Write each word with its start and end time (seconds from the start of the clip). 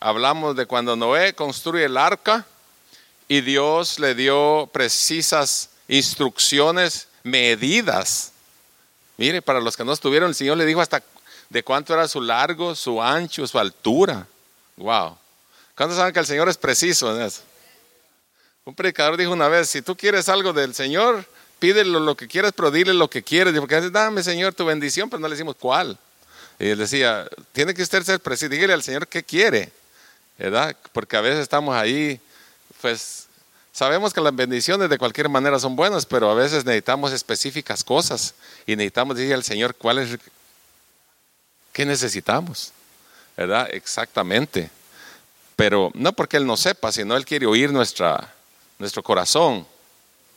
hablamos 0.00 0.56
de 0.56 0.66
cuando 0.66 0.96
Noé 0.96 1.34
construye 1.34 1.84
el 1.84 1.96
arca 1.96 2.46
y 3.28 3.42
Dios 3.42 3.98
le 3.98 4.14
dio 4.14 4.68
precisas 4.72 5.70
instrucciones, 5.86 7.06
medidas. 7.22 8.32
Mire, 9.16 9.42
para 9.42 9.60
los 9.60 9.76
que 9.76 9.84
no 9.84 9.92
estuvieron, 9.92 10.30
el 10.30 10.34
Señor 10.34 10.56
le 10.56 10.64
dijo 10.64 10.80
hasta 10.80 11.02
de 11.50 11.62
cuánto 11.62 11.92
era 11.92 12.08
su 12.08 12.20
largo, 12.20 12.74
su 12.74 13.02
ancho, 13.02 13.46
su 13.46 13.58
altura. 13.58 14.26
Wow. 14.76 15.16
¿Cuántos 15.76 15.98
saben 15.98 16.12
que 16.12 16.20
el 16.20 16.26
Señor 16.26 16.48
es 16.48 16.56
preciso 16.56 17.14
en 17.14 17.22
eso? 17.22 17.42
Un 18.64 18.74
predicador 18.74 19.16
dijo 19.16 19.32
una 19.32 19.48
vez, 19.48 19.68
si 19.68 19.82
tú 19.82 19.96
quieres 19.96 20.28
algo 20.28 20.52
del 20.52 20.74
Señor, 20.74 21.24
pídele 21.58 22.00
lo 22.00 22.16
que 22.16 22.28
quieras, 22.28 22.52
pero 22.54 22.70
dile 22.70 22.94
lo 22.94 23.08
que 23.08 23.22
quieres. 23.22 23.58
Porque 23.58 23.80
dame, 23.90 24.22
Señor, 24.22 24.54
tu 24.54 24.64
bendición, 24.64 25.10
pero 25.10 25.20
no 25.20 25.28
le 25.28 25.34
decimos 25.34 25.56
cuál. 25.58 25.98
Y 26.58 26.68
él 26.68 26.78
decía, 26.78 27.28
tiene 27.52 27.74
que 27.74 27.82
usted 27.82 28.02
ser 28.02 28.20
preciso, 28.20 28.50
dígale 28.50 28.72
al 28.72 28.82
Señor 28.82 29.08
qué 29.08 29.22
quiere, 29.22 29.72
¿verdad? 30.40 30.74
Porque 30.92 31.18
a 31.18 31.20
veces 31.20 31.40
estamos 31.40 31.76
ahí, 31.76 32.18
pues 32.80 33.26
sabemos 33.72 34.14
que 34.14 34.22
las 34.22 34.34
bendiciones 34.34 34.88
de 34.88 34.96
cualquier 34.96 35.28
manera 35.28 35.58
son 35.58 35.76
buenas, 35.76 36.06
pero 36.06 36.30
a 36.30 36.34
veces 36.34 36.64
necesitamos 36.64 37.12
específicas 37.12 37.84
cosas 37.84 38.34
y 38.66 38.74
necesitamos 38.74 39.16
decirle 39.16 39.34
al 39.34 39.44
Señor 39.44 39.74
cuál 39.74 39.98
es, 39.98 40.18
qué 41.74 41.84
necesitamos, 41.84 42.72
¿verdad? 43.36 43.68
Exactamente. 43.70 44.70
Pero 45.56 45.90
no 45.92 46.14
porque 46.14 46.38
Él 46.38 46.46
no 46.46 46.56
sepa, 46.56 46.90
sino 46.90 47.16
Él 47.16 47.26
quiere 47.26 47.44
oír 47.44 47.70
nuestra, 47.70 48.32
nuestro 48.78 49.02
corazón, 49.02 49.66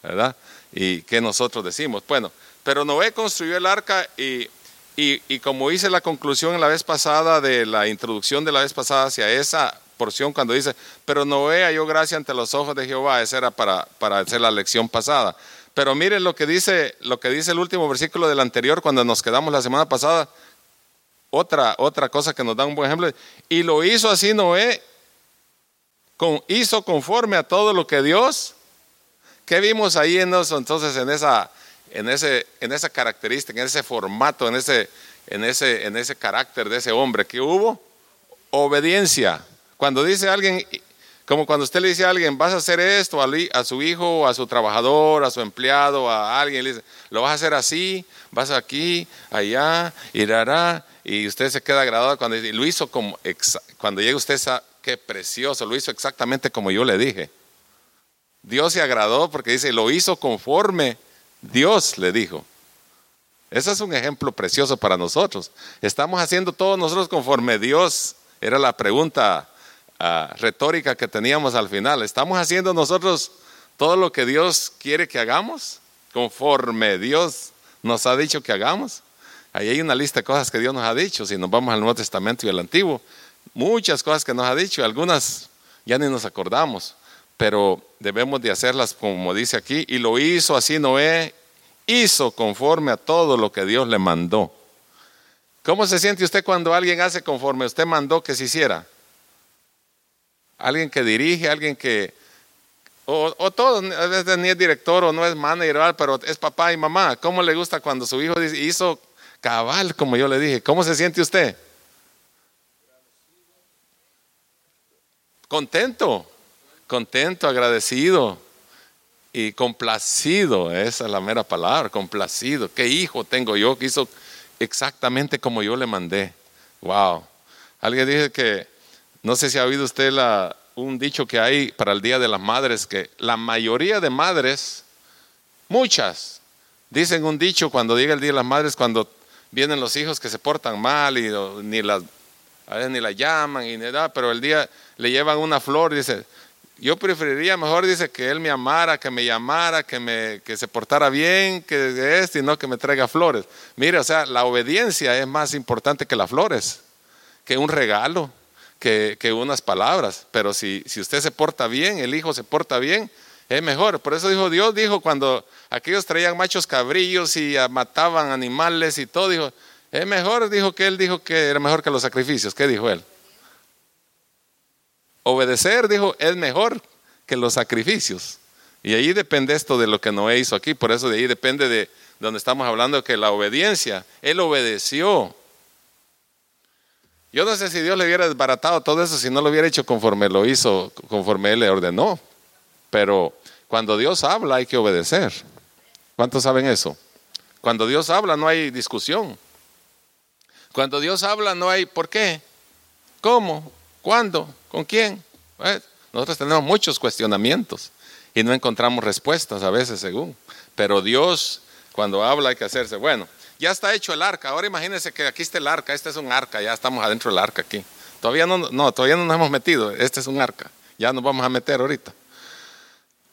¿verdad? 0.02 0.36
Y 0.74 1.02
qué 1.04 1.22
nosotros 1.22 1.64
decimos. 1.64 2.04
Bueno, 2.06 2.30
pero 2.62 2.84
Noé 2.84 3.14
construyó 3.14 3.56
el 3.56 3.66
arca 3.66 4.06
y 4.18 4.50
y, 4.96 5.40
como 5.40 5.72
hice 5.72 5.90
la 5.90 6.02
conclusión 6.02 6.60
la 6.62 6.68
vez 6.68 6.84
pasada 6.84 7.42
de 7.42 7.66
la 7.66 7.88
introducción 7.88 8.46
de 8.46 8.52
la 8.52 8.62
vez 8.62 8.74
pasada 8.74 9.06
hacia 9.06 9.30
esa 9.32 9.80
porción 10.04 10.34
cuando 10.34 10.54
dice, 10.54 10.76
pero 11.06 11.24
Noé 11.24 11.64
halló 11.64 11.86
gracia 11.86 12.18
ante 12.18 12.34
los 12.34 12.54
ojos 12.54 12.76
de 12.76 12.86
Jehová, 12.86 13.22
esa 13.22 13.38
era 13.38 13.52
para, 13.52 13.88
para 14.00 14.20
hacer 14.20 14.42
la 14.42 14.52
lección 14.52 14.90
pasada. 14.90 15.34
Pero 15.74 15.96
miren 15.96 16.26
lo 16.26 16.36
que 16.36 16.46
dice, 16.46 16.96
lo 17.00 17.22
que 17.22 17.30
dice 17.30 17.52
el 17.52 17.60
último 17.60 17.88
versículo 17.88 18.28
del 18.28 18.42
anterior 18.42 18.82
cuando 18.82 19.06
nos 19.06 19.22
quedamos 19.22 19.54
la 19.54 19.62
semana 19.62 19.88
pasada. 19.88 20.28
Otra, 21.30 21.74
otra 21.78 22.10
cosa 22.10 22.34
que 22.34 22.44
nos 22.44 22.58
da 22.58 22.66
un 22.66 22.76
buen 22.76 22.90
ejemplo. 22.90 23.10
Y 23.48 23.64
lo 23.64 23.82
hizo 23.82 24.10
así 24.10 24.34
Noé, 24.34 24.84
con, 26.18 26.44
hizo 26.50 26.84
conforme 26.84 27.38
a 27.38 27.44
todo 27.44 27.72
lo 27.74 27.88
que 27.88 28.02
Dios. 28.02 28.56
¿Qué 29.46 29.62
vimos 29.62 29.96
ahí 29.96 30.20
en 30.20 30.34
eso, 30.34 30.58
entonces 30.58 30.98
en 30.98 31.10
esa 31.10 31.50
en, 31.92 32.10
ese, 32.10 32.46
en 32.60 32.74
esa 32.74 32.90
característica, 32.90 33.58
en 33.58 33.68
ese 33.68 33.84
formato, 33.84 34.48
en 34.50 34.56
ese, 34.56 34.90
en, 35.28 35.44
ese, 35.44 35.86
en 35.86 35.96
ese 35.96 36.16
carácter 36.16 36.68
de 36.68 36.78
ese 36.78 36.92
hombre 36.92 37.26
que 37.26 37.40
hubo 37.40 37.80
obediencia. 38.50 39.44
Cuando 39.78 40.04
dice 40.04 40.30
alguien, 40.30 40.66
como 41.26 41.46
cuando 41.46 41.64
usted 41.64 41.80
le 41.80 41.88
dice 41.88 42.06
a 42.06 42.10
alguien, 42.10 42.38
vas 42.38 42.54
a 42.54 42.58
hacer 42.58 42.80
esto 42.80 43.22
a, 43.22 43.64
su 43.64 43.82
hijo, 43.82 44.28
a 44.28 44.34
su 44.34 44.46
trabajador, 44.46 45.24
a 45.24 45.32
su 45.32 45.40
empleado, 45.42 46.10
a 46.10 46.42
alguien, 46.42 46.64
le 46.64 46.74
dice, 46.74 46.86
lo 47.10 47.22
vas 47.22 47.32
a 47.32 47.36
hacer 47.36 47.54
así, 47.54 48.06
vas 48.32 48.52
aquí, 48.52 49.08
allá, 49.32 49.94
irá, 50.12 50.86
y 51.04 51.28
usted 51.28 51.50
se 51.50 51.62
queda 51.62 51.82
agradado 51.82 52.18
cuando 52.18 52.38
lo 52.38 52.66
hizo 52.66 52.88
como, 52.88 53.18
cuando 53.78 54.02
llega 54.02 54.18
usted, 54.18 54.40
qué 54.82 54.98
precioso, 54.98 55.66
lo 55.66 55.76
hizo 55.76 55.92
exactamente 55.92 56.52
como 56.52 56.72
yo 56.72 56.84
le 56.84 56.98
dije. 56.98 57.30
Dios 58.42 58.74
se 58.74 58.82
agradó 58.82 59.32
porque 59.32 59.52
dice, 59.52 59.72
lo 59.72 59.90
hizo 59.90 60.18
conforme 60.18 60.98
Dios 61.42 61.98
le 61.98 62.12
dijo. 62.12 62.46
Ese 63.50 63.72
es 63.72 63.80
un 63.80 63.94
ejemplo 63.94 64.32
precioso 64.32 64.76
para 64.76 64.98
nosotros. 64.98 65.52
Estamos 65.82 66.20
haciendo 66.20 66.52
todos 66.52 66.78
nosotros 66.78 67.08
conforme 67.08 67.60
Dios. 67.60 68.16
Era 68.42 68.60
la 68.60 68.76
pregunta 68.76 69.48
retórica 70.38 70.96
que 70.96 71.08
teníamos 71.08 71.56
al 71.56 71.70
final. 71.70 72.02
¿Estamos 72.02 72.38
haciendo 72.38 72.74
nosotros 72.74 73.32
todo 73.78 73.96
lo 73.96 74.12
que 74.12 74.26
Dios 74.26 74.72
quiere 74.80 75.08
que 75.08 75.20
hagamos? 75.20 75.80
Conforme 76.14 76.98
Dios 76.98 77.52
nos 77.82 78.06
ha 78.06 78.16
dicho 78.16 78.42
que 78.42 78.52
hagamos. 78.52 79.02
Ahí 79.52 79.70
hay 79.70 79.82
una 79.82 79.96
lista 79.96 80.20
de 80.20 80.24
cosas 80.24 80.50
que 80.50 80.60
Dios 80.60 80.74
nos 80.74 80.84
ha 80.84 80.94
dicho. 80.94 81.26
Si 81.26 81.38
nos 81.38 81.50
vamos 81.50 81.74
al 81.74 81.80
Nuevo 81.80 81.96
Testamento 81.96 82.46
y 82.46 82.50
al 82.50 82.60
Antiguo, 82.60 83.02
muchas 83.54 84.04
cosas 84.04 84.24
que 84.26 84.34
nos 84.34 84.46
ha 84.46 84.56
dicho, 84.56 84.84
algunas 84.84 85.50
ya 85.86 85.98
ni 85.98 86.08
nos 86.08 86.26
acordamos 86.26 86.96
pero 87.38 87.82
debemos 88.00 88.42
de 88.42 88.52
hacerlas 88.52 88.94
como 88.94 89.34
dice 89.34 89.58
aquí, 89.58 89.86
y 89.88 89.98
lo 89.98 90.20
hizo 90.20 90.56
así 90.56 90.80
Noé, 90.80 91.34
hizo 91.86 92.32
conforme 92.32 92.92
a 92.92 92.98
todo 92.98 93.38
lo 93.38 93.52
que 93.52 93.66
Dios 93.66 93.88
le 93.88 94.00
mandó. 94.00 94.54
¿Cómo 95.64 95.88
se 95.88 96.00
siente 96.00 96.24
usted 96.24 96.44
cuando 96.44 96.74
alguien 96.74 97.02
hace 97.02 97.22
conforme 97.22 97.66
usted 97.66 97.86
mandó 97.86 98.22
que 98.22 98.36
se 98.36 98.46
hiciera? 98.46 98.86
Alguien 100.58 100.90
que 100.90 101.04
dirige, 101.04 101.50
alguien 101.50 101.76
que, 101.76 102.14
o, 103.06 103.34
o 103.38 103.52
todo, 103.52 103.78
a 103.78 104.08
veces 104.08 104.38
ni 104.38 104.50
es 104.50 104.58
director 104.58 105.04
o 105.04 105.12
no 105.12 105.26
es 105.26 105.36
manager, 105.36 105.96
pero 105.98 106.20
es 106.24 106.38
papá 106.38 106.72
y 106.72 106.78
mamá. 106.78 107.16
¿Cómo 107.18 107.42
le 107.42 107.54
gusta 107.54 107.80
cuando 107.80 108.06
su 108.06 108.22
hijo 108.22 108.42
hizo 108.42 109.00
cabal, 109.42 109.96
como 109.96 110.16
yo 110.16 110.28
le 110.28 110.40
dije? 110.40 110.62
¿Cómo 110.62 110.84
se 110.84 110.96
siente 110.96 111.22
usted? 111.22 111.56
Contento 115.48 116.28
contento, 116.94 117.48
agradecido 117.48 118.38
y 119.32 119.52
complacido. 119.54 120.72
Esa 120.72 121.06
es 121.06 121.12
la 121.12 121.20
mera 121.20 121.44
palabra, 121.44 121.90
complacido. 121.90 122.72
¿Qué 122.72 122.88
hijo 122.88 123.24
tengo 123.24 123.58
yo 123.58 123.78
que 123.78 123.86
hizo 123.86 124.08
exactamente 124.60 125.40
como 125.40 125.64
yo 125.64 125.76
le 125.76 125.88
mandé? 125.88 126.34
Wow. 126.82 127.26
Alguien 127.82 128.08
dice 128.08 128.32
que, 128.32 128.68
no 129.24 129.38
sé 129.38 129.50
si 129.50 129.58
ha 129.58 129.66
oído 129.66 129.86
usted 129.86 130.12
un 130.76 131.00
dicho 131.00 131.26
que 131.26 131.40
hay 131.40 131.72
para 131.72 131.94
el 131.94 132.02
Día 132.02 132.20
de 132.20 132.28
las 132.28 132.42
Madres, 132.42 132.86
que 132.86 133.10
la 133.18 133.38
mayoría 133.38 134.02
de 134.02 134.10
madres, 134.10 134.84
muchas, 135.70 136.42
dicen 136.90 137.24
un 137.24 137.40
dicho 137.40 137.70
cuando 137.70 137.98
llega 137.98 138.14
el 138.14 138.20
Día 138.20 138.32
de 138.32 138.36
las 138.36 138.46
Madres, 138.46 138.76
cuando 138.76 139.10
vienen 139.50 139.80
los 139.80 139.96
hijos 139.96 140.20
que 140.20 140.30
se 140.30 140.40
portan 140.40 140.80
mal 140.80 141.18
y 141.18 141.32
ni 141.64 141.82
las, 141.82 142.04
a 142.68 142.76
veces 142.76 142.92
ni 142.92 143.00
la 143.00 143.12
llaman 143.12 143.66
y 143.66 143.78
nada, 143.78 144.12
pero 144.12 144.30
el 144.30 144.42
día 144.42 144.70
le 144.98 145.10
llevan 145.10 145.38
una 145.38 145.60
flor 145.60 145.94
dice, 145.94 146.26
yo 146.78 146.98
preferiría 146.98 147.56
mejor, 147.56 147.86
dice, 147.86 148.10
que 148.10 148.30
él 148.30 148.42
me 148.42 148.50
amara, 148.50 148.98
que 148.98 149.10
me 149.10 149.24
llamara, 149.24 149.84
que, 149.84 150.00
me, 150.00 150.42
que 150.44 150.58
se 150.58 150.68
portara 150.68 151.10
bien, 151.10 151.62
que 151.62 152.20
esto 152.20 152.40
y 152.40 152.42
no 152.42 152.58
que 152.58 152.68
me 152.68 152.78
traiga 152.78 153.08
flores. 153.08 153.46
Mire, 153.78 154.00
o 154.00 154.04
sea, 154.04 154.26
la 154.26 154.44
obediencia 154.44 155.18
es 155.18 155.28
más 155.28 155.54
importante 155.54 156.06
que 156.06 156.16
las 156.16 156.30
flores, 156.30 156.82
que 157.46 157.58
un 157.58 157.70
regalo, 157.70 158.30
que, 158.80 159.34
unas 159.34 159.62
palabras. 159.62 160.28
Pero 160.32 160.54
si, 160.54 160.84
si 160.86 161.00
usted 161.00 161.22
se 161.22 161.32
porta 161.32 161.68
bien, 161.68 162.00
el 162.00 162.14
hijo 162.16 162.34
se 162.34 162.44
porta 162.44 162.80
bien, 162.80 163.10
es 163.50 163.62
mejor. 163.62 164.00
Por 164.00 164.14
eso 164.14 164.30
dijo 164.30 164.50
Dios, 164.50 164.74
dijo, 164.76 165.00
cuando 165.00 165.46
aquellos 165.70 166.06
traían 166.06 166.38
machos 166.38 166.68
cabrillos 166.68 167.36
y 167.36 167.56
mataban 167.70 168.32
animales 168.32 168.98
y 168.98 169.06
todo, 169.06 169.30
dijo, 169.30 169.54
es 169.92 170.06
mejor, 170.06 170.50
dijo 170.50 170.74
que 170.74 170.88
él 170.88 170.98
dijo 170.98 171.20
que 171.24 171.50
era 171.50 171.60
mejor 171.60 171.84
que 171.84 171.92
los 171.92 172.02
sacrificios. 172.02 172.56
¿Qué 172.56 172.68
dijo 172.68 172.90
él? 172.90 173.04
Obedecer, 175.24 175.88
dijo, 175.88 176.16
es 176.20 176.36
mejor 176.36 176.82
que 177.26 177.38
los 177.38 177.54
sacrificios. 177.54 178.40
Y 178.82 178.96
ahí 178.96 179.14
depende 179.14 179.54
esto 179.54 179.78
de 179.78 179.88
lo 179.88 180.02
que 180.02 180.12
Noé 180.12 180.40
hizo 180.40 180.56
aquí, 180.56 180.74
por 180.74 180.92
eso 180.92 181.10
de 181.10 181.20
ahí 181.20 181.28
depende 181.28 181.70
de 181.70 181.90
donde 182.20 182.38
estamos 182.38 182.68
hablando 182.68 183.04
que 183.04 183.16
la 183.18 183.32
obediencia, 183.32 184.06
él 184.22 184.40
obedeció. 184.40 185.36
Yo 187.34 187.46
no 187.46 187.56
sé 187.56 187.68
si 187.72 187.82
Dios 187.82 187.98
le 187.98 188.06
hubiera 188.06 188.28
desbaratado 188.28 188.82
todo 188.82 189.02
eso 189.04 189.18
si 189.18 189.32
no 189.32 189.42
lo 189.42 189.50
hubiera 189.50 189.68
hecho 189.68 189.84
conforme 189.84 190.30
lo 190.30 190.46
hizo, 190.46 190.94
conforme 191.08 191.52
él 191.52 191.62
le 191.62 191.70
ordenó. 191.70 192.20
Pero 192.92 193.34
cuando 193.68 193.98
Dios 193.98 194.24
habla 194.24 194.56
hay 194.56 194.68
que 194.68 194.78
obedecer. 194.78 195.34
¿Cuántos 196.16 196.44
saben 196.44 196.68
eso? 196.68 196.96
Cuando 197.60 197.88
Dios 197.88 198.12
habla 198.12 198.38
no 198.38 198.48
hay 198.48 198.70
discusión. 198.70 199.36
Cuando 200.74 201.00
Dios 201.00 201.24
habla 201.24 201.56
no 201.56 201.72
hay 201.72 201.88
¿por 201.88 202.08
qué? 202.08 202.40
¿Cómo? 203.20 203.72
¿Cuándo? 204.04 204.48
¿Con 204.70 204.86
quién? 204.86 205.24
Pues, 205.58 205.82
nosotros 206.12 206.38
tenemos 206.38 206.62
muchos 206.62 207.00
cuestionamientos 207.00 207.90
y 208.36 208.44
no 208.44 208.54
encontramos 208.54 209.04
respuestas 209.04 209.64
a 209.64 209.72
veces 209.72 210.00
según. 210.00 210.36
Pero 210.76 211.02
Dios, 211.02 211.62
cuando 211.94 212.24
habla, 212.24 212.50
hay 212.50 212.56
que 212.56 212.66
hacerse. 212.66 212.96
Bueno, 212.96 213.28
ya 213.64 213.72
está 213.72 213.94
hecho 213.94 214.14
el 214.14 214.22
arca. 214.22 214.50
Ahora 214.50 214.68
imagínense 214.68 215.14
que 215.14 215.26
aquí 215.26 215.42
está 215.42 215.58
el 215.58 215.68
arca. 215.68 215.94
Este 215.94 216.10
es 216.10 216.18
un 216.18 216.32
arca. 216.32 216.62
Ya 216.62 216.74
estamos 216.74 217.04
adentro 217.04 217.32
del 217.32 217.40
arca 217.40 217.62
aquí. 217.62 217.84
Todavía 218.20 218.46
no, 218.46 218.58
no, 218.58 218.92
todavía 218.92 219.16
no 219.16 219.24
nos 219.24 219.36
hemos 219.36 219.50
metido. 219.50 219.92
Este 219.92 220.20
es 220.20 220.28
un 220.28 220.42
arca. 220.42 220.70
Ya 220.98 221.14
nos 221.14 221.24
vamos 221.24 221.46
a 221.46 221.50
meter 221.50 221.80
ahorita. 221.80 222.14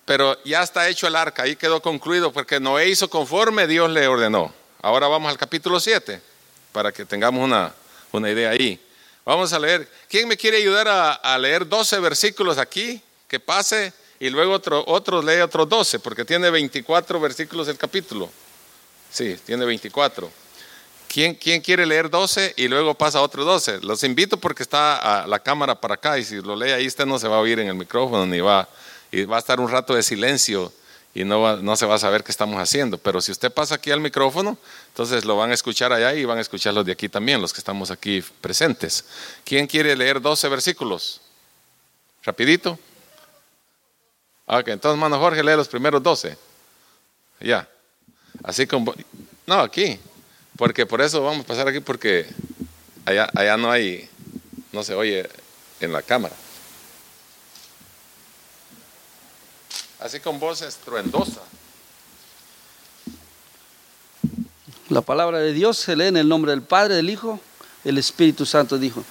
Pero 0.05 0.39
ya 0.45 0.63
está 0.63 0.89
hecho 0.89 1.09
el 1.09 1.17
arca. 1.17 1.43
Ahí 1.43 1.57
quedó 1.57 1.83
concluido 1.83 2.33
porque 2.33 2.61
Noé 2.61 2.89
hizo 2.89 3.11
conforme 3.11 3.67
Dios 3.67 3.91
le 3.91 4.07
ordenó. 4.07 4.55
Ahora 4.81 5.09
vamos 5.09 5.31
al 5.33 5.37
capítulo 5.37 5.81
7 5.81 6.23
para 6.71 6.93
que 6.93 7.05
tengamos 7.05 7.43
una, 7.43 7.75
una 8.13 8.31
idea 8.31 8.51
ahí. 8.51 8.81
Vamos 9.25 9.53
a 9.53 9.59
leer. 9.59 9.89
¿Quién 10.09 10.29
me 10.29 10.37
quiere 10.37 10.59
ayudar 10.59 10.87
a, 10.89 11.39
leer 11.39 11.69
12 11.69 11.99
versículos 11.99 12.57
aquí? 12.57 13.03
Que 13.27 13.41
pase 13.41 13.93
y 14.21 14.31
luego 14.31 14.53
otro, 14.53 14.85
otro 14.87 15.23
lee 15.23 15.41
otros 15.41 15.69
12, 15.69 15.99
porque 15.99 16.25
tiene 16.25 16.51
24 16.51 17.19
versículos 17.19 17.67
el 17.67 17.79
capítulo. 17.79 18.31
Sí, 19.11 19.37
tiene 19.45 19.65
24. 19.65 20.31
¿Quién, 21.09 21.35
¿Quién 21.35 21.61
quiere 21.61 21.85
leer 21.87 22.09
12 22.09 22.55
y 22.57 22.69
luego 22.69 22.95
pasa 22.95 23.21
otro 23.21 23.45
12? 23.45 23.81
Los 23.81 24.05
invito 24.05 24.37
porque 24.37 24.63
está 24.63 25.27
la 25.27 25.41
cámara 25.41 25.81
para 25.81 25.95
acá 25.95 26.19
y 26.19 26.25
si 26.25 26.41
lo 26.41 26.55
lee 26.55 26.71
ahí 26.71 26.87
usted 26.87 27.05
no 27.05 27.19
se 27.19 27.27
va 27.27 27.37
a 27.37 27.41
oír 27.41 27.59
en 27.59 27.67
el 27.67 27.75
micrófono 27.75 28.25
ni 28.27 28.39
va, 28.41 28.69
y 29.11 29.25
va 29.25 29.37
a 29.37 29.39
estar 29.41 29.59
un 29.59 29.69
rato 29.69 29.95
de 29.95 30.05
silencio 30.05 30.73
y 31.13 31.25
no, 31.25 31.57
no 31.57 31.75
se 31.75 31.87
va 31.87 31.97
a 31.97 31.99
saber 31.99 32.23
qué 32.23 32.31
estamos 32.31 32.61
haciendo. 32.61 32.97
Pero 32.99 33.21
si 33.21 33.33
usted 33.33 33.53
pasa 33.53 33.75
aquí 33.75 33.91
al 33.91 34.01
micrófono, 34.01 34.57
entonces 34.89 35.25
lo 35.25 35.37
van 35.37 35.51
a 35.51 35.55
escuchar 35.55 35.93
allá 35.93 36.15
y 36.15 36.25
van 36.25 36.39
a 36.39 36.43
escuchar 36.43 36.75
los 36.75 36.87
de 36.87 36.93
aquí 36.93 37.09
también, 37.09 37.41
los 37.41 37.53
que 37.53 37.59
estamos 37.59 37.91
aquí 37.91 38.23
presentes. 38.41 39.05
¿Quién 39.45 39.67
quiere 39.67 39.97
leer 39.97 40.21
12 40.21 40.49
versículos? 40.49 41.21
Rapidito. 42.23 42.79
Ok, 44.47 44.69
entonces, 44.69 44.97
hermano 44.97 45.19
Jorge, 45.19 45.43
lee 45.43 45.57
los 45.57 45.69
primeros 45.69 46.03
12. 46.03 46.37
Ya. 47.41 47.69
Así 48.43 48.67
como... 48.67 48.95
No, 49.47 49.61
aquí. 49.61 49.99
Porque 50.57 50.87
por 50.87 51.01
eso 51.01 51.23
vamos 51.23 51.45
a 51.45 51.47
pasar 51.47 51.69
aquí 51.69 51.81
porque 51.81 52.27
allá, 53.05 53.29
allá 53.35 53.57
no 53.57 53.71
hay, 53.71 54.09
no 54.73 54.83
se 54.83 54.95
oye 54.95 55.29
en 55.81 55.93
la 55.93 56.03
cámara. 56.03 56.35
Así 60.01 60.21
con 60.21 60.39
voz 60.39 60.63
estruendosa. 60.63 61.41
La 64.89 65.03
palabra 65.03 65.39
de 65.39 65.53
Dios 65.53 65.79
se 65.79 65.95
lee 65.95 66.07
en 66.07 66.17
el 66.17 66.29
nombre 66.29 66.51
del 66.51 66.63
Padre, 66.63 66.97
del 66.97 67.11
Hijo, 67.11 67.39
el 67.85 67.97
Espíritu 67.99 68.45
Santo 68.45 68.77
dijo. 68.77 69.05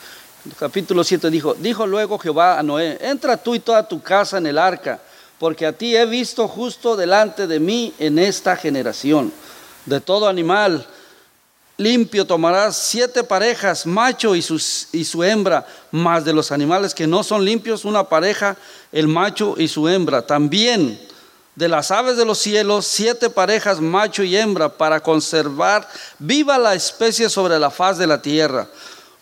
capítulo 0.60 1.04
7 1.04 1.30
dijo, 1.30 1.54
dijo 1.54 1.88
luego 1.88 2.20
Jehová 2.20 2.60
a 2.60 2.64
Noé, 2.64 2.98
entra 3.02 3.38
tú 3.38 3.56
y 3.56 3.60
toda 3.60 3.88
tu 3.88 4.02
casa 4.02 4.40
en 4.40 4.48
el 4.48 4.58
arca, 4.58 5.00
porque 5.40 5.66
a 5.66 5.74
ti 5.74 5.96
he 5.96 6.06
visto 6.06 6.48
justo 6.48 6.96
delante 6.96 7.48
de 7.48 7.60
mí 7.60 7.94
en 7.98 8.20
esta 8.20 8.56
generación. 8.56 9.32
De 9.86 10.02
todo 10.02 10.28
animal 10.28 10.86
limpio 11.78 12.28
tomarás 12.28 12.76
siete 12.76 13.24
parejas, 13.24 13.86
macho 13.86 14.36
y, 14.36 14.40
y 14.40 15.06
su 15.06 15.24
hembra, 15.24 15.66
más 15.92 16.26
de 16.26 16.34
los 16.34 16.52
animales 16.52 16.94
que 16.94 17.08
no 17.08 17.24
son 17.24 17.46
limpios, 17.46 17.86
una 17.86 18.04
pareja, 18.04 18.58
el 18.92 19.08
macho 19.08 19.56
y 19.58 19.70
su 19.70 19.88
hembra. 19.88 20.22
También 20.22 21.00
de 21.56 21.70
las 21.70 21.90
aves 21.90 22.18
de 22.18 22.26
los 22.26 22.38
cielos, 22.38 22.86
siete 22.86 23.30
parejas, 23.30 23.80
macho 23.80 24.24
y 24.24 24.36
hembra, 24.36 24.78
para 24.78 25.00
conservar 25.00 25.88
viva 26.20 26.58
la 26.58 26.76
especie 26.76 27.30
sobre 27.30 27.58
la 27.58 27.72
faz 27.72 27.98
de 27.98 28.08
la 28.08 28.22
tierra. 28.22 28.68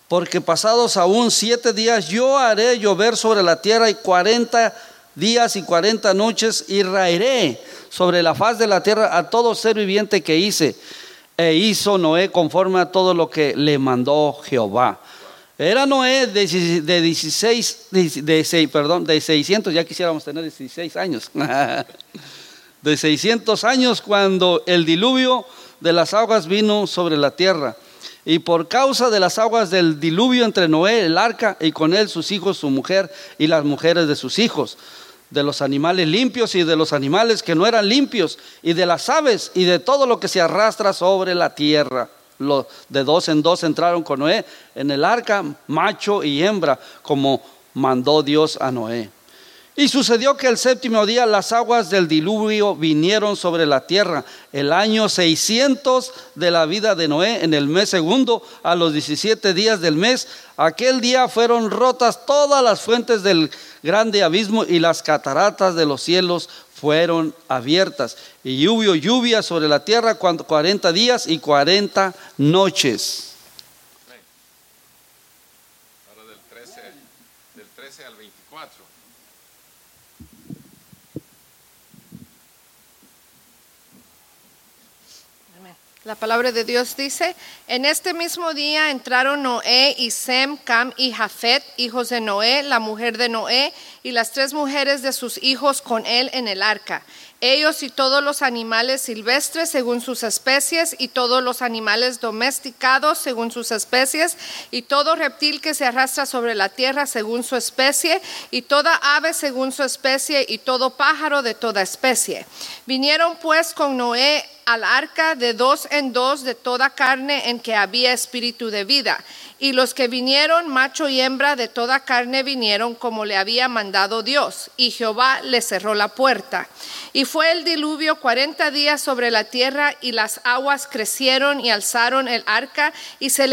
Porque 0.07 0.41
pasados 0.41 0.97
aún 0.97 1.29
siete 1.29 1.73
días 1.73 2.07
yo 2.07 2.37
haré 2.39 2.79
llover 2.79 3.15
sobre 3.17 3.43
la 3.43 3.61
tierra 3.61 3.89
y 3.89 3.93
cuarenta 3.93 4.73
días 5.17 5.55
y 5.55 5.63
cuarenta 5.63 6.13
noches 6.13 6.65
y 6.67 6.83
raeré 6.83 7.59
sobre 7.89 8.21
la 8.21 8.35
faz 8.35 8.59
de 8.59 8.67
la 8.67 8.83
tierra 8.83 9.17
a 9.17 9.29
todo 9.29 9.55
ser 9.55 9.75
viviente 9.75 10.21
que 10.21 10.37
hice 10.37 10.75
e 11.35 11.55
hizo 11.55 11.97
Noé 11.97 12.31
conforme 12.31 12.79
a 12.79 12.91
todo 12.91 13.13
lo 13.13 13.29
que 13.29 13.55
le 13.55 13.79
mandó 13.79 14.39
Jehová. 14.43 14.99
Era 15.57 15.87
Noé 15.87 16.27
de, 16.27 17.01
16, 17.01 17.87
de, 17.89 18.69
perdón, 18.71 19.05
de 19.05 19.19
600, 19.19 19.73
ya 19.73 19.83
quisiéramos 19.83 20.23
tener 20.23 20.43
16 20.43 20.95
años, 20.97 21.31
de 22.83 22.97
600 22.97 23.63
años 23.63 24.01
cuando 24.01 24.63
el 24.67 24.85
diluvio 24.85 25.45
de 25.79 25.93
las 25.93 26.13
aguas 26.13 26.45
vino 26.45 26.85
sobre 26.85 27.17
la 27.17 27.31
tierra. 27.31 27.75
Y 28.23 28.39
por 28.39 28.67
causa 28.67 29.09
de 29.09 29.19
las 29.19 29.39
aguas 29.39 29.71
del 29.71 29.99
diluvio 29.99 30.45
entre 30.45 30.67
Noé, 30.67 31.05
el 31.05 31.17
arca, 31.17 31.57
y 31.59 31.71
con 31.71 31.95
él 31.95 32.07
sus 32.07 32.31
hijos, 32.31 32.57
su 32.57 32.69
mujer 32.69 33.11
y 33.39 33.47
las 33.47 33.63
mujeres 33.63 34.07
de 34.07 34.15
sus 34.15 34.37
hijos 34.37 34.77
de 35.29 35.43
los 35.43 35.61
animales 35.61 36.07
limpios 36.07 36.55
y 36.55 36.63
de 36.63 36.75
los 36.75 36.93
animales 36.93 37.43
que 37.43 37.55
no 37.55 37.65
eran 37.65 37.87
limpios, 37.87 38.37
y 38.61 38.73
de 38.73 38.85
las 38.85 39.09
aves 39.09 39.51
y 39.53 39.65
de 39.65 39.79
todo 39.79 40.05
lo 40.05 40.19
que 40.19 40.27
se 40.27 40.41
arrastra 40.41 40.93
sobre 40.93 41.35
la 41.35 41.53
tierra. 41.53 42.09
Los 42.39 42.67
de 42.89 43.03
dos 43.03 43.27
en 43.29 43.41
dos 43.41 43.63
entraron 43.63 44.03
con 44.03 44.19
Noé 44.19 44.45
en 44.75 44.91
el 44.91 45.03
arca, 45.03 45.43
macho 45.67 46.23
y 46.23 46.43
hembra, 46.43 46.79
como 47.01 47.41
mandó 47.73 48.21
Dios 48.21 48.57
a 48.61 48.71
Noé. 48.71 49.09
Y 49.79 49.89
sucedió 49.89 50.35
que 50.35 50.47
el 50.47 50.57
séptimo 50.57 51.05
día 51.05 51.27
las 51.27 51.51
aguas 51.51 51.91
del 51.91 52.07
diluvio 52.07 52.75
vinieron 52.75 53.35
sobre 53.35 53.67
la 53.67 53.85
tierra. 53.85 54.25
El 54.51 54.73
año 54.73 55.07
600 55.07 56.13
de 56.33 56.49
la 56.49 56.65
vida 56.65 56.95
de 56.95 57.07
Noé, 57.07 57.43
en 57.43 57.53
el 57.53 57.67
mes 57.67 57.89
segundo, 57.89 58.41
a 58.63 58.75
los 58.75 58.91
17 58.91 59.53
días 59.53 59.79
del 59.79 59.95
mes, 59.95 60.29
aquel 60.57 60.99
día 60.99 61.27
fueron 61.27 61.69
rotas 61.69 62.25
todas 62.25 62.63
las 62.63 62.81
fuentes 62.81 63.21
del 63.21 63.51
grande 63.83 64.23
abismo 64.23 64.65
y 64.65 64.79
las 64.79 65.03
cataratas 65.03 65.75
de 65.75 65.85
los 65.85 66.01
cielos 66.01 66.49
fueron 66.73 67.35
abiertas. 67.47 68.17
Y 68.43 68.67
hubo 68.67 68.95
lluvia 68.95 69.43
sobre 69.43 69.67
la 69.67 69.85
tierra 69.85 70.15
40 70.15 70.91
días 70.91 71.27
y 71.27 71.37
40 71.37 72.15
noches. 72.37 73.26
La 86.07 86.15
palabra 86.15 86.53
de 86.53 86.63
Dios 86.63 86.95
dice, 86.95 87.35
en 87.67 87.83
este 87.83 88.13
mismo 88.13 88.53
día 88.53 88.91
entraron 88.91 89.43
Noé 89.43 89.93
y 89.97 90.11
Sem, 90.11 90.55
Cam 90.55 90.93
y 90.95 91.11
Jafet, 91.11 91.61
hijos 91.75 92.07
de 92.07 92.21
Noé, 92.21 92.63
la 92.63 92.79
mujer 92.79 93.17
de 93.17 93.27
Noé, 93.27 93.73
y 94.03 94.11
las 94.11 94.31
tres 94.31 94.53
mujeres 94.53 95.01
de 95.01 95.11
sus 95.11 95.37
hijos 95.43 95.81
con 95.81 96.05
él 96.05 96.29
en 96.31 96.47
el 96.47 96.63
arca. 96.63 97.03
Ellos 97.41 97.83
y 97.83 97.89
todos 97.89 98.23
los 98.23 98.41
animales 98.41 99.01
silvestres 99.01 99.69
según 99.69 99.99
sus 99.99 100.23
especies, 100.23 100.95
y 100.97 101.09
todos 101.09 101.43
los 101.43 101.61
animales 101.61 102.21
domesticados 102.21 103.17
según 103.17 103.51
sus 103.51 103.71
especies, 103.71 104.37
y 104.71 104.83
todo 104.83 105.13
reptil 105.13 105.59
que 105.59 105.73
se 105.73 105.85
arrastra 105.85 106.25
sobre 106.25 106.55
la 106.55 106.69
tierra 106.69 107.05
según 107.05 107.43
su 107.43 107.57
especie, 107.57 108.21
y 108.49 108.61
toda 108.61 108.95
ave 108.95 109.33
según 109.33 109.73
su 109.73 109.83
especie, 109.83 110.45
y 110.47 110.59
todo 110.59 110.91
pájaro 110.91 111.41
de 111.41 111.53
toda 111.53 111.81
especie. 111.81 112.45
Vinieron 112.85 113.35
pues 113.41 113.73
con 113.73 113.97
Noé 113.97 114.45
al 114.67 114.83
arca 114.83 115.35
de 115.35 115.53
dos 115.53 115.87
en 115.91 116.11
dos 116.11 116.43
de 116.43 116.53
toda 116.53 116.89
carne 116.89 117.49
en 117.49 117.61
que 117.61 117.73
había 117.73 118.11
espíritu 118.11 118.69
de 118.69 118.83
vida. 118.83 119.23
Y 119.59 119.71
los 119.71 119.95
que 119.95 120.07
vinieron, 120.07 120.67
macho 120.67 121.09
y 121.09 121.19
hembra 121.19 121.55
de 121.55 121.67
toda 121.67 122.01
carne, 122.01 122.43
vinieron 122.43 122.93
como 122.93 123.25
le 123.25 123.37
había 123.37 123.67
mandado 123.67 124.21
Dios. 124.21 124.69
Y 124.77 124.91
Jehová 124.91 125.41
le 125.41 125.61
cerró 125.61 125.95
la 125.95 126.09
puerta. 126.09 126.67
Y 127.11 127.25
fue 127.25 127.51
el 127.53 127.63
diluvio 127.63 128.19
cuarenta 128.19 128.69
días 128.69 129.01
sobre 129.01 129.31
la 129.31 129.45
tierra, 129.45 129.95
y 129.99 130.11
las 130.11 130.41
aguas 130.43 130.85
crecieron 130.85 131.59
y 131.59 131.71
alzaron 131.71 132.27
el 132.27 132.43
arca, 132.45 132.93
y 133.19 133.31
se, 133.31 133.45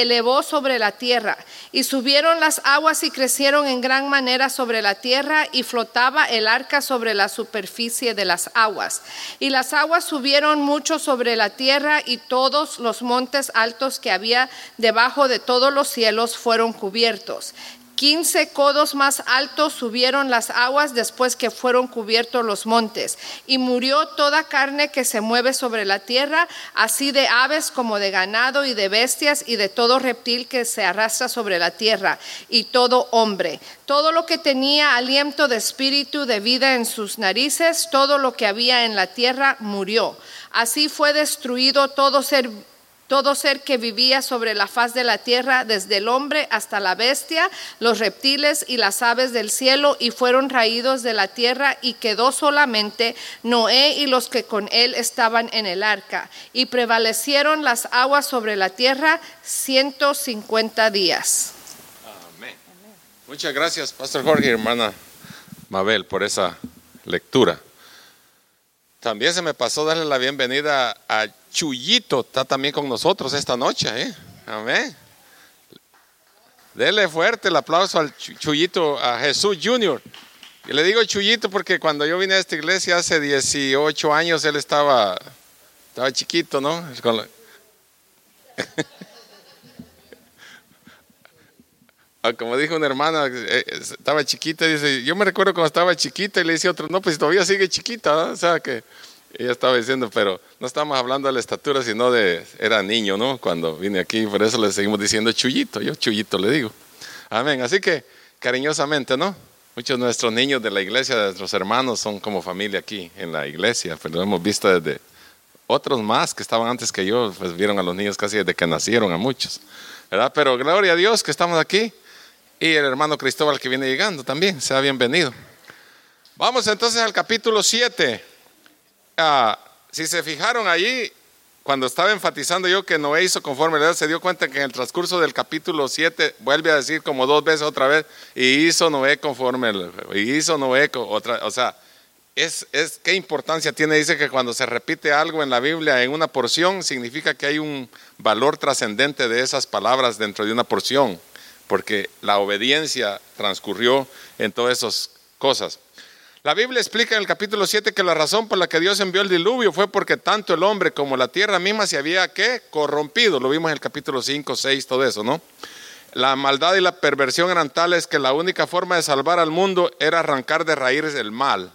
elevó, 0.00 0.42
sobre 0.42 0.78
la 0.78 0.92
tierra. 0.92 1.36
Y 1.70 1.84
subieron 1.84 2.40
las 2.40 2.62
aguas 2.64 3.02
y 3.02 3.10
crecieron 3.10 3.66
en 3.66 3.82
gran 3.82 4.08
manera 4.08 4.48
sobre 4.48 4.80
la 4.80 4.94
tierra, 4.94 5.46
y 5.52 5.64
flotaba 5.64 6.24
el 6.24 6.48
arca 6.48 6.80
sobre 6.80 7.12
la 7.12 7.28
superficie 7.28 8.14
de 8.14 8.24
las 8.24 8.50
aguas. 8.54 9.02
Y 9.38 9.50
las 9.50 9.74
aguas 9.74 9.87
subieron 10.04 10.60
mucho 10.60 10.98
sobre 10.98 11.36
la 11.36 11.50
tierra, 11.50 12.00
y 12.04 12.18
todos 12.18 12.78
los 12.78 13.02
montes 13.02 13.50
altos 13.54 13.98
que 13.98 14.10
había 14.10 14.48
debajo 14.76 15.28
de 15.28 15.38
todos 15.38 15.72
los 15.72 15.88
cielos 15.88 16.36
fueron 16.36 16.72
cubiertos. 16.72 17.54
Quince 17.98 18.50
codos 18.50 18.94
más 18.94 19.24
altos 19.26 19.72
subieron 19.72 20.30
las 20.30 20.50
aguas 20.50 20.94
después 20.94 21.34
que 21.34 21.50
fueron 21.50 21.88
cubiertos 21.88 22.44
los 22.44 22.64
montes, 22.64 23.18
y 23.44 23.58
murió 23.58 24.06
toda 24.10 24.44
carne 24.44 24.92
que 24.92 25.04
se 25.04 25.20
mueve 25.20 25.52
sobre 25.52 25.84
la 25.84 25.98
tierra, 25.98 26.46
así 26.74 27.10
de 27.10 27.26
aves 27.26 27.72
como 27.72 27.98
de 27.98 28.12
ganado 28.12 28.64
y 28.64 28.74
de 28.74 28.88
bestias 28.88 29.42
y 29.48 29.56
de 29.56 29.68
todo 29.68 29.98
reptil 29.98 30.46
que 30.46 30.64
se 30.64 30.84
arrastra 30.84 31.28
sobre 31.28 31.58
la 31.58 31.72
tierra, 31.72 32.20
y 32.48 32.62
todo 32.62 33.08
hombre. 33.10 33.58
Todo 33.84 34.12
lo 34.12 34.26
que 34.26 34.38
tenía 34.38 34.94
aliento 34.94 35.48
de 35.48 35.56
espíritu 35.56 36.24
de 36.24 36.38
vida 36.38 36.76
en 36.76 36.86
sus 36.86 37.18
narices, 37.18 37.88
todo 37.90 38.18
lo 38.18 38.34
que 38.34 38.46
había 38.46 38.84
en 38.84 38.94
la 38.94 39.08
tierra 39.08 39.56
murió. 39.58 40.16
Así 40.52 40.88
fue 40.88 41.12
destruido 41.12 41.88
todo 41.88 42.22
ser 42.22 42.48
todo 43.08 43.34
ser 43.34 43.62
que 43.62 43.78
vivía 43.78 44.22
sobre 44.22 44.54
la 44.54 44.66
faz 44.66 44.94
de 44.94 45.02
la 45.02 45.18
tierra, 45.18 45.64
desde 45.64 45.96
el 45.96 46.08
hombre 46.08 46.46
hasta 46.50 46.78
la 46.78 46.94
bestia, 46.94 47.50
los 47.80 47.98
reptiles 47.98 48.64
y 48.68 48.76
las 48.76 49.02
aves 49.02 49.32
del 49.32 49.50
cielo, 49.50 49.96
y 49.98 50.10
fueron 50.10 50.50
raídos 50.50 51.02
de 51.02 51.14
la 51.14 51.26
tierra, 51.26 51.78
y 51.80 51.94
quedó 51.94 52.30
solamente 52.30 53.16
Noé 53.42 53.94
y 53.94 54.06
los 54.06 54.28
que 54.28 54.44
con 54.44 54.68
él 54.70 54.94
estaban 54.94 55.48
en 55.52 55.66
el 55.66 55.82
arca. 55.82 56.30
Y 56.52 56.66
prevalecieron 56.66 57.64
las 57.64 57.88
aguas 57.90 58.26
sobre 58.26 58.56
la 58.56 58.68
tierra 58.68 59.20
150 59.42 60.90
días. 60.90 61.52
Amén. 62.36 62.54
Muchas 63.26 63.54
gracias, 63.54 63.92
Pastor 63.92 64.22
Jorge 64.22 64.50
hermana 64.50 64.92
Mabel, 65.70 66.04
por 66.04 66.22
esa 66.22 66.58
lectura. 67.06 67.58
También 69.00 69.32
se 69.32 69.42
me 69.42 69.54
pasó 69.54 69.84
darle 69.84 70.04
la 70.04 70.18
bienvenida 70.18 70.96
a 71.08 71.28
Chuyito, 71.52 72.20
está 72.20 72.44
también 72.44 72.74
con 72.74 72.88
nosotros 72.88 73.32
esta 73.32 73.56
noche. 73.56 73.88
¿eh? 73.94 74.14
Amén. 74.46 74.96
Dele 76.74 77.08
fuerte 77.08 77.48
el 77.48 77.56
aplauso 77.56 78.00
al 78.00 78.16
Chuyito, 78.16 78.98
a 78.98 79.20
Jesús 79.20 79.58
Junior. 79.62 80.02
Y 80.66 80.72
le 80.72 80.82
digo 80.82 81.02
Chuyito 81.04 81.48
porque 81.48 81.78
cuando 81.78 82.04
yo 82.06 82.18
vine 82.18 82.34
a 82.34 82.38
esta 82.38 82.56
iglesia 82.56 82.96
hace 82.96 83.20
18 83.20 84.12
años, 84.12 84.44
él 84.44 84.56
estaba, 84.56 85.16
estaba 85.90 86.12
chiquito, 86.12 86.60
¿no? 86.60 86.84
Ah, 88.56 89.08
Como 92.36 92.56
dijo 92.56 92.74
una 92.74 92.86
hermana, 92.86 93.26
eh, 93.30 93.64
estaba 93.80 94.24
chiquita, 94.24 94.66
dice, 94.66 95.04
yo 95.04 95.14
me 95.14 95.24
recuerdo 95.24 95.54
cuando 95.54 95.68
estaba 95.68 95.94
chiquita 95.94 96.40
y 96.40 96.44
le 96.44 96.54
dice 96.54 96.68
otro, 96.68 96.88
no, 96.90 97.00
pues 97.00 97.16
todavía 97.16 97.44
sigue 97.44 97.68
chiquita, 97.68 98.12
¿no? 98.12 98.32
o 98.32 98.36
sea 98.36 98.58
que 98.58 98.82
ella 99.38 99.52
estaba 99.52 99.76
diciendo, 99.76 100.10
pero 100.12 100.40
no 100.58 100.66
estamos 100.66 100.98
hablando 100.98 101.28
de 101.28 101.34
la 101.34 101.40
estatura, 101.40 101.82
sino 101.82 102.10
de, 102.10 102.44
era 102.58 102.82
niño, 102.82 103.16
¿no? 103.16 103.38
Cuando 103.38 103.76
vine 103.76 104.00
aquí, 104.00 104.26
por 104.26 104.42
eso 104.42 104.58
le 104.58 104.72
seguimos 104.72 104.98
diciendo 104.98 105.30
chullito, 105.32 105.80
yo 105.80 105.94
chullito 105.94 106.38
le 106.38 106.50
digo. 106.50 106.72
Amén, 107.30 107.60
así 107.62 107.80
que 107.80 108.04
cariñosamente, 108.40 109.16
¿no? 109.16 109.36
Muchos 109.76 109.96
de 109.96 110.04
nuestros 110.04 110.32
niños 110.32 110.60
de 110.60 110.70
la 110.70 110.80
iglesia, 110.80 111.14
de 111.14 111.24
nuestros 111.24 111.52
hermanos, 111.54 112.00
son 112.00 112.18
como 112.18 112.42
familia 112.42 112.80
aquí 112.80 113.12
en 113.16 113.32
la 113.32 113.46
iglesia, 113.46 113.96
pero 114.02 114.16
lo 114.16 114.22
hemos 114.22 114.42
visto 114.42 114.68
desde 114.68 115.00
otros 115.68 116.02
más 116.02 116.34
que 116.34 116.42
estaban 116.42 116.66
antes 116.66 116.90
que 116.90 117.06
yo, 117.06 117.32
pues 117.38 117.54
vieron 117.54 117.78
a 117.78 117.82
los 117.82 117.94
niños 117.94 118.16
casi 118.16 118.38
desde 118.38 118.54
que 118.54 118.66
nacieron, 118.66 119.12
a 119.12 119.18
muchos, 119.18 119.60
¿verdad? 120.10 120.32
Pero 120.34 120.56
gloria 120.56 120.94
a 120.94 120.96
Dios 120.96 121.22
que 121.22 121.30
estamos 121.30 121.60
aquí 121.60 121.92
y 122.60 122.74
el 122.74 122.84
hermano 122.84 123.16
Cristóbal 123.16 123.60
que 123.60 123.68
viene 123.68 123.86
llegando 123.86 124.24
también, 124.24 124.60
sea 124.60 124.80
bienvenido. 124.80 125.32
Vamos 126.36 126.66
entonces 126.66 127.00
al 127.00 127.12
capítulo 127.12 127.62
7. 127.62 128.24
Ah, 129.16 129.58
si 129.90 130.06
se 130.06 130.22
fijaron 130.22 130.66
allí, 130.66 131.12
cuando 131.62 131.86
estaba 131.86 132.12
enfatizando 132.12 132.66
yo 132.66 132.84
que 132.84 132.98
Noé 132.98 133.24
hizo 133.24 133.42
conforme 133.42 133.78
la 133.78 133.92
se 133.94 134.06
dio 134.06 134.20
cuenta 134.20 134.48
que 134.48 134.58
en 134.58 134.64
el 134.64 134.72
transcurso 134.72 135.20
del 135.20 135.34
capítulo 135.34 135.86
7 135.86 136.36
vuelve 136.40 136.70
a 136.70 136.76
decir 136.76 137.02
como 137.02 137.26
dos 137.26 137.44
veces 137.44 137.62
otra 137.62 137.86
vez, 137.86 138.06
y 138.34 138.66
hizo 138.66 138.90
Noé 138.90 139.18
conforme, 139.18 139.72
y 140.14 140.32
hizo 140.32 140.56
Noé 140.58 140.90
otra, 140.94 141.40
o 141.44 141.50
sea, 141.50 141.76
es, 142.34 142.66
es 142.72 143.00
qué 143.02 143.14
importancia 143.14 143.72
tiene, 143.72 143.96
dice 143.96 144.16
que 144.16 144.30
cuando 144.30 144.54
se 144.54 144.64
repite 144.64 145.12
algo 145.12 145.42
en 145.42 145.50
la 145.50 145.60
Biblia 145.60 146.02
en 146.02 146.12
una 146.12 146.28
porción, 146.28 146.82
significa 146.82 147.34
que 147.34 147.46
hay 147.46 147.58
un 147.58 147.90
valor 148.16 148.56
trascendente 148.56 149.28
de 149.28 149.42
esas 149.42 149.66
palabras 149.66 150.18
dentro 150.18 150.46
de 150.46 150.52
una 150.52 150.64
porción, 150.64 151.20
porque 151.68 152.10
la 152.22 152.38
obediencia 152.38 153.20
transcurrió 153.36 154.08
en 154.38 154.50
todas 154.50 154.78
esas 154.78 155.10
cosas. 155.38 155.78
La 156.42 156.54
Biblia 156.54 156.80
explica 156.80 157.14
en 157.14 157.20
el 157.20 157.26
capítulo 157.26 157.66
7 157.66 157.92
que 157.92 158.02
la 158.02 158.14
razón 158.14 158.48
por 158.48 158.58
la 158.58 158.68
que 158.68 158.80
Dios 158.80 158.98
envió 159.00 159.20
el 159.20 159.28
diluvio 159.28 159.72
fue 159.72 159.86
porque 159.88 160.16
tanto 160.16 160.54
el 160.54 160.62
hombre 160.62 160.92
como 160.92 161.16
la 161.16 161.28
tierra 161.28 161.58
misma 161.58 161.86
se 161.86 161.98
había 161.98 162.32
¿qué? 162.32 162.62
corrompido. 162.70 163.38
Lo 163.38 163.50
vimos 163.50 163.68
en 163.68 163.74
el 163.74 163.80
capítulo 163.80 164.22
5, 164.22 164.56
6, 164.56 164.86
todo 164.86 165.04
eso, 165.04 165.22
¿no? 165.22 165.40
La 166.14 166.36
maldad 166.36 166.74
y 166.74 166.80
la 166.80 167.00
perversión 167.00 167.50
eran 167.50 167.70
tales 167.70 168.06
que 168.06 168.18
la 168.18 168.32
única 168.32 168.66
forma 168.66 168.96
de 168.96 169.02
salvar 169.02 169.38
al 169.38 169.50
mundo 169.50 169.90
era 170.00 170.20
arrancar 170.20 170.64
de 170.64 170.74
raíces 170.74 171.16
el 171.16 171.32
mal. 171.32 171.70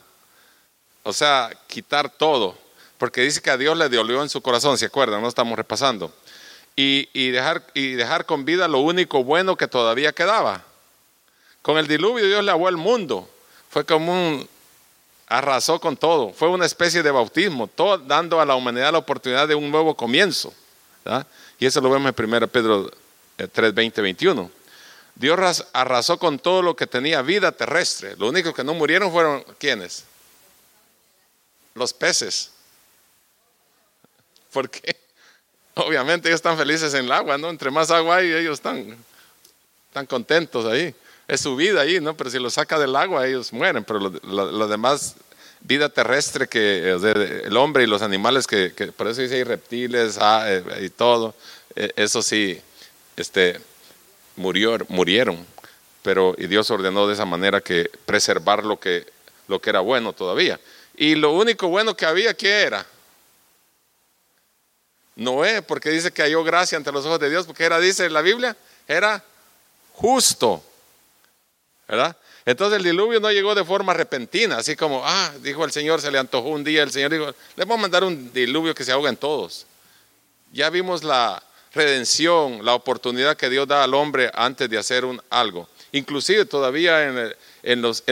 O 1.04 1.14
sea, 1.14 1.52
quitar 1.68 2.10
todo. 2.10 2.58
Porque 2.98 3.22
dice 3.22 3.42
que 3.42 3.52
a 3.52 3.58
Dios 3.58 3.78
le 3.78 3.90
dolió 3.90 4.24
en 4.24 4.30
su 4.30 4.42
corazón, 4.42 4.78
¿se 4.78 4.86
acuerdan? 4.86 5.22
No 5.22 5.28
estamos 5.28 5.58
repasando. 5.58 6.12
Y, 6.76 7.30
dejar, 7.30 7.64
y 7.76 7.92
dejar 7.94 8.26
con 8.26 8.46
vida 8.46 8.68
lo 8.68 8.80
único 8.80 9.24
bueno 9.24 9.56
que 9.56 9.68
todavía 9.68 10.12
quedaba. 10.12 10.64
Con 11.62 11.78
el 11.78 11.88
diluvio 11.88 12.26
Dios 12.26 12.44
le 12.44 12.50
aguó 12.52 12.68
el 12.68 12.78
mundo. 12.78 13.30
Fue 13.70 13.86
como 13.86 14.12
un, 14.12 14.50
arrasó 15.28 15.80
con 15.80 15.98
todo. 15.98 16.34
Fue 16.34 16.48
una 16.50 16.66
especie 16.66 17.04
de 17.04 17.12
bautismo, 17.12 17.68
todo, 17.68 18.00
dando 18.00 18.42
a 18.42 18.46
la 18.46 18.56
humanidad 18.56 18.92
la 18.92 18.98
oportunidad 18.98 19.48
de 19.48 19.56
un 19.56 19.70
nuevo 19.70 19.96
comienzo. 19.96 20.54
Y 21.60 21.66
eso 21.66 21.80
lo 21.80 21.90
vemos 21.92 22.12
en 22.18 22.26
1 22.34 22.48
Pedro 22.48 22.92
eh, 23.38 23.48
3, 23.48 23.74
20, 23.74 24.02
21. 24.02 24.52
Dios 25.16 25.38
ras- 25.38 25.68
arrasó 25.74 26.18
con 26.18 26.40
todo 26.40 26.64
lo 26.64 26.76
que 26.76 26.88
tenía 26.88 27.22
vida 27.22 27.52
terrestre. 27.52 28.16
Lo 28.18 28.30
único 28.30 28.52
que 28.54 28.64
no 28.64 28.74
murieron 28.74 29.12
fueron 29.12 29.44
¿quiénes? 29.60 30.06
Los 31.76 31.94
peces. 31.94 32.52
¿Por 34.52 34.70
qué? 34.70 35.03
Obviamente 35.76 36.30
ellos 36.30 36.38
están 36.38 36.58
felices 36.58 36.94
en 36.94 37.06
el 37.06 37.12
agua, 37.12 37.38
¿no? 37.38 37.50
Entre 37.50 37.72
más 37.72 37.90
agua 37.90 38.18
hay, 38.18 38.32
ellos 38.32 38.56
están, 38.56 38.96
están 39.88 40.06
contentos 40.06 40.66
ahí. 40.66 40.94
Es 41.28 41.42
su 41.42 41.56
vida 41.56 41.82
ahí, 41.82 42.00
¿no? 42.00 42.16
Pero 42.16 42.30
si 42.30 42.38
lo 42.38 42.50
saca 42.50 42.78
del 42.78 42.96
agua, 42.96 43.28
ellos 43.28 43.52
mueren. 43.54 43.84
Pero 43.84 44.00
lo 44.00 44.68
demás, 44.68 45.16
vida 45.62 45.90
terrestre, 45.90 46.48
que 46.48 46.90
el 46.90 47.58
hombre 47.58 47.84
y 47.84 47.88
los 47.88 48.02
animales, 48.02 48.46
que, 48.46 48.74
que 48.74 48.88
por 48.88 49.08
eso 49.08 49.22
dice 49.22 49.36
hay 49.36 49.44
reptiles 49.44 50.20
y 50.82 50.90
todo, 50.90 51.34
eh, 51.76 51.92
eso 51.96 52.22
sí, 52.22 52.62
este, 53.16 53.60
murió, 54.36 54.78
murieron. 54.90 55.46
Pero 56.02 56.36
y 56.38 56.48
Dios 56.48 56.70
ordenó 56.70 57.08
de 57.08 57.14
esa 57.14 57.26
manera 57.26 57.62
que 57.62 57.90
preservar 58.06 58.66
lo 58.66 58.80
que, 58.80 59.08
lo 59.48 59.60
que 59.60 59.70
era 59.70 59.80
bueno 59.80 60.14
todavía. 60.14 60.60
Y 60.96 61.16
lo 61.16 61.32
único 61.32 61.70
bueno 61.70 61.96
que 61.96 62.06
había, 62.06 62.34
¿qué 62.34 62.62
era? 62.62 62.86
Noé, 65.16 65.62
porque 65.62 65.90
dice 65.90 66.12
que 66.12 66.24
halló 66.24 66.44
gracia 66.44 66.78
ante 66.78 66.92
los 66.92 67.06
ojos 67.06 67.20
de 67.20 67.30
Dios, 67.30 67.46
porque 67.46 67.64
era, 67.64 67.80
dice 67.80 68.10
la 68.10 68.22
Biblia, 68.22 68.56
era 68.88 69.24
justo. 69.94 70.64
¿Verdad? 71.88 72.16
Entonces 72.46 72.78
el 72.78 72.84
diluvio 72.84 73.20
no 73.20 73.32
llegó 73.32 73.56
de 73.56 73.64
forma 73.64 73.94
repentina, 73.94 74.58
así 74.58 74.76
como, 74.76 75.02
ah, 75.06 75.32
dijo 75.42 75.64
el 75.64 75.72
Señor, 75.72 76.02
se 76.02 76.12
le 76.12 76.18
antojó 76.18 76.50
un 76.50 76.64
día, 76.64 76.84
el 76.84 76.92
Señor 76.92 77.12
dijo, 77.12 77.26
le 77.28 77.66
vamos 77.66 77.78
a 77.78 77.82
mandar 77.82 78.04
un 78.04 78.34
diluvio 78.34 78.76
que 78.76 78.84
se 78.84 78.92
ahoga 78.92 79.10
en 79.10 79.18
todos. 79.18 79.66
Ya 80.52 80.70
vimos 80.70 81.04
la 81.04 81.42
redención, 81.74 82.66
la 82.66 82.74
oportunidad 82.74 83.38
que 83.38 83.50
Dios 83.50 83.68
da 83.68 83.84
al 83.84 83.94
hombre 83.94 84.30
antes 84.34 84.70
de 84.70 84.78
hacer 84.78 85.06
un, 85.06 85.22
algo. 85.30 85.70
Inclusive 85.92 86.46
todavía 86.46 87.04
en 87.64 87.82
los 87.82 88.04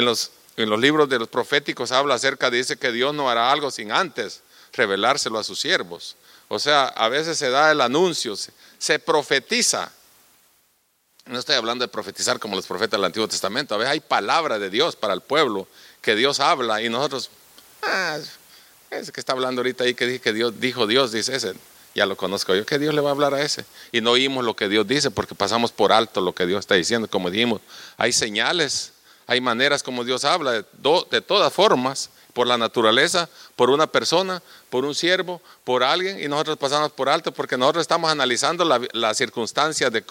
libros 0.79 1.09
de 1.09 1.19
los 1.19 1.27
proféticos 1.27 1.91
habla 1.91 2.15
acerca, 2.15 2.49
dice 2.49 2.77
que 2.77 2.91
Dios 2.91 3.13
no 3.13 3.29
hará 3.29 3.51
algo 3.51 3.69
sin 3.69 3.91
antes 3.91 4.41
revelárselo 4.73 5.39
a 5.39 5.43
sus 5.43 5.59
siervos. 5.59 6.15
O 6.53 6.59
sea, 6.59 6.87
a 6.87 7.07
veces 7.07 7.37
se 7.37 7.49
da 7.49 7.71
el 7.71 7.79
anuncio, 7.79 8.35
se, 8.77 8.99
profetiza. 8.99 9.89
No 11.25 11.39
estoy 11.39 11.55
hablando 11.55 11.85
de 11.85 11.87
profetizar 11.87 12.39
como 12.39 12.57
los 12.57 12.67
profetas 12.67 12.97
del 12.97 13.05
Antiguo 13.05 13.25
Testamento. 13.25 13.73
A 13.73 13.77
veces 13.77 13.93
hay 13.93 14.01
palabra 14.01 14.59
de 14.59 14.69
Dios 14.69 14.97
para 14.97 15.13
el 15.13 15.21
pueblo 15.21 15.65
que 16.01 16.13
Dios 16.13 16.41
habla 16.41 16.81
y 16.81 16.89
nosotros, 16.89 17.29
ah, 17.83 18.19
ese 18.89 19.13
que 19.13 19.21
está 19.21 19.31
hablando 19.31 19.61
ahorita 19.61 19.85
ahí 19.85 19.93
que 19.93 20.05
dije 20.05 20.19
que 20.19 20.33
Dios 20.33 20.59
dijo 20.59 20.87
Dios, 20.87 21.13
dice 21.13 21.33
ese, 21.37 21.53
ya 21.95 22.05
lo 22.05 22.17
conozco 22.17 22.53
yo, 22.53 22.65
que 22.65 22.79
Dios 22.79 22.93
le 22.93 22.99
va 22.99 23.11
a 23.11 23.13
hablar 23.13 23.33
a 23.33 23.41
ese. 23.41 23.63
Y 23.93 24.01
no 24.01 24.11
oímos 24.11 24.43
lo 24.43 24.53
que 24.53 24.67
Dios 24.67 24.85
dice 24.85 25.09
porque 25.09 25.35
pasamos 25.35 25.71
por 25.71 25.93
alto 25.93 26.19
lo 26.19 26.35
que 26.35 26.45
Dios 26.45 26.59
está 26.59 26.75
diciendo. 26.75 27.07
Como 27.07 27.29
dijimos, 27.29 27.61
hay 27.95 28.11
señales, 28.11 28.91
hay 29.25 29.39
maneras 29.39 29.83
como 29.83 30.03
Dios 30.03 30.25
habla, 30.25 30.51
de 30.51 31.21
todas 31.21 31.53
formas, 31.53 32.09
por 32.33 32.47
la 32.47 32.57
naturaleza, 32.57 33.29
por 33.55 33.69
una 33.69 33.87
persona, 33.87 34.41
por 34.69 34.85
un 34.85 34.95
siervo, 34.95 35.41
por 35.63 35.83
alguien, 35.83 36.21
y 36.23 36.27
nosotros 36.27 36.57
pasamos 36.57 36.91
por 36.91 37.09
alto 37.09 37.31
porque 37.31 37.57
nosotros 37.57 37.81
estamos 37.81 38.11
analizando 38.11 38.63
la, 38.65 38.81
la 38.93 39.13
circunstancia 39.13 39.89
de 39.89 40.03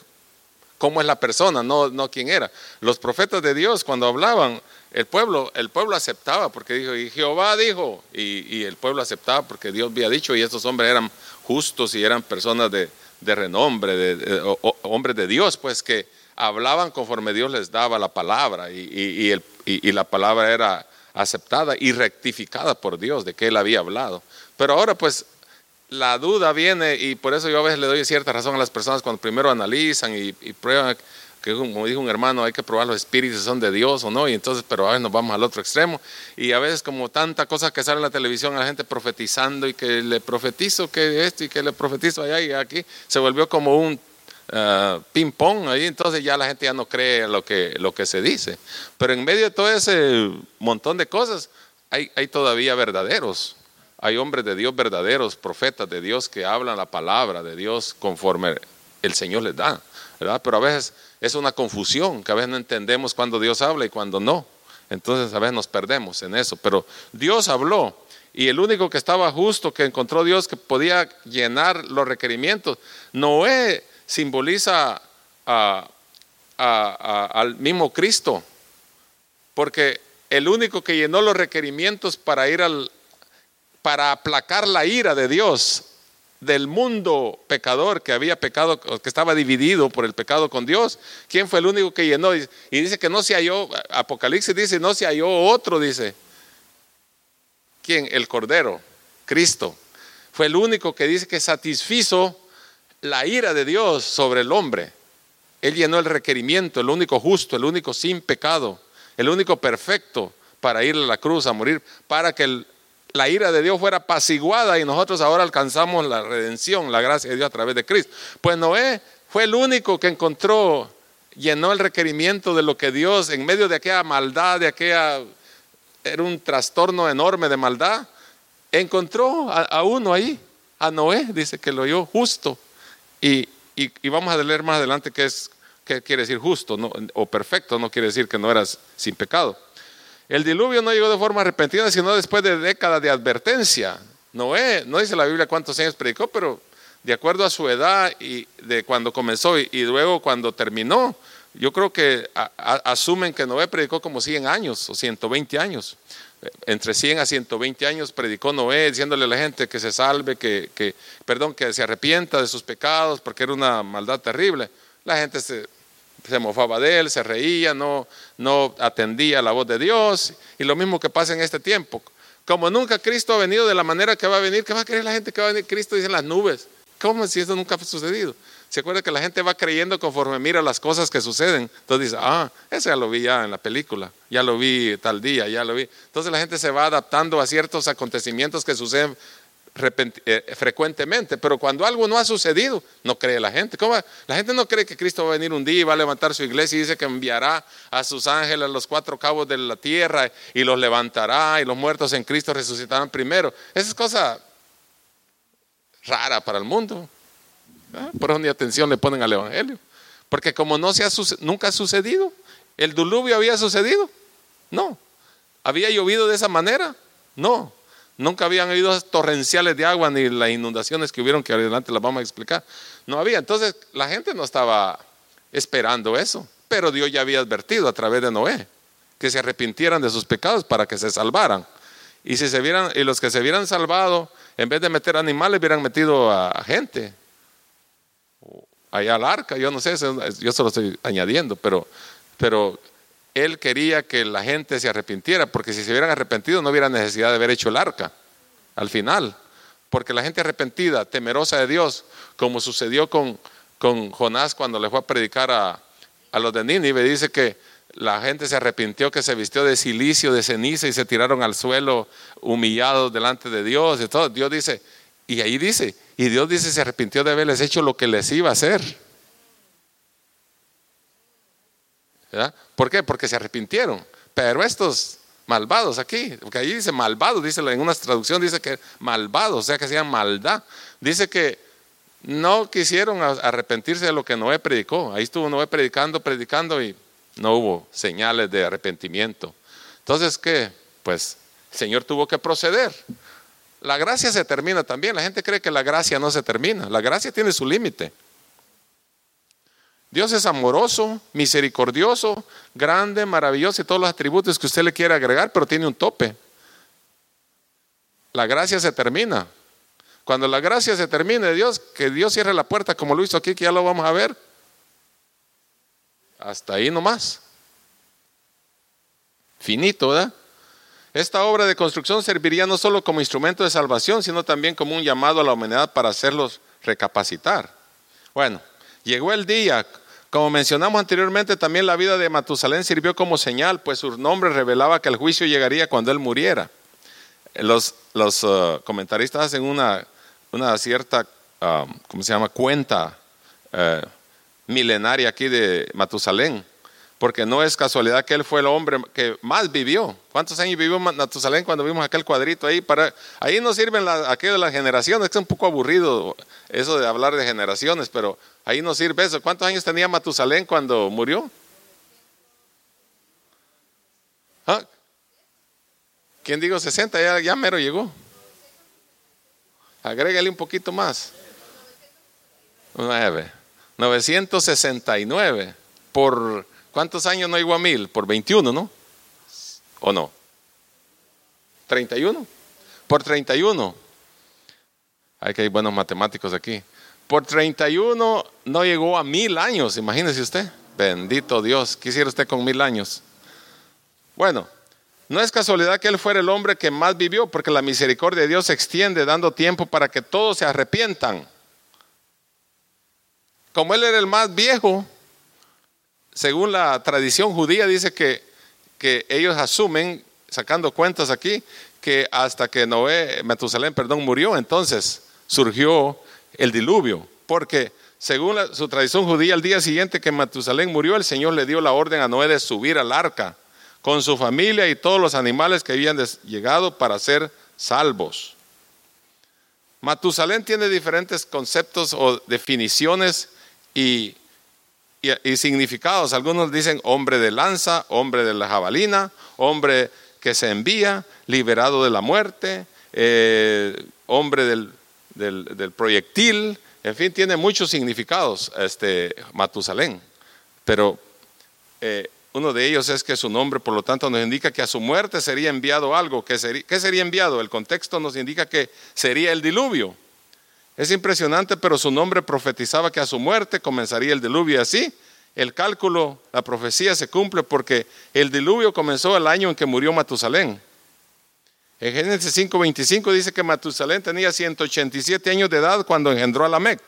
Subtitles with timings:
[0.79, 2.51] cómo es la persona, no, no quién era.
[2.81, 4.61] Los profetas de Dios cuando hablaban,
[4.93, 9.73] el pueblo, el pueblo aceptaba porque dijo, y Jehová dijo, y, el pueblo aceptaba porque
[9.73, 11.11] Dios había dicho, y estos hombres eran
[11.45, 12.89] justos y eran personas de,
[13.21, 18.79] renombre, de, hombres de Dios, pues que hablaban conforme Dios les daba la palabra, y,
[18.81, 24.23] y- y la palabra era aceptada y rectificada por Dios de que Él había hablado.
[24.57, 25.27] Pero ahora pues
[25.91, 28.71] la duda viene y por eso yo a veces le doy cierta razón a las
[28.71, 30.97] personas cuando primero analizan y, prueban,
[31.43, 34.29] que como dijo un hermano, hay que probar los espíritus son de Dios o no,
[34.29, 36.01] y entonces, pero a veces nos vamos al otro extremo.
[36.37, 39.67] Y a veces como tanta cosa que sale en la televisión, a la gente profetizando
[39.67, 43.49] y que le profetizo que esto y que le profetizo allá y aquí, se volvió
[43.49, 43.99] como un
[44.53, 48.07] ah, ping pong ahí, entonces ya la gente ya no cree lo que, lo que
[48.07, 48.59] se dice.
[48.99, 51.51] Pero en medio de todo ese montón de cosas,
[51.91, 53.57] hay, hay todavía verdaderos.
[53.99, 58.55] Hay hombres de Dios verdaderos, profetas de Dios que hablan la palabra de Dios conforme
[59.03, 59.81] el Señor les da,
[60.19, 60.41] ¿verdad?
[60.43, 63.91] Pero a veces es una confusión, que a veces no entendemos cuando Dios habla y
[63.91, 64.47] cuando no.
[64.89, 66.57] Entonces a veces nos perdemos en eso.
[66.57, 67.95] Pero Dios habló
[68.33, 72.79] y el único que estaba justo, que encontró Dios que podía llenar los requerimientos,
[73.13, 75.01] Noé simboliza
[76.57, 78.43] al mismo Cristo,
[79.55, 82.91] porque el único que llenó los requerimientos para ir al,
[83.83, 85.85] para aplacar la ira de Dios
[86.41, 90.99] del mundo pecador que había pecado, que estaba dividido por el pecado con Dios.
[91.29, 92.35] ¿Quién fue el único que llenó?
[92.35, 96.15] Y dice que no se halló, Apocalipsis dice, no se halló otro, dice.
[97.83, 98.09] ¿Quién?
[98.11, 98.81] El Cordero,
[99.25, 99.77] Cristo.
[100.33, 102.40] Fue el único que dice que satisfizo
[103.03, 104.93] la ira de Dios sobre el hombre.
[105.63, 108.81] Él llenó el requerimiento, el único justo, el único sin pecado,
[109.17, 112.65] el único perfecto para ir a la cruz a morir, para que
[113.13, 117.37] la ira de Dios fuera apaciguada y nosotros ahora alcanzamos la redención, la gracia de
[117.37, 118.15] Dios a través de Cristo.
[118.41, 120.91] Pues Noé fue el único que encontró,
[121.35, 125.21] llenó el requerimiento de lo que Dios, en medio de aquella maldad, de aquella,
[126.05, 128.07] era un trastorno enorme de maldad,
[128.71, 130.39] encontró a, uno ahí,
[130.79, 132.59] a Noé, dice que lo oyó justo.
[133.21, 135.51] Y, y, vamos a leer más adelante qué es,
[135.85, 136.77] qué quiere decir justo
[137.15, 139.59] o perfecto, no quiere decir que no eras sin pecado.
[140.29, 143.99] El diluvio no llegó de forma repentina, sino después de décadas de advertencia.
[144.33, 146.61] Noé, no dice la Biblia cuántos años predicó, pero
[147.03, 151.17] de acuerdo a su edad y de cuando comenzó y, luego cuando terminó,
[151.55, 152.31] yo creo que
[152.85, 155.97] asumen que Noé predicó como 100 años o 120 años.
[156.65, 160.71] Entre 100 a 120 años predicó Noé diciéndole a la gente que se salve, que,
[160.75, 160.95] que,
[161.27, 164.71] perdón, que se arrepienta de sus pecados porque era una maldad terrible.
[165.05, 165.67] La gente se,
[166.27, 170.33] se mofaba de él, se reía, no, no atendía la voz de Dios.
[170.59, 172.03] Y lo mismo que pasa en este tiempo.
[172.47, 174.85] Como nunca Cristo ha venido de la manera que va a venir, ¿qué va a
[174.85, 175.67] creer la gente que va a venir?
[175.67, 176.69] Cristo dice en las nubes.
[176.99, 178.35] ¿Cómo si eso nunca ha sucedido?
[178.71, 181.63] Se acuerda que la gente va creyendo conforme mira las cosas que suceden.
[181.81, 185.21] Entonces dice, ah, eso ya lo vi ya en la película, ya lo vi tal
[185.21, 185.89] día, ya lo vi.
[186.07, 189.17] Entonces la gente se va adaptando a ciertos acontecimientos que suceden
[190.25, 193.77] eh, frecuentemente, pero cuando algo no ha sucedido, no cree la gente.
[193.77, 193.97] ¿Cómo?
[194.29, 196.33] La gente no cree que Cristo va a venir un día y va a levantar
[196.33, 199.75] su iglesia y dice que enviará a sus ángeles a los cuatro cabos de la
[199.75, 203.53] tierra y los levantará y los muertos en Cristo resucitarán primero.
[203.75, 204.39] Esa es cosa
[206.05, 207.09] rara para el mundo.
[208.19, 209.79] Por eso ni atención le ponen al Evangelio.
[210.29, 211.09] Porque como no se ha,
[211.41, 212.33] nunca ha sucedido,
[212.77, 214.09] el diluvio había sucedido.
[214.71, 214.97] No.
[215.65, 216.95] ¿Había llovido de esa manera?
[217.37, 217.73] No.
[218.17, 222.21] Nunca habían habido torrenciales de agua ni las inundaciones que hubieron, que adelante las vamos
[222.21, 222.65] a explicar.
[223.07, 223.39] No había.
[223.39, 224.99] Entonces la gente no estaba
[225.53, 226.47] esperando eso.
[226.69, 228.69] Pero Dios ya había advertido a través de Noé
[229.19, 231.67] que se arrepintieran de sus pecados para que se salvaran.
[232.25, 235.59] Y si se vieran, y los que se hubieran salvado, en vez de meter animales,
[235.59, 237.13] hubieran metido a gente.
[238.91, 239.95] Allá al arca, yo no sé,
[240.41, 241.87] yo se lo estoy añadiendo, pero,
[242.37, 242.79] pero
[243.35, 247.31] él quería que la gente se arrepintiera, porque si se hubieran arrepentido no hubiera necesidad
[247.31, 248.13] de haber hecho el arca
[248.75, 249.37] al final.
[249.89, 252.05] Porque la gente arrepentida, temerosa de Dios,
[252.37, 253.39] como sucedió con,
[253.79, 255.81] con Jonás cuando le fue a predicar a,
[256.33, 257.57] a los de Nínive, dice que
[257.95, 261.55] la gente se arrepintió, que se vistió de silicio, de ceniza y se tiraron al
[261.55, 262.09] suelo
[262.41, 264.29] humillados delante de Dios y todo.
[264.29, 264.81] Dios dice,
[265.31, 268.49] y ahí dice, y Dios dice, se arrepintió de haberles hecho lo que les iba
[268.49, 268.83] a hacer.
[272.75, 273.05] ¿Por qué?
[273.05, 274.05] Porque se arrepintieron.
[274.35, 279.59] Pero estos malvados aquí, porque ahí dice malvados, dice en una traducción dice que malvados,
[279.61, 280.65] o sea que hacían maldad.
[280.99, 281.61] Dice que
[282.25, 285.13] no quisieron arrepentirse de lo que Noé predicó.
[285.13, 286.97] Ahí estuvo Noé predicando, predicando y
[287.37, 289.55] no hubo señales de arrepentimiento.
[290.01, 290.73] Entonces, ¿qué?
[291.05, 291.37] Pues
[291.71, 292.93] el Señor tuvo que proceder.
[293.81, 295.17] La gracia se termina también.
[295.17, 296.89] La gente cree que la gracia no se termina.
[296.89, 298.13] La gracia tiene su límite.
[300.11, 305.53] Dios es amoroso, misericordioso, grande, maravilloso y todos los atributos que usted le quiere agregar,
[305.53, 306.37] pero tiene un tope.
[308.33, 309.47] La gracia se termina.
[310.25, 313.55] Cuando la gracia se termine, Dios, que Dios cierre la puerta como lo hizo aquí,
[313.55, 314.37] que ya lo vamos a ver.
[316.39, 317.41] Hasta ahí nomás.
[319.61, 320.35] Finito, ¿verdad?
[321.13, 325.03] Esta obra de construcción serviría no solo como instrumento de salvación, sino también como un
[325.03, 327.75] llamado a la humanidad para hacerlos recapacitar.
[328.33, 328.61] Bueno,
[329.05, 329.85] llegó el día
[330.31, 335.03] como mencionamos anteriormente, también la vida de Matusalén sirvió como señal, pues su nombre revelaba
[335.03, 336.71] que el juicio llegaría cuando él muriera.
[337.55, 340.07] Los, los uh, comentaristas hacen una,
[340.53, 341.27] una cierta,
[341.61, 343.19] um, ¿cómo se llama?, cuenta
[343.73, 344.07] uh,
[344.69, 346.65] milenaria aquí de Matusalén,
[347.21, 350.17] porque no es casualidad que él fue el hombre que más vivió.
[350.33, 352.83] ¿Cuántos años vivió Matusalén cuando vimos aquel cuadrito ahí?
[353.41, 356.35] Ahí no sirven la, de las generaciones, es un poco aburrido
[356.71, 359.43] eso de hablar de generaciones, pero ahí no sirve eso.
[359.43, 361.51] ¿Cuántos años tenía Matusalén cuando murió?
[364.67, 364.83] ¿Ah?
[366.43, 367.21] ¿Quién digo 60?
[367.21, 368.11] Ya, ya mero llegó.
[370.03, 371.33] Agrégale un poquito más.
[372.95, 373.53] 9.
[373.99, 375.75] 969
[376.13, 378.09] por ¿Cuántos años no llegó a mil?
[378.09, 378.91] Por 21, ¿no?
[380.01, 380.31] ¿O no?
[381.89, 382.47] ¿31?
[383.07, 383.95] Por 31.
[385.41, 386.83] Hay que hay buenos matemáticos aquí.
[387.27, 390.71] Por 31 no llegó a mil años, imagínese usted.
[390.97, 393.23] Bendito Dios, quisiera usted con mil años.
[394.37, 394.67] Bueno,
[395.29, 398.49] no es casualidad que él fuera el hombre que más vivió, porque la misericordia de
[398.49, 401.47] Dios se extiende dando tiempo para que todos se arrepientan.
[403.73, 405.07] Como él era el más viejo,
[406.41, 408.43] según la tradición judía, dice que,
[408.97, 411.63] que ellos asumen, sacando cuentas aquí,
[412.01, 416.19] que hasta que Noé, Metusalén, perdón, murió, entonces surgió
[416.55, 421.53] el diluvio, porque según su tradición judía, al día siguiente que Matusalén murió, el Señor
[421.53, 423.55] le dio la orden a Noé de subir al arca
[424.01, 428.55] con su familia y todos los animales que habían llegado para ser salvos.
[430.01, 433.51] Matusalén tiene diferentes conceptos o definiciones
[433.93, 434.37] y,
[435.57, 436.33] significados.
[436.33, 442.11] Algunos dicen hombre de lanza, hombre de la jabalina, hombre que se envía, liberado de
[442.11, 444.93] la muerte, eh, hombre del,
[445.35, 450.21] del proyectil, en fin, tiene muchos significados este Matusalén,
[450.85, 451.19] pero
[452.01, 454.87] eh, uno de ellos es que su nombre, por lo tanto, nos indica que a
[454.87, 456.45] su muerte sería enviado algo.
[456.45, 457.61] ¿Qué sería, ¿Qué sería enviado?
[457.61, 460.15] El contexto nos indica que sería el diluvio.
[460.97, 464.77] Es impresionante, pero su nombre profetizaba que a su muerte comenzaría el diluvio.
[464.77, 465.15] Y así,
[465.55, 470.13] el cálculo, la profecía se cumple porque el diluvio comenzó el año en que murió
[470.13, 470.81] Matusalén.
[472.01, 477.01] En Génesis 5:25 dice que Matusalén tenía 187 años de edad cuando engendró a Lamec.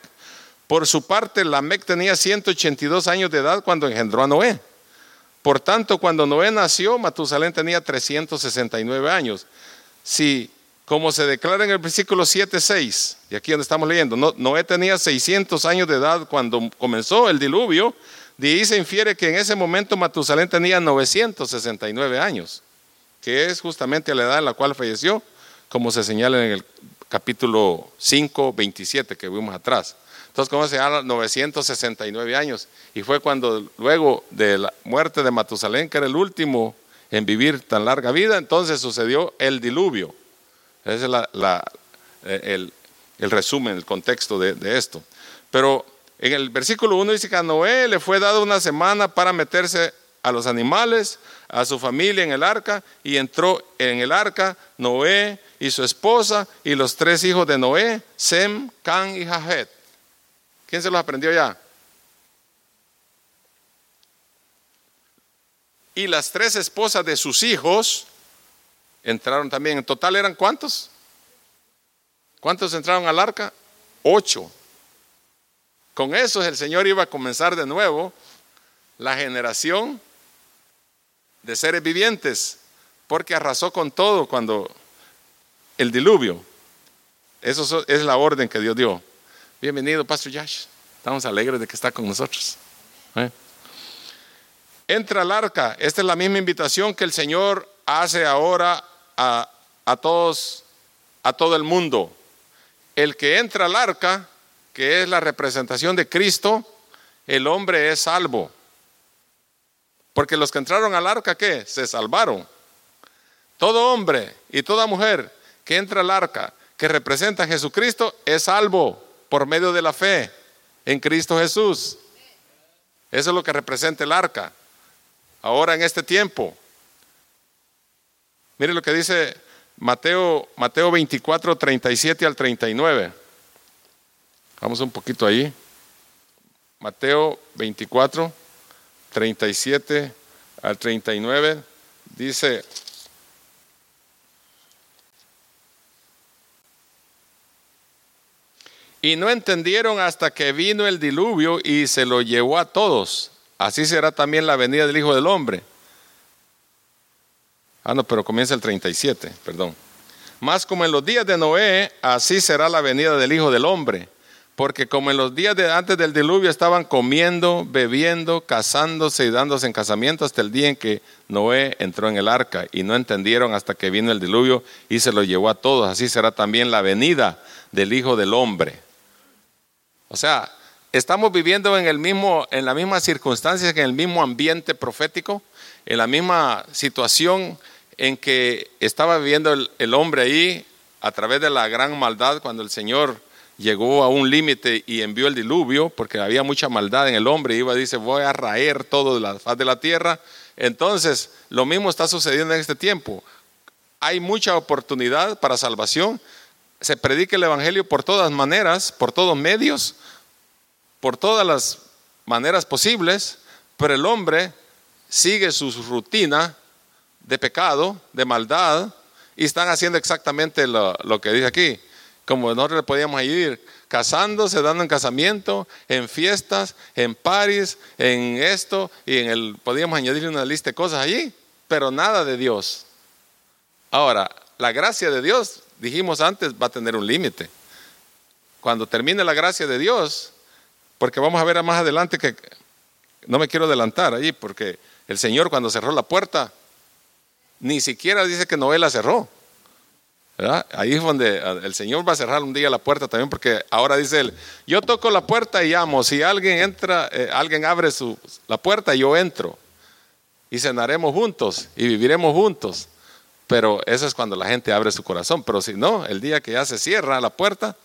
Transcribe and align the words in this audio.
Por 0.67 0.87
su 0.87 1.05
parte, 1.05 1.43
Lamec 1.43 1.83
tenía 1.83 2.15
182 2.15 3.07
años 3.07 3.31
de 3.31 3.39
edad 3.39 3.63
cuando 3.63 3.87
engendró 3.87 4.23
a 4.23 4.27
Noé. 4.27 4.59
Por 5.41 5.59
tanto, 5.59 5.97
cuando 5.97 6.25
Noé 6.25 6.51
nació, 6.51 6.97
Matusalén 6.97 7.51
tenía 7.51 7.81
369 7.81 9.09
años. 9.09 9.45
Si, 10.03 10.49
como 10.93 11.11
se 11.11 11.25
declara 11.25 11.63
en 11.65 11.71
el 11.71 11.79
versículo 11.79 12.23
7:6, 12.23 13.17
y 13.31 13.35
aquí 13.35 13.51
donde 13.51 13.63
estamos 13.63 13.89
leyendo, 13.89 14.15
Noé 14.37 14.63
tenía 14.63 14.95
600 14.95 15.65
años 15.65 15.87
de 15.87 15.95
edad 15.95 16.27
cuando 16.29 16.69
comenzó 16.77 17.31
el 17.31 17.39
diluvio, 17.39 17.95
de 18.37 18.49
ahí 18.49 18.63
se 18.63 18.77
infiere 18.77 19.15
que 19.15 19.29
en 19.29 19.35
ese 19.37 19.55
momento 19.55 19.97
Matusalén 19.97 20.47
tenía 20.47 20.79
969 20.79 22.19
años 22.19 22.61
que 23.23 23.47
es 23.47 23.59
justamente 23.59 24.13
la 24.13 24.21
edad 24.21 24.37
en 24.37 24.45
la 24.45 24.53
cual 24.53 24.75
falleció, 24.75 25.23
como 25.67 25.89
se 25.89 26.03
señala 26.03 26.45
en 26.45 26.51
el 26.51 26.65
capítulo 27.09 27.89
5, 27.97 28.53
27 28.53 29.17
que 29.17 29.29
vimos 29.29 29.55
atrás. 29.55 29.95
Entonces, 30.27 30.49
¿cómo 30.49 30.67
se 30.67 30.75
llama? 30.75 31.01
969 31.01 32.35
años. 32.35 32.67
Y 32.93 33.01
fue 33.01 33.19
cuando, 33.19 33.67
luego 33.79 34.23
de 34.29 34.59
la 34.59 34.73
muerte 34.83 35.23
de 35.23 35.31
Matusalén, 35.31 35.89
que 35.89 35.97
era 35.97 36.05
el 36.05 36.15
último 36.15 36.75
en 37.09 37.25
vivir 37.25 37.61
tan 37.61 37.83
larga 37.83 38.11
vida, 38.11 38.37
entonces 38.37 38.79
sucedió 38.79 39.33
el 39.39 39.59
diluvio. 39.59 40.13
Ese 40.85 41.05
es 41.05 41.09
la, 41.09 41.63
el, 42.23 42.71
resumen, 43.19 43.77
el 43.77 43.85
contexto 43.85 44.37
de, 44.37 44.77
esto. 44.77 45.01
Pero 45.49 45.85
en 46.19 46.33
el 46.33 46.49
versículo 46.49 46.97
1 46.97 47.13
dice 47.13 47.29
que 47.29 47.35
a 47.35 47.43
Noé 47.43 47.87
le 47.87 47.99
fue 47.99 48.19
dado 48.19 48.43
una 48.43 48.59
semana 48.59 49.07
para 49.07 49.31
meterse 49.31 49.93
a 50.21 50.31
los 50.31 50.47
animales, 50.47 51.19
a 51.49 51.65
su 51.65 51.79
familia 51.79 52.23
en 52.23 52.31
el 52.31 52.43
arca, 52.43 52.83
y 53.03 53.17
entró 53.17 53.61
en 53.77 53.99
el 53.99 54.11
arca 54.11 54.57
Noé 54.77 55.39
y 55.59 55.71
su 55.71 55.83
esposa 55.83 56.47
y 56.63 56.75
los 56.75 56.95
tres 56.95 57.23
hijos 57.23 57.47
de 57.47 57.57
Noé, 57.57 58.01
Sem, 58.15 58.69
Can 58.81 59.15
y 59.15 59.25
Jahet. 59.25 59.69
¿Quién 60.65 60.81
se 60.81 60.89
los 60.89 60.99
aprendió 60.99 61.31
ya? 61.31 61.57
Y 65.95 66.07
las 66.07 66.31
tres 66.31 66.55
esposas 66.55 67.05
de 67.05 67.15
sus 67.15 67.43
hijos 67.43 68.07
entraron 69.03 69.49
también. 69.49 69.77
En 69.77 69.83
total 69.83 70.15
eran 70.15 70.33
cuántos? 70.33 70.89
¿Cuántos 72.39 72.73
entraron 72.73 73.05
al 73.07 73.19
arca? 73.19 73.53
Ocho. 74.01 74.49
Con 75.93 76.15
eso 76.15 76.43
el 76.43 76.57
Señor 76.57 76.87
iba 76.87 77.03
a 77.03 77.07
comenzar 77.07 77.55
de 77.55 77.65
nuevo 77.65 78.11
la 78.97 79.15
generación 79.15 80.01
de 81.43 81.55
seres 81.55 81.83
vivientes, 81.83 82.59
porque 83.07 83.35
arrasó 83.35 83.71
con 83.71 83.91
todo 83.91 84.27
cuando 84.27 84.69
el 85.77 85.91
diluvio. 85.91 86.43
Eso 87.41 87.85
es 87.87 88.01
la 88.03 88.17
orden 88.17 88.47
que 88.47 88.59
Dios 88.59 88.75
dio. 88.75 89.01
Bienvenido, 89.61 90.05
Pastor 90.05 90.33
Josh. 90.33 90.65
Estamos 90.97 91.25
alegres 91.25 91.59
de 91.59 91.67
que 91.67 91.75
está 91.75 91.91
con 91.91 92.07
nosotros. 92.07 92.57
¿Eh? 93.15 93.29
Entra 94.87 95.21
al 95.21 95.31
arca. 95.31 95.75
Esta 95.79 96.01
es 96.01 96.07
la 96.07 96.15
misma 96.15 96.37
invitación 96.37 96.93
que 96.93 97.03
el 97.03 97.11
Señor 97.11 97.69
hace 97.85 98.25
ahora 98.25 98.83
a, 99.17 99.49
a 99.85 99.97
todos, 99.97 100.63
a 101.23 101.33
todo 101.33 101.55
el 101.55 101.63
mundo. 101.63 102.11
El 102.95 103.17
que 103.17 103.37
entra 103.37 103.65
al 103.65 103.75
arca, 103.75 104.27
que 104.73 105.03
es 105.03 105.09
la 105.09 105.19
representación 105.19 105.95
de 105.95 106.07
Cristo, 106.07 106.65
el 107.27 107.47
hombre 107.47 107.91
es 107.91 108.01
salvo. 108.01 108.51
Porque 110.13 110.37
los 110.37 110.51
que 110.51 110.59
entraron 110.59 110.93
al 110.93 111.07
arca, 111.07 111.35
¿qué? 111.35 111.65
Se 111.65 111.87
salvaron. 111.87 112.47
Todo 113.57 113.93
hombre 113.93 114.35
y 114.49 114.63
toda 114.63 114.85
mujer 114.87 115.31
que 115.63 115.77
entra 115.77 116.01
al 116.01 116.11
arca, 116.11 116.53
que 116.77 116.87
representa 116.87 117.43
a 117.43 117.47
Jesucristo, 117.47 118.15
es 118.25 118.43
salvo 118.43 119.03
por 119.29 119.45
medio 119.45 119.73
de 119.73 119.81
la 119.81 119.93
fe 119.93 120.31
en 120.85 120.99
Cristo 120.99 121.37
Jesús. 121.37 121.97
Eso 123.11 123.29
es 123.29 123.35
lo 123.35 123.43
que 123.43 123.53
representa 123.53 124.03
el 124.03 124.11
arca. 124.11 124.51
Ahora 125.41 125.75
en 125.75 125.81
este 125.81 126.03
tiempo. 126.03 126.55
Mire 128.63 128.73
lo 128.73 128.81
que 128.81 128.93
dice 128.93 129.35
Mateo, 129.75 130.47
Mateo 130.55 130.89
24, 130.89 131.57
37 131.57 132.25
al 132.25 132.33
39. 132.33 133.11
Vamos 134.61 134.79
un 134.79 134.89
poquito 134.89 135.25
ahí. 135.25 135.51
Mateo 136.79 137.37
24. 137.55 138.31
37 139.11 140.13
al 140.61 140.77
39, 140.77 141.61
dice, 142.15 142.63
y 149.01 149.17
no 149.17 149.29
entendieron 149.29 149.99
hasta 149.99 150.31
que 150.31 150.53
vino 150.53 150.87
el 150.87 151.01
diluvio 151.01 151.59
y 151.61 151.87
se 151.87 152.05
lo 152.05 152.21
llevó 152.21 152.57
a 152.57 152.71
todos. 152.71 153.31
Así 153.57 153.85
será 153.85 154.13
también 154.13 154.47
la 154.47 154.55
venida 154.55 154.87
del 154.87 154.95
Hijo 154.95 155.13
del 155.13 155.27
Hombre. 155.27 155.63
Ah, 157.83 157.93
no, 157.93 158.03
pero 158.03 158.23
comienza 158.23 158.53
el 158.53 158.61
37, 158.61 159.31
perdón. 159.43 159.75
Más 160.39 160.65
como 160.65 160.85
en 160.85 160.91
los 160.91 161.05
días 161.05 161.25
de 161.25 161.37
Noé, 161.37 161.91
así 162.01 162.41
será 162.41 162.69
la 162.69 162.81
venida 162.81 163.17
del 163.17 163.33
Hijo 163.33 163.51
del 163.51 163.65
Hombre. 163.65 164.09
Porque 164.55 164.87
como 164.87 165.09
en 165.09 165.17
los 165.17 165.33
días 165.33 165.55
de 165.55 165.71
antes 165.71 165.97
del 165.97 166.13
diluvio 166.13 166.49
estaban 166.49 166.83
comiendo, 166.83 167.65
bebiendo, 167.67 168.41
casándose 168.41 169.25
y 169.25 169.31
dándose 169.31 169.65
en 169.65 169.73
casamiento 169.73 170.25
hasta 170.25 170.41
el 170.41 170.51
día 170.51 170.69
en 170.69 170.75
que 170.75 171.01
Noé 171.27 171.75
entró 171.79 172.07
en 172.07 172.17
el 172.17 172.27
arca 172.27 172.67
y 172.71 172.83
no 172.83 172.95
entendieron 172.95 173.55
hasta 173.55 173.73
que 173.73 173.89
vino 173.89 174.11
el 174.11 174.19
diluvio 174.19 174.63
y 174.89 174.99
se 174.99 175.11
lo 175.11 175.23
llevó 175.23 175.49
a 175.49 175.55
todos. 175.55 175.89
Así 175.89 176.07
será 176.07 176.31
también 176.31 176.69
la 176.69 176.81
venida 176.81 177.41
del 177.71 177.93
Hijo 177.93 178.15
del 178.15 178.33
Hombre. 178.33 178.79
O 180.07 180.15
sea, 180.15 180.51
estamos 180.91 181.31
viviendo 181.31 181.75
en, 181.75 181.87
el 181.87 181.97
mismo, 181.97 182.47
en 182.51 182.65
la 182.65 182.75
misma 182.75 182.99
circunstancia, 182.99 183.73
que 183.73 183.79
en 183.79 183.87
el 183.87 183.93
mismo 183.93 184.21
ambiente 184.21 184.75
profético, 184.75 185.41
en 185.87 185.97
la 185.97 186.05
misma 186.05 186.63
situación 186.71 187.57
en 187.97 188.17
que 188.17 188.71
estaba 188.79 189.17
viviendo 189.17 189.53
el, 189.53 189.93
hombre 189.93 190.23
ahí 190.23 190.65
a 191.01 191.11
través 191.11 191.41
de 191.41 191.49
la 191.49 191.67
gran 191.67 191.97
maldad 191.97 192.41
cuando 192.41 192.63
el 192.63 192.69
Señor 192.69 193.19
llegó 193.57 194.03
a 194.03 194.07
un 194.07 194.29
límite 194.29 194.83
y 194.87 195.01
envió 195.01 195.27
el 195.27 195.35
diluvio, 195.35 195.89
porque 195.89 196.19
había 196.19 196.43
mucha 196.43 196.69
maldad 196.69 197.07
en 197.07 197.15
el 197.15 197.27
hombre, 197.27 197.55
iba 197.55 197.75
dice, 197.75 197.97
voy 197.97 198.23
a 198.23 198.33
raer 198.33 198.83
todo 198.83 199.15
de 199.15 199.21
la 199.21 199.39
faz 199.39 199.57
de 199.57 199.65
la 199.65 199.79
tierra. 199.79 200.19
Entonces, 200.57 201.31
lo 201.49 201.65
mismo 201.65 201.89
está 201.89 202.07
sucediendo 202.07 202.53
en 202.53 202.59
este 202.59 202.75
tiempo. 202.75 203.23
Hay 203.99 204.19
mucha 204.19 204.57
oportunidad 204.57 205.39
para 205.39 205.57
salvación. 205.57 206.19
se 206.81 206.97
predique 206.97 207.37
el 207.37 207.43
Evangelio 207.43 207.87
por 207.87 208.03
todas 208.03 208.29
maneras, 208.31 208.91
por 208.91 209.11
todos 209.11 209.37
medios, 209.37 209.95
por 210.99 211.15
todas 211.15 211.45
las 211.47 211.79
maneras 212.25 212.65
posibles, 212.65 213.37
pero 213.77 213.93
el 213.93 214.05
hombre 214.05 214.51
sigue 215.07 215.51
su 215.51 215.71
rutina 215.83 216.57
de 217.23 217.37
pecado, 217.37 217.99
de 218.13 218.25
maldad, 218.25 218.93
y 219.35 219.45
están 219.45 219.69
haciendo 219.69 219.97
exactamente 219.97 220.67
lo, 220.67 221.21
que 221.21 221.31
dice 221.31 221.47
aquí. 221.47 221.79
Como 222.25 222.53
nosotros 222.53 222.77
le 222.77 222.83
podíamos 222.83 223.21
ir 223.23 223.63
casándose, 223.87 224.61
dando 224.61 224.83
en 224.83 224.89
casamiento, 224.89 225.67
en 225.89 226.07
fiestas, 226.07 226.75
en 226.95 227.15
paris, 227.15 227.77
en 227.97 228.37
esto, 228.41 228.89
y 229.05 229.17
en 229.17 229.29
el, 229.29 229.57
podíamos 229.63 229.97
añadirle 229.97 230.29
una 230.29 230.45
lista 230.45 230.69
de 230.69 230.75
cosas 230.75 230.99
allí, 230.99 231.33
pero 231.67 231.91
nada 231.91 232.23
de 232.23 232.37
Dios. 232.37 232.85
Ahora, 233.91 234.29
la 234.57 234.71
gracia 234.71 235.11
de 235.11 235.21
Dios, 235.21 235.63
dijimos 235.79 236.21
antes, 236.21 236.53
va 236.53 236.67
a 236.67 236.69
tener 236.69 236.95
un 236.95 237.05
límite. 237.05 237.49
Cuando 238.61 238.87
termine 238.87 239.23
la 239.23 239.33
gracia 239.33 239.67
de 239.67 239.77
Dios, 239.77 240.31
porque 240.97 241.19
vamos 241.19 241.41
a 241.41 241.43
ver 241.43 241.61
más 241.63 241.81
adelante 241.81 242.17
que 242.17 242.35
no 243.27 243.39
me 243.39 243.47
quiero 243.47 243.65
adelantar 243.65 244.13
allí, 244.13 244.31
porque 244.31 244.79
el 245.07 245.17
Señor 245.17 245.49
cuando 245.49 245.69
cerró 245.69 245.91
la 245.91 246.03
puerta, 246.03 246.53
ni 247.63 247.79
siquiera 247.79 248.25
dice 248.25 248.45
que 248.45 248.57
Noé 248.57 248.77
la 248.77 248.89
cerró. 248.89 249.29
Ahí 250.73 250.93
es 250.93 251.01
donde 251.01 251.39
ah, 251.39 251.61
el 251.63 251.73
Señor 251.73 252.05
va 252.05 252.11
a 252.11 252.15
cerrar 252.17 252.43
un 252.43 252.51
día 252.51 252.69
la 252.69 252.77
puerta 252.77 253.07
también, 253.07 253.29
porque 253.29 253.63
ahora 253.71 253.95
dice 253.95 254.19
él, 254.19 254.33
yo 254.67 254.81
toco 254.81 255.09
la 255.09 255.25
puerta 255.25 255.63
y 255.63 255.69
llamo, 255.69 256.03
si 256.03 256.21
alguien 256.21 256.59
entra, 256.59 257.07
eh, 257.13 257.29
alguien 257.31 257.63
abre 257.63 257.89
su, 257.89 258.19
la 258.47 258.57
puerta, 258.57 258.93
yo 258.95 259.15
entro. 259.15 259.57
Y 260.49 260.59
cenaremos 260.59 261.13
juntos 261.13 261.69
y 261.77 261.87
viviremos 261.87 262.33
juntos. 262.33 262.89
Pero 263.47 263.79
eso 263.85 264.05
es 264.05 264.13
cuando 264.13 264.35
la 264.35 264.47
gente 264.47 264.73
abre 264.73 264.91
su 264.91 265.01
corazón. 265.01 265.41
Pero 265.43 265.61
si 265.61 265.73
no, 265.73 266.05
el 266.05 266.19
día 266.19 266.41
que 266.41 266.51
ya 266.51 266.65
se 266.65 266.77
cierra 266.77 267.21
la 267.21 267.29
puerta, 267.29 267.77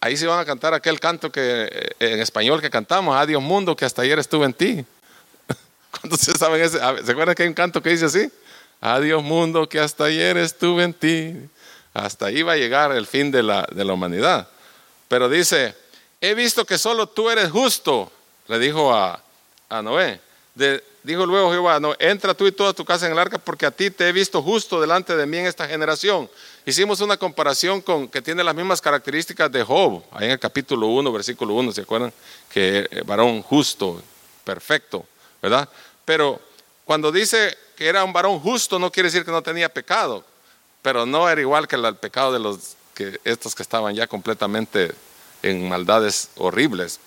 ahí 0.00 0.16
se 0.16 0.26
van 0.26 0.38
a 0.38 0.44
cantar 0.44 0.72
aquel 0.72 1.00
canto 1.00 1.32
que 1.32 1.68
eh, 1.68 1.90
en 1.98 2.20
español 2.20 2.60
que 2.60 2.70
cantamos, 2.70 3.16
adiós 3.16 3.42
mundo, 3.42 3.74
que 3.74 3.84
hasta 3.84 4.02
ayer 4.02 4.20
estuve 4.20 4.46
en 4.46 4.54
ti. 4.54 4.86
¿Cuántos 6.02 6.20
se 6.20 7.12
acuerdan 7.12 7.34
que 7.34 7.44
hay 7.44 7.48
un 7.48 7.54
canto 7.54 7.80
que 7.80 7.90
dice 7.90 8.06
así? 8.06 8.30
Adiós 8.80 9.22
mundo, 9.22 9.68
que 9.68 9.78
hasta 9.78 10.04
ayer 10.04 10.36
estuve 10.36 10.82
en 10.82 10.92
ti. 10.92 11.34
Hasta 11.94 12.26
ahí 12.26 12.42
va 12.42 12.54
a 12.54 12.56
llegar 12.56 12.90
el 12.90 13.06
fin 13.06 13.30
de 13.30 13.42
la, 13.42 13.66
de 13.72 13.84
la 13.84 13.92
humanidad. 13.92 14.48
Pero 15.06 15.28
dice, 15.28 15.76
he 16.20 16.34
visto 16.34 16.64
que 16.64 16.76
solo 16.76 17.06
tú 17.06 17.30
eres 17.30 17.50
justo, 17.50 18.10
le 18.48 18.58
dijo 18.58 18.92
a, 18.92 19.22
a 19.68 19.82
Noé. 19.82 20.20
Dijo 21.04 21.26
luego 21.26 21.50
Jehová, 21.50 21.80
no, 21.80 21.94
entra 21.98 22.34
tú 22.34 22.46
y 22.46 22.52
toda 22.52 22.72
tu 22.72 22.84
casa 22.84 23.06
en 23.06 23.12
el 23.12 23.18
arca 23.18 23.38
porque 23.38 23.66
a 23.66 23.70
ti 23.70 23.90
te 23.90 24.08
he 24.08 24.12
visto 24.12 24.42
justo 24.42 24.80
delante 24.80 25.16
de 25.16 25.26
mí 25.26 25.38
en 25.38 25.46
esta 25.46 25.66
generación. 25.66 26.28
Hicimos 26.66 27.00
una 27.00 27.16
comparación 27.16 27.80
con 27.80 28.08
que 28.08 28.22
tiene 28.22 28.44
las 28.44 28.54
mismas 28.54 28.80
características 28.80 29.50
de 29.50 29.64
Job, 29.64 30.02
ahí 30.12 30.26
en 30.26 30.32
el 30.32 30.38
capítulo 30.38 30.86
1, 30.88 31.12
versículo 31.12 31.54
1, 31.54 31.72
¿se 31.72 31.80
acuerdan? 31.80 32.12
Que 32.50 32.88
eh, 32.90 33.02
varón 33.04 33.42
justo, 33.42 34.02
perfecto, 34.44 35.06
¿verdad? 35.40 35.68
Pero 36.04 36.40
cuando 36.84 37.12
dice 37.12 37.56
que 37.76 37.88
era 37.88 38.04
un 38.04 38.12
varón 38.12 38.40
justo 38.40 38.78
no 38.78 38.90
quiere 38.90 39.08
decir 39.08 39.24
que 39.24 39.30
no 39.30 39.42
tenía 39.42 39.72
pecado, 39.72 40.24
pero 40.82 41.06
no 41.06 41.28
era 41.28 41.40
igual 41.40 41.68
que 41.68 41.76
el 41.76 41.96
pecado 41.96 42.32
de 42.32 42.38
los 42.38 42.76
que 42.94 43.20
estos 43.24 43.54
que 43.54 43.62
estaban 43.62 43.94
ya 43.94 44.06
completamente 44.06 44.92
en 45.42 45.68
maldades 45.68 46.30
horribles, 46.36 47.00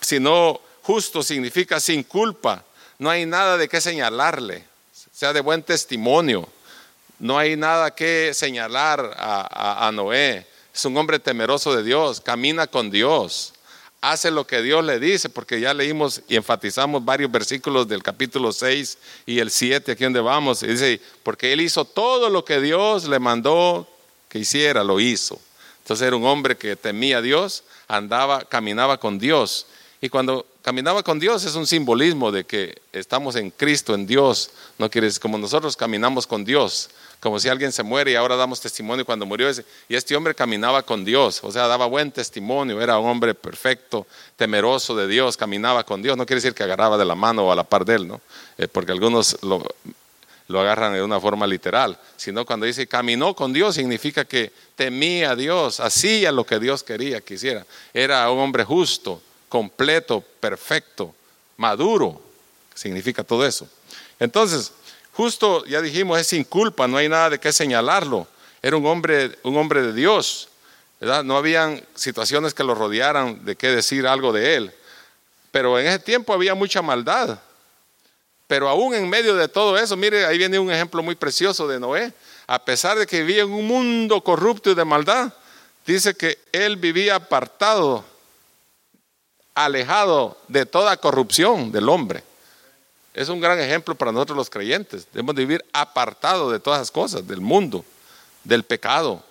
sino 0.00 0.60
justo 0.82 1.22
significa 1.22 1.80
sin 1.80 2.02
culpa, 2.02 2.64
no 2.98 3.10
hay 3.10 3.26
nada 3.26 3.56
de 3.56 3.68
qué 3.68 3.80
señalarle, 3.80 4.64
sea 5.12 5.32
de 5.32 5.40
buen 5.40 5.62
testimonio, 5.62 6.48
no 7.18 7.38
hay 7.38 7.56
nada 7.56 7.94
que 7.94 8.32
señalar 8.34 9.14
a, 9.16 9.86
a 9.86 9.92
Noé, 9.92 10.46
es 10.74 10.84
un 10.84 10.96
hombre 10.96 11.18
temeroso 11.18 11.74
de 11.74 11.82
Dios, 11.82 12.20
camina 12.20 12.66
con 12.66 12.90
Dios 12.90 13.54
hace 14.02 14.32
lo 14.32 14.46
que 14.46 14.60
Dios 14.62 14.84
le 14.84 14.98
dice, 14.98 15.30
porque 15.30 15.60
ya 15.60 15.72
leímos 15.72 16.22
y 16.28 16.36
enfatizamos 16.36 17.04
varios 17.04 17.30
versículos 17.30 17.86
del 17.88 18.02
capítulo 18.02 18.52
6 18.52 18.98
y 19.26 19.38
el 19.38 19.50
7, 19.50 19.92
aquí 19.92 20.04
donde 20.04 20.20
vamos, 20.20 20.62
y 20.64 20.66
dice, 20.66 21.00
porque 21.22 21.52
él 21.52 21.60
hizo 21.60 21.84
todo 21.84 22.28
lo 22.28 22.44
que 22.44 22.60
Dios 22.60 23.08
le 23.08 23.20
mandó 23.20 23.88
que 24.28 24.40
hiciera, 24.40 24.82
lo 24.82 24.98
hizo. 24.98 25.40
Entonces 25.82 26.06
era 26.06 26.16
un 26.16 26.26
hombre 26.26 26.56
que 26.56 26.74
temía 26.74 27.18
a 27.18 27.22
Dios, 27.22 27.62
andaba, 27.86 28.40
caminaba 28.40 28.98
con 28.98 29.20
Dios. 29.20 29.66
Y 30.00 30.08
cuando 30.08 30.46
caminaba 30.62 31.04
con 31.04 31.20
Dios 31.20 31.44
es 31.44 31.54
un 31.54 31.66
simbolismo 31.66 32.32
de 32.32 32.44
que 32.44 32.82
estamos 32.92 33.36
en 33.36 33.50
Cristo, 33.50 33.94
en 33.94 34.06
Dios. 34.06 34.50
No 34.78 34.90
quiere 34.90 35.06
decir 35.06 35.20
como 35.20 35.38
nosotros 35.38 35.76
caminamos 35.76 36.26
con 36.26 36.44
Dios 36.44 36.90
como 37.22 37.38
si 37.38 37.48
alguien 37.48 37.70
se 37.70 37.84
muere 37.84 38.10
y 38.10 38.14
ahora 38.16 38.34
damos 38.34 38.60
testimonio 38.60 39.06
cuando 39.06 39.24
murió. 39.24 39.48
Y 39.88 39.94
este 39.94 40.16
hombre 40.16 40.34
caminaba 40.34 40.82
con 40.82 41.04
Dios, 41.04 41.38
o 41.44 41.52
sea, 41.52 41.68
daba 41.68 41.86
buen 41.86 42.10
testimonio, 42.10 42.82
era 42.82 42.98
un 42.98 43.08
hombre 43.08 43.32
perfecto, 43.32 44.08
temeroso 44.34 44.96
de 44.96 45.06
Dios, 45.06 45.36
caminaba 45.36 45.84
con 45.84 46.02
Dios. 46.02 46.16
No 46.16 46.26
quiere 46.26 46.38
decir 46.42 46.52
que 46.52 46.64
agarraba 46.64 46.98
de 46.98 47.04
la 47.04 47.14
mano 47.14 47.46
o 47.46 47.52
a 47.52 47.54
la 47.54 47.62
par 47.62 47.84
de 47.84 47.94
él, 47.94 48.08
¿no? 48.08 48.20
Eh, 48.58 48.66
porque 48.66 48.90
algunos 48.90 49.38
lo, 49.42 49.62
agarran 50.58 50.94
de 50.94 51.02
una 51.02 51.20
forma 51.20 51.46
literal, 51.46 51.96
sino 52.16 52.44
cuando 52.44 52.66
dice 52.66 52.88
caminó 52.88 53.34
con 53.34 53.52
Dios 53.52 53.76
significa 53.76 54.24
que 54.24 54.50
temía 54.74 55.30
a 55.30 55.36
Dios, 55.36 55.78
hacía 55.78 56.32
lo 56.32 56.44
que 56.44 56.58
Dios 56.58 56.82
quería 56.82 57.20
que 57.20 57.34
hiciera. 57.34 57.64
Era 57.94 58.28
un 58.32 58.40
hombre 58.40 58.64
justo, 58.64 59.22
completo, 59.48 60.24
perfecto, 60.40 61.14
maduro, 61.56 62.20
significa 62.74 63.22
todo 63.22 63.46
eso. 63.46 63.68
Entonces, 64.18 64.72
Justo, 65.12 65.64
ya 65.66 65.80
dijimos, 65.82 66.18
es 66.18 66.28
sin 66.28 66.44
culpa, 66.44 66.88
no 66.88 66.96
hay 66.96 67.08
nada 67.08 67.30
de 67.30 67.38
qué 67.38 67.52
señalarlo. 67.52 68.26
Era 68.62 68.76
un 68.76 68.86
hombre, 68.86 69.38
un 69.42 69.56
hombre 69.56 69.82
de 69.82 69.92
Dios, 69.92 70.48
¿verdad? 71.00 71.22
No 71.22 71.36
habían 71.36 71.84
situaciones 71.94 72.54
que 72.54 72.64
lo 72.64 72.74
rodearan 72.74 73.44
de 73.44 73.56
qué 73.56 73.68
decir 73.68 74.06
algo 74.06 74.32
de 74.32 74.56
él. 74.56 74.72
Pero 75.50 75.78
en 75.78 75.86
ese 75.86 75.98
tiempo 75.98 76.32
había 76.32 76.54
mucha 76.54 76.80
maldad. 76.80 77.38
Pero 78.46 78.68
aún 78.68 78.94
en 78.94 79.08
medio 79.08 79.34
de 79.34 79.48
todo 79.48 79.76
eso, 79.76 79.96
mire, 79.96 80.24
ahí 80.24 80.38
viene 80.38 80.58
un 80.58 80.70
ejemplo 80.70 81.02
muy 81.02 81.14
precioso 81.14 81.68
de 81.68 81.78
Noé. 81.78 82.12
A 82.46 82.64
pesar 82.64 82.98
de 82.98 83.06
que 83.06 83.22
vivía 83.22 83.42
en 83.42 83.50
un 83.50 83.66
mundo 83.66 84.22
corrupto 84.22 84.70
y 84.70 84.74
de 84.74 84.84
maldad, 84.84 85.32
dice 85.86 86.14
que 86.14 86.38
él 86.52 86.76
vivía 86.76 87.16
apartado, 87.16 88.04
alejado 89.54 90.38
de 90.48 90.64
toda 90.66 90.96
corrupción 90.96 91.70
del 91.70 91.88
hombre. 91.88 92.22
Es 93.14 93.28
un 93.28 93.40
gran 93.40 93.58
ejemplo 93.60 93.94
para 93.94 94.12
nosotros 94.12 94.36
los 94.36 94.50
creyentes. 94.50 95.06
Debemos 95.12 95.34
vivir 95.34 95.64
apartados 95.72 96.50
de 96.52 96.60
todas 96.60 96.80
las 96.80 96.90
cosas, 96.90 97.26
del 97.26 97.40
mundo, 97.40 97.84
del 98.42 98.62
pecado. 98.62 99.22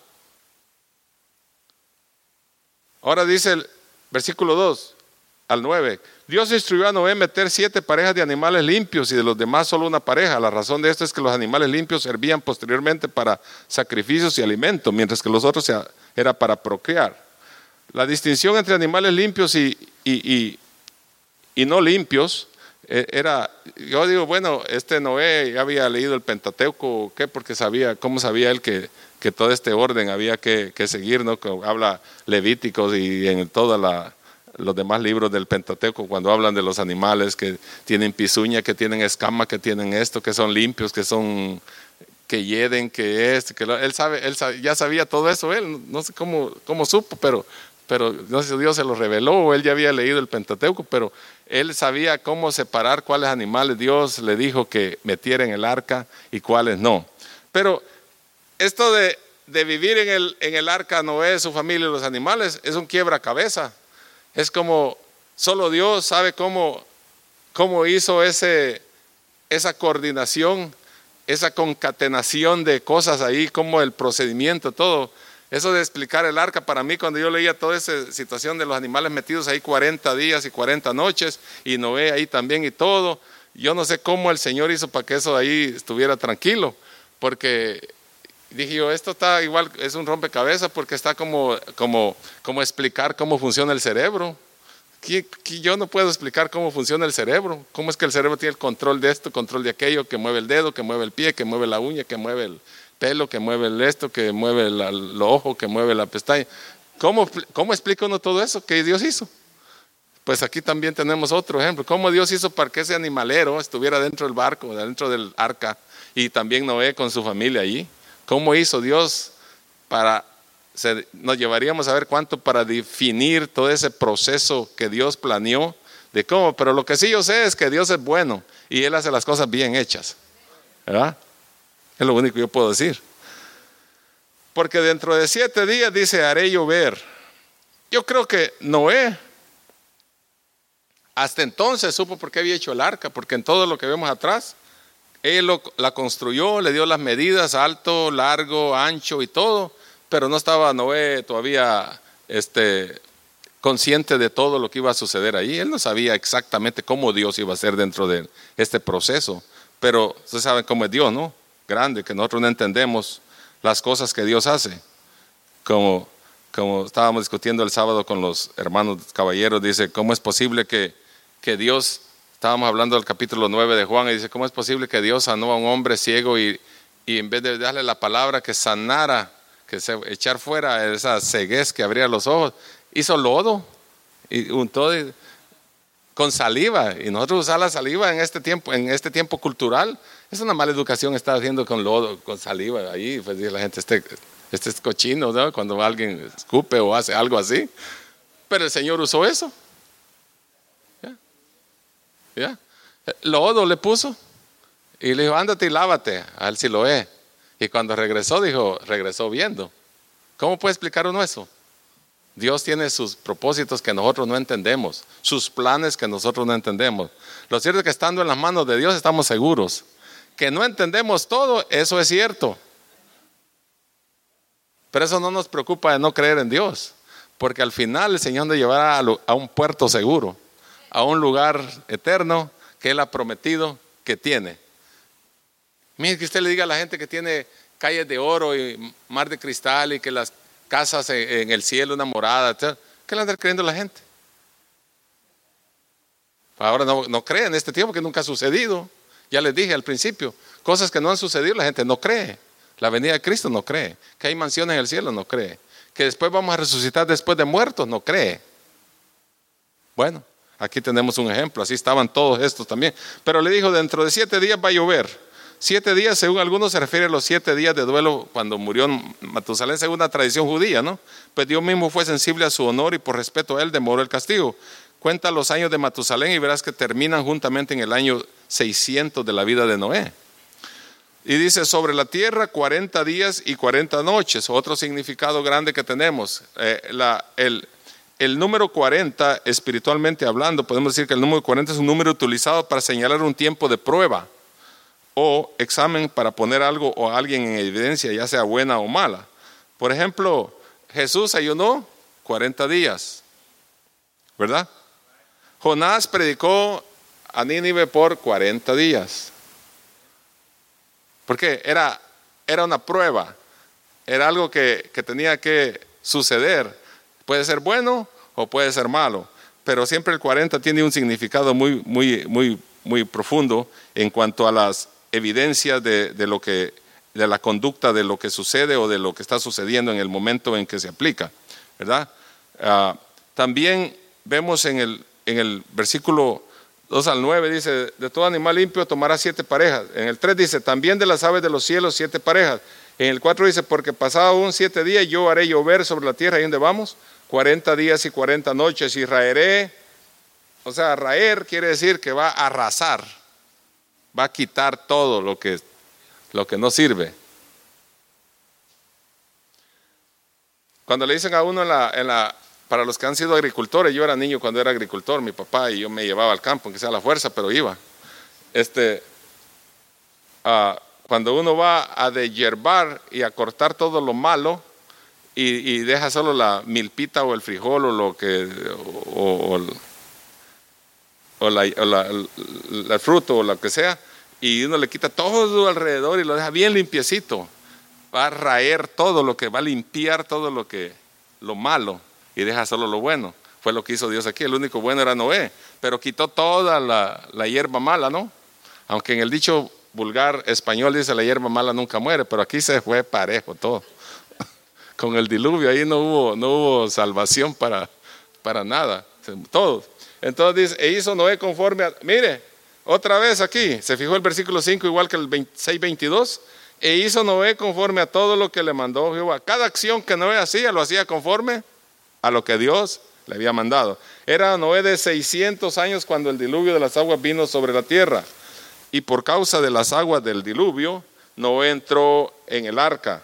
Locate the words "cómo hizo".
67.52-68.24, 118.28-118.80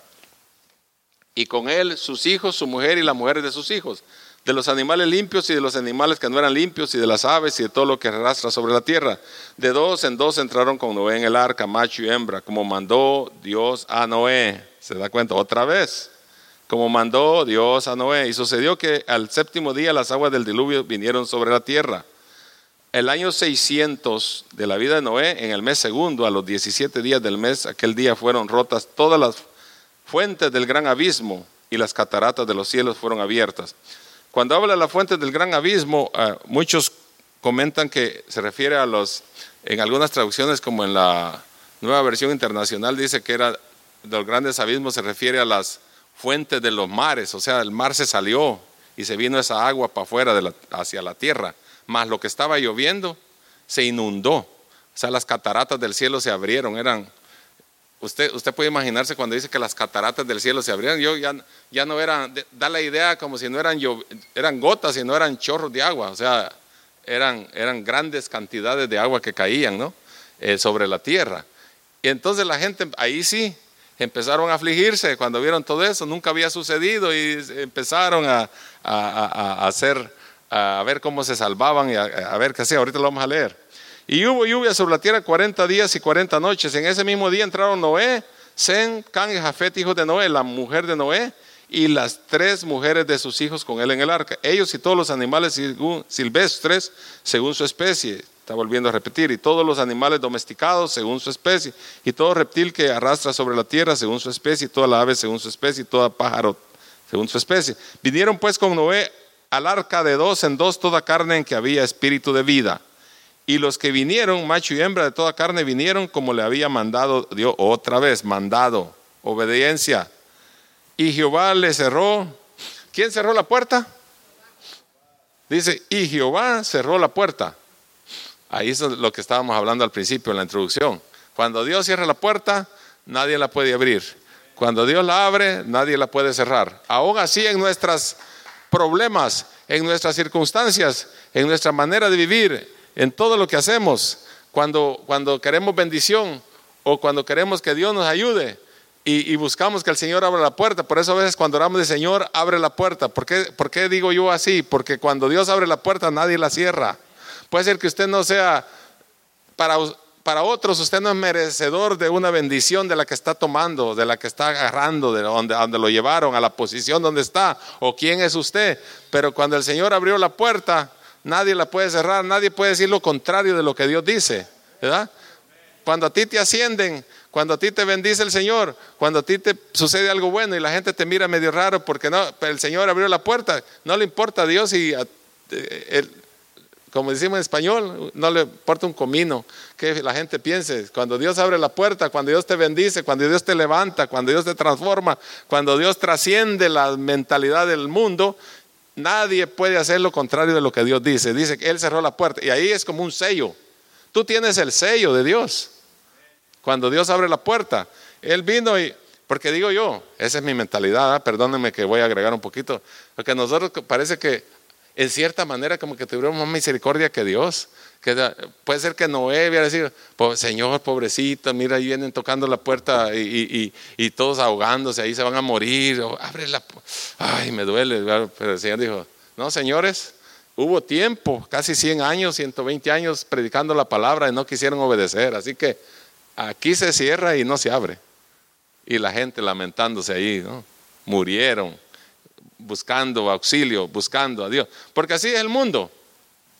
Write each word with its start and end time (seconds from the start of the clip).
Y 1.35 1.45
con 1.45 1.69
él 1.69 1.97
sus 1.97 2.25
hijos, 2.25 2.55
su 2.55 2.65
mujer 2.65 2.97
y 2.97 3.03
la 3.03 3.13
mujer 3.13 3.41
de 3.41 3.51
sus 3.51 3.69
hijos. 3.69 4.03
De 4.45 4.53
los 4.53 4.69
animales 4.69 5.07
limpios 5.07 5.49
y 5.49 5.53
de 5.53 5.61
los 5.61 5.75
animales 5.75 6.19
que 6.19 6.29
no 6.29 6.39
eran 6.39 6.53
limpios 6.53 6.95
y 6.95 6.97
de 6.97 7.05
las 7.05 7.25
aves 7.25 7.59
y 7.59 7.63
de 7.63 7.69
todo 7.69 7.85
lo 7.85 7.99
que 7.99 8.07
arrastra 8.07 8.49
sobre 8.49 8.73
la 8.73 8.81
tierra. 8.81 9.19
De 9.57 9.69
dos 9.69 10.05
en 10.05 10.15
dos 10.15 10.37
entraron 10.37 10.77
con 10.77 10.95
Noé 10.95 11.17
en 11.17 11.25
el 11.25 11.35
arca, 11.35 11.67
macho 11.67 12.01
y 12.01 12.09
hembra, 12.09 12.39
como 12.39 12.63
mandó 12.63 13.31
Dios 13.43 13.85
a 13.89 14.07
Noé. 14.07 14.65
¿Se 14.79 14.95
da 14.95 15.09
cuenta? 15.09 15.35
Otra 15.35 15.65
vez 15.65 16.11
como 16.67 16.89
mandó 16.89 17.45
Dios 17.45 17.87
a 17.87 17.95
Noé. 17.95 18.27
Y 18.27 18.33
sucedió 18.33 18.77
que 18.77 19.03
al 19.07 19.29
séptimo 19.29 19.73
día 19.73 19.93
las 19.93 20.11
aguas 20.11 20.31
del 20.31 20.45
diluvio 20.45 20.83
vinieron 20.83 21.25
sobre 21.25 21.51
la 21.51 21.61
tierra. 21.61 22.05
El 22.91 23.09
año 23.09 23.31
600 23.31 24.45
de 24.53 24.67
la 24.67 24.77
vida 24.77 24.95
de 24.95 25.01
Noé, 25.01 25.45
en 25.45 25.51
el 25.51 25.61
mes 25.61 25.79
segundo, 25.79 26.25
a 26.25 26.31
los 26.31 26.45
17 26.45 27.01
días 27.01 27.21
del 27.21 27.37
mes, 27.37 27.65
aquel 27.65 27.95
día 27.95 28.15
fueron 28.15 28.47
rotas 28.47 28.87
todas 28.95 29.19
las 29.19 29.37
fuentes 30.05 30.51
del 30.51 30.65
gran 30.65 30.87
abismo 30.87 31.45
y 31.69 31.77
las 31.77 31.93
cataratas 31.93 32.47
de 32.47 32.53
los 32.53 32.67
cielos 32.67 32.97
fueron 32.97 33.19
abiertas. 33.19 33.75
Cuando 34.31 34.55
habla 34.55 34.73
de 34.73 34.79
la 34.79 34.87
fuente 34.87 35.17
del 35.17 35.31
gran 35.31 35.53
abismo, 35.53 36.11
eh, 36.13 36.35
muchos 36.45 36.91
comentan 37.41 37.89
que 37.89 38.23
se 38.27 38.41
refiere 38.41 38.77
a 38.77 38.85
los, 38.85 39.23
en 39.63 39.79
algunas 39.79 40.11
traducciones 40.11 40.61
como 40.61 40.83
en 40.83 40.93
la 40.93 41.43
nueva 41.81 42.01
versión 42.01 42.31
internacional 42.31 42.97
dice 42.97 43.21
que 43.21 43.33
era 43.33 43.51
de 43.51 44.17
los 44.17 44.25
grandes 44.25 44.59
abismos, 44.59 44.93
se 44.93 45.01
refiere 45.01 45.39
a 45.39 45.45
las 45.45 45.79
fuentes 46.17 46.61
de 46.61 46.71
los 46.71 46.89
mares, 46.89 47.33
o 47.35 47.39
sea, 47.39 47.61
el 47.61 47.71
mar 47.71 47.93
se 47.93 48.05
salió 48.05 48.59
y 48.97 49.05
se 49.05 49.15
vino 49.15 49.39
esa 49.39 49.67
agua 49.67 49.87
para 49.87 50.03
afuera 50.03 50.41
hacia 50.71 51.01
la 51.01 51.13
tierra, 51.13 51.53
más 51.85 52.07
lo 52.07 52.19
que 52.19 52.27
estaba 52.27 52.57
lloviendo 52.57 53.15
se 53.67 53.83
inundó, 53.83 54.37
o 54.37 54.47
sea, 54.95 55.11
las 55.11 55.25
cataratas 55.25 55.79
del 55.79 55.93
cielo 55.93 56.19
se 56.19 56.31
abrieron, 56.31 56.77
eran, 56.77 57.07
usted, 58.01 58.33
usted 58.33 58.53
puede 58.53 58.69
imaginarse 58.69 59.15
cuando 59.15 59.35
dice 59.35 59.47
que 59.47 59.59
las 59.59 59.75
cataratas 59.75 60.25
del 60.25 60.41
cielo 60.41 60.63
se 60.63 60.71
abrieron, 60.71 60.99
yo 60.99 61.15
ya, 61.15 61.35
ya 61.69 61.85
no 61.85 62.01
eran, 62.01 62.33
da 62.51 62.67
la 62.67 62.81
idea 62.81 63.15
como 63.17 63.37
si 63.37 63.47
no 63.47 63.59
eran, 63.59 63.79
eran 64.33 64.59
gotas 64.59 64.97
y 64.97 65.03
no 65.03 65.15
eran 65.15 65.37
chorros 65.37 65.71
de 65.71 65.83
agua, 65.83 66.09
o 66.09 66.15
sea, 66.15 66.51
eran, 67.05 67.47
eran 67.53 67.83
grandes 67.83 68.27
cantidades 68.27 68.89
de 68.89 68.97
agua 68.97 69.21
que 69.21 69.33
caían, 69.33 69.77
¿no? 69.77 69.93
Eh, 70.39 70.57
sobre 70.57 70.87
la 70.87 70.99
tierra. 70.99 71.45
Y 72.01 72.09
entonces 72.09 72.45
la 72.45 72.59
gente 72.59 72.87
ahí 72.97 73.23
sí 73.23 73.55
empezaron 73.99 74.49
a 74.49 74.55
afligirse 74.55 75.17
cuando 75.17 75.41
vieron 75.41 75.63
todo 75.63 75.83
eso, 75.83 76.05
nunca 76.05 76.29
había 76.29 76.49
sucedido 76.49 77.13
y 77.13 77.43
empezaron 77.57 78.25
a, 78.25 78.49
hacer, 79.65 80.13
a 80.49 80.83
ver 80.85 81.01
cómo 81.01 81.23
se 81.23 81.35
salvaban 81.35 81.89
y 81.89 81.95
a, 81.95 82.37
ver 82.37 82.53
qué 82.53 82.61
hacía. 82.61 82.77
Ahorita 82.77 82.99
lo 82.99 83.05
vamos 83.05 83.23
a 83.23 83.27
leer. 83.27 83.57
Y 84.07 84.25
hubo 84.25 84.45
lluvia 84.45 84.73
sobre 84.73 84.91
la 84.91 84.99
tierra 84.99 85.21
40 85.21 85.67
días 85.67 85.93
y 85.95 85.99
40 85.99 86.39
noches. 86.39 86.73
En 86.75 86.85
ese 86.85 87.03
mismo 87.03 87.29
día 87.29 87.43
entraron 87.43 87.81
Noé, 87.81 88.23
Zen, 88.57 89.03
Can 89.11 89.31
y 89.31 89.35
Jafet, 89.35 89.77
hijos 89.77 89.95
de 89.95 90.05
Noé, 90.05 90.29
la 90.29 90.43
mujer 90.43 90.87
de 90.87 90.95
Noé, 90.95 91.33
y 91.69 91.89
las 91.89 92.21
tres 92.27 92.63
mujeres 92.63 93.05
de 93.05 93.19
sus 93.19 93.41
hijos 93.41 93.65
con 93.65 93.81
él 93.81 93.91
en 93.91 93.99
el 93.99 94.09
arca. 94.09 94.37
Ellos 94.41 94.73
y 94.73 94.79
todos 94.79 94.95
los 94.95 95.09
animales 95.09 95.59
silvestres 96.07 96.91
según 97.23 97.53
su 97.53 97.65
especie 97.65 98.23
Está 98.47 98.55
volviendo 98.55 98.87
a 98.87 98.93
repetir, 98.93 99.29
y 99.29 99.37
todos 99.37 99.65
los 99.65 99.77
animales 99.77 100.21
domesticados 100.21 100.93
según 100.93 101.19
su 101.19 101.29
especie, 101.29 101.73
y 102.05 102.13
todo 102.13 102.33
reptil 102.33 102.71
que 102.71 102.89
arrastra 102.89 103.33
sobre 103.33 103.57
la 103.57 103.65
tierra 103.65 103.93
según 103.93 104.21
su 104.21 104.29
especie, 104.29 104.67
y 104.67 104.69
toda 104.69 104.87
la 104.87 105.01
ave 105.01 105.15
según 105.15 105.37
su 105.37 105.49
especie, 105.49 105.81
y 105.81 105.85
toda 105.85 106.09
pájaro 106.09 106.55
según 107.11 107.27
su 107.27 107.37
especie. 107.37 107.75
Vinieron 108.01 108.37
pues 108.37 108.57
con 108.57 108.73
Noé 108.73 109.11
al 109.49 109.67
arca 109.67 110.01
de 110.01 110.13
dos 110.13 110.45
en 110.45 110.55
dos 110.55 110.79
toda 110.79 111.01
carne 111.01 111.35
en 111.35 111.43
que 111.43 111.55
había 111.55 111.83
espíritu 111.83 112.31
de 112.31 112.41
vida. 112.41 112.79
Y 113.45 113.57
los 113.57 113.77
que 113.77 113.91
vinieron, 113.91 114.47
macho 114.47 114.73
y 114.73 114.79
hembra 114.79 115.03
de 115.03 115.11
toda 115.11 115.33
carne, 115.33 115.65
vinieron 115.65 116.07
como 116.07 116.33
le 116.33 116.41
había 116.41 116.69
mandado 116.69 117.27
Dios, 117.29 117.53
otra 117.57 117.99
vez, 117.99 118.23
mandado, 118.23 118.95
obediencia. 119.23 120.09
Y 120.95 121.11
Jehová 121.11 121.53
le 121.53 121.73
cerró. 121.73 122.25
¿Quién 122.93 123.11
cerró 123.11 123.33
la 123.33 123.43
puerta? 123.43 123.85
Dice, 125.49 125.81
y 125.89 126.07
Jehová 126.07 126.63
cerró 126.63 126.97
la 126.97 127.09
puerta. 127.09 127.53
Ahí 128.49 128.69
es 128.69 128.79
lo 128.79 129.11
que 129.11 129.21
estábamos 129.21 129.55
hablando 129.55 129.83
al 129.83 129.91
principio 129.91 130.31
en 130.31 130.37
la 130.37 130.43
introducción. 130.43 131.01
Cuando 131.35 131.65
Dios 131.65 131.85
cierra 131.85 132.05
la 132.05 132.13
puerta, 132.13 132.67
nadie 133.05 133.37
la 133.37 133.49
puede 133.49 133.73
abrir. 133.73 134.03
Cuando 134.55 134.85
Dios 134.85 135.05
la 135.05 135.27
abre, 135.27 135.63
nadie 135.65 135.97
la 135.97 136.07
puede 136.07 136.33
cerrar. 136.33 136.81
Aún 136.87 137.17
así, 137.17 137.45
en 137.45 137.59
nuestros 137.59 138.15
problemas, 138.69 139.45
en 139.67 139.85
nuestras 139.85 140.15
circunstancias, 140.15 141.09
en 141.33 141.47
nuestra 141.47 141.71
manera 141.71 142.09
de 142.09 142.17
vivir, 142.17 142.75
en 142.95 143.11
todo 143.11 143.37
lo 143.37 143.47
que 143.47 143.55
hacemos, 143.55 144.19
cuando, 144.51 145.03
cuando 145.05 145.39
queremos 145.39 145.75
bendición 145.75 146.41
o 146.83 146.99
cuando 146.99 147.23
queremos 147.23 147.61
que 147.61 147.75
Dios 147.75 147.93
nos 147.93 148.07
ayude 148.07 148.59
y, 149.09 149.35
buscamos 149.37 149.85
que 149.85 149.89
el 149.89 149.95
Señor 149.95 150.25
abra 150.25 150.41
la 150.41 150.55
puerta, 150.57 150.83
por 150.83 150.99
eso 150.99 151.13
a 151.13 151.15
veces 151.15 151.37
cuando 151.37 151.55
oramos 151.55 151.79
de 151.79 151.85
Señor, 151.85 152.29
abre 152.33 152.59
la 152.59 152.75
puerta. 152.75 153.07
¿Por 153.07 153.25
qué, 153.25 153.53
¿Por 153.55 153.71
qué 153.71 153.87
digo 153.87 154.11
yo 154.11 154.31
así? 154.31 154.63
Porque 154.63 154.97
cuando 154.97 155.29
Dios 155.29 155.47
abre 155.47 155.65
la 155.65 155.77
puerta, 155.77 156.11
nadie 156.11 156.37
la 156.37 156.49
cierra. 156.49 156.97
Puede 157.49 157.65
ser 157.65 157.79
que 157.79 157.87
usted 157.87 158.07
no 158.07 158.23
sea, 158.23 158.65
para, 159.55 159.77
para 160.23 160.43
otros 160.43 160.79
usted 160.79 160.99
no 160.99 161.09
es 161.09 161.15
merecedor 161.15 161.97
de 161.97 162.09
una 162.09 162.31
bendición 162.31 162.87
de 162.87 162.95
la 162.95 163.05
que 163.05 163.13
está 163.13 163.33
tomando, 163.33 163.95
de 163.95 164.05
la 164.05 164.17
que 164.17 164.27
está 164.27 164.49
agarrando, 164.49 165.13
de 165.13 165.21
donde, 165.21 165.55
donde 165.55 165.79
lo 165.79 165.89
llevaron, 165.89 166.35
a 166.35 166.41
la 166.41 166.49
posición 166.49 167.01
donde 167.01 167.21
está, 167.21 167.57
o 167.79 167.95
quién 167.95 168.21
es 168.21 168.35
usted. 168.35 168.79
Pero 169.09 169.33
cuando 169.33 169.55
el 169.55 169.63
Señor 169.63 169.93
abrió 169.93 170.17
la 170.17 170.29
puerta, 170.29 170.91
nadie 171.23 171.55
la 171.55 171.69
puede 171.69 171.89
cerrar, 171.89 172.25
nadie 172.25 172.51
puede 172.51 172.71
decir 172.71 172.89
lo 172.89 172.99
contrario 172.99 173.55
de 173.55 173.63
lo 173.63 173.73
que 173.73 173.87
Dios 173.87 174.03
dice, 174.03 174.47
¿verdad? 174.81 175.09
Cuando 175.83 176.05
a 176.05 176.09
ti 176.11 176.25
te 176.25 176.37
ascienden, 176.37 177.05
cuando 177.31 177.53
a 177.53 177.57
ti 177.57 177.71
te 177.71 177.85
bendice 177.85 178.23
el 178.23 178.31
Señor, 178.31 178.75
cuando 178.97 179.19
a 179.19 179.23
ti 179.23 179.37
te 179.37 179.55
sucede 179.71 180.09
algo 180.09 180.31
bueno 180.31 180.55
y 180.55 180.59
la 180.59 180.71
gente 180.71 180.91
te 180.91 181.05
mira 181.05 181.29
medio 181.29 181.51
raro 181.51 181.85
porque 181.85 182.09
no, 182.09 182.33
el 182.41 182.59
Señor 182.59 182.89
abrió 182.89 183.07
la 183.07 183.23
puerta, 183.23 183.63
no 183.85 183.95
le 183.95 184.03
importa 184.03 184.41
a 184.41 184.47
Dios 184.47 184.73
y 184.73 184.93
eh, 185.51 186.09
como 186.91 187.11
decimos 187.11 187.37
en 187.37 187.41
español, 187.41 188.11
no 188.13 188.31
le 188.31 188.41
importa 188.41 188.87
un 188.87 188.93
comino 188.93 189.45
que 189.75 190.01
la 190.01 190.13
gente 190.13 190.39
piense. 190.39 190.87
Cuando 190.89 191.17
Dios 191.17 191.37
abre 191.37 191.57
la 191.57 191.69
puerta, 191.69 192.09
cuando 192.09 192.31
Dios 192.31 192.45
te 192.45 192.55
bendice, 192.55 193.03
cuando 193.03 193.27
Dios 193.27 193.43
te 193.43 193.55
levanta, 193.55 194.07
cuando 194.07 194.31
Dios 194.31 194.45
te 194.45 194.55
transforma, 194.55 195.17
cuando 195.47 195.77
Dios 195.77 195.99
trasciende 195.99 196.69
la 196.69 196.95
mentalidad 196.95 197.67
del 197.67 197.89
mundo, 197.89 198.37
nadie 198.95 199.47
puede 199.47 199.77
hacer 199.77 199.99
lo 199.99 200.11
contrario 200.11 200.55
de 200.55 200.61
lo 200.61 200.71
que 200.71 200.83
Dios 200.85 201.03
dice. 201.03 201.33
Dice 201.33 201.57
que 201.57 201.69
Él 201.69 201.79
cerró 201.79 202.01
la 202.01 202.15
puerta 202.15 202.43
y 202.43 202.49
ahí 202.49 202.69
es 202.69 202.85
como 202.85 203.03
un 203.03 203.11
sello. 203.11 203.53
Tú 204.13 204.23
tienes 204.23 204.57
el 204.57 204.71
sello 204.71 205.13
de 205.13 205.23
Dios. 205.23 205.71
Cuando 206.61 206.89
Dios 206.89 207.09
abre 207.09 207.27
la 207.27 207.37
puerta, 207.37 207.87
Él 208.21 208.43
vino 208.43 208.79
y, 208.79 208.93
porque 209.27 209.51
digo 209.51 209.71
yo, 209.71 210.03
esa 210.17 210.37
es 210.37 210.43
mi 210.43 210.53
mentalidad, 210.53 211.21
perdónenme 211.21 211.73
que 211.73 211.83
voy 211.83 211.99
a 211.99 212.05
agregar 212.05 212.33
un 212.33 212.39
poquito, 212.39 212.81
porque 213.13 213.35
nosotros 213.35 213.71
parece 213.85 214.17
que 214.17 214.43
en 214.97 215.11
cierta 215.11 215.45
manera 215.45 215.77
como 215.77 215.95
que 215.95 216.07
tuvieron 216.07 216.35
más 216.35 216.47
misericordia 216.47 217.11
que 217.11 217.23
Dios. 217.23 217.69
Puede 218.63 218.79
ser 218.79 218.95
que 218.95 219.07
Noé 219.07 219.51
viera 219.51 219.65
decir, 219.65 219.93
Señor, 220.35 220.81
pobrecito, 220.81 221.53
mira, 221.53 221.75
ahí 221.75 221.85
vienen 221.85 222.11
tocando 222.11 222.47
la 222.47 222.57
puerta 222.57 223.13
y, 223.13 223.71
todos 224.15 224.39
ahogándose, 224.39 225.03
ahí 225.03 225.13
se 225.13 225.21
van 225.21 225.35
a 225.35 225.41
morir, 225.41 226.01
abre 226.19 226.47
la 226.47 226.63
ay, 227.19 227.51
me 227.51 227.63
duele. 227.63 228.01
Pero 228.39 228.53
el 228.53 228.59
Señor 228.59 228.79
dijo, 228.79 229.07
no, 229.35 229.51
señores, 229.51 230.15
hubo 230.55 230.81
tiempo, 230.81 231.45
casi 231.47 231.75
100 231.75 232.01
años, 232.01 232.35
120 232.35 232.89
años 232.89 233.23
predicando 233.23 233.75
la 233.75 233.85
palabra 233.85 234.29
y 234.29 234.31
no 234.31 234.47
quisieron 234.47 234.79
obedecer, 234.79 235.35
así 235.35 235.53
que 235.53 235.77
aquí 236.35 236.73
se 236.73 236.91
cierra 236.91 237.37
y 237.37 237.45
no 237.45 237.59
se 237.59 237.69
abre. 237.69 237.99
Y 238.83 238.97
la 238.97 239.11
gente 239.11 239.43
lamentándose 239.43 240.13
ahí, 240.13 240.41
¿no? 240.43 240.63
Murieron 241.05 241.77
buscando 242.57 243.29
auxilio, 243.29 243.87
buscando 243.87 244.45
a 244.45 244.49
Dios. 244.49 244.67
Porque 244.93 245.13
así 245.13 245.29
es 245.29 245.39
el 245.39 245.49
mundo. 245.49 245.91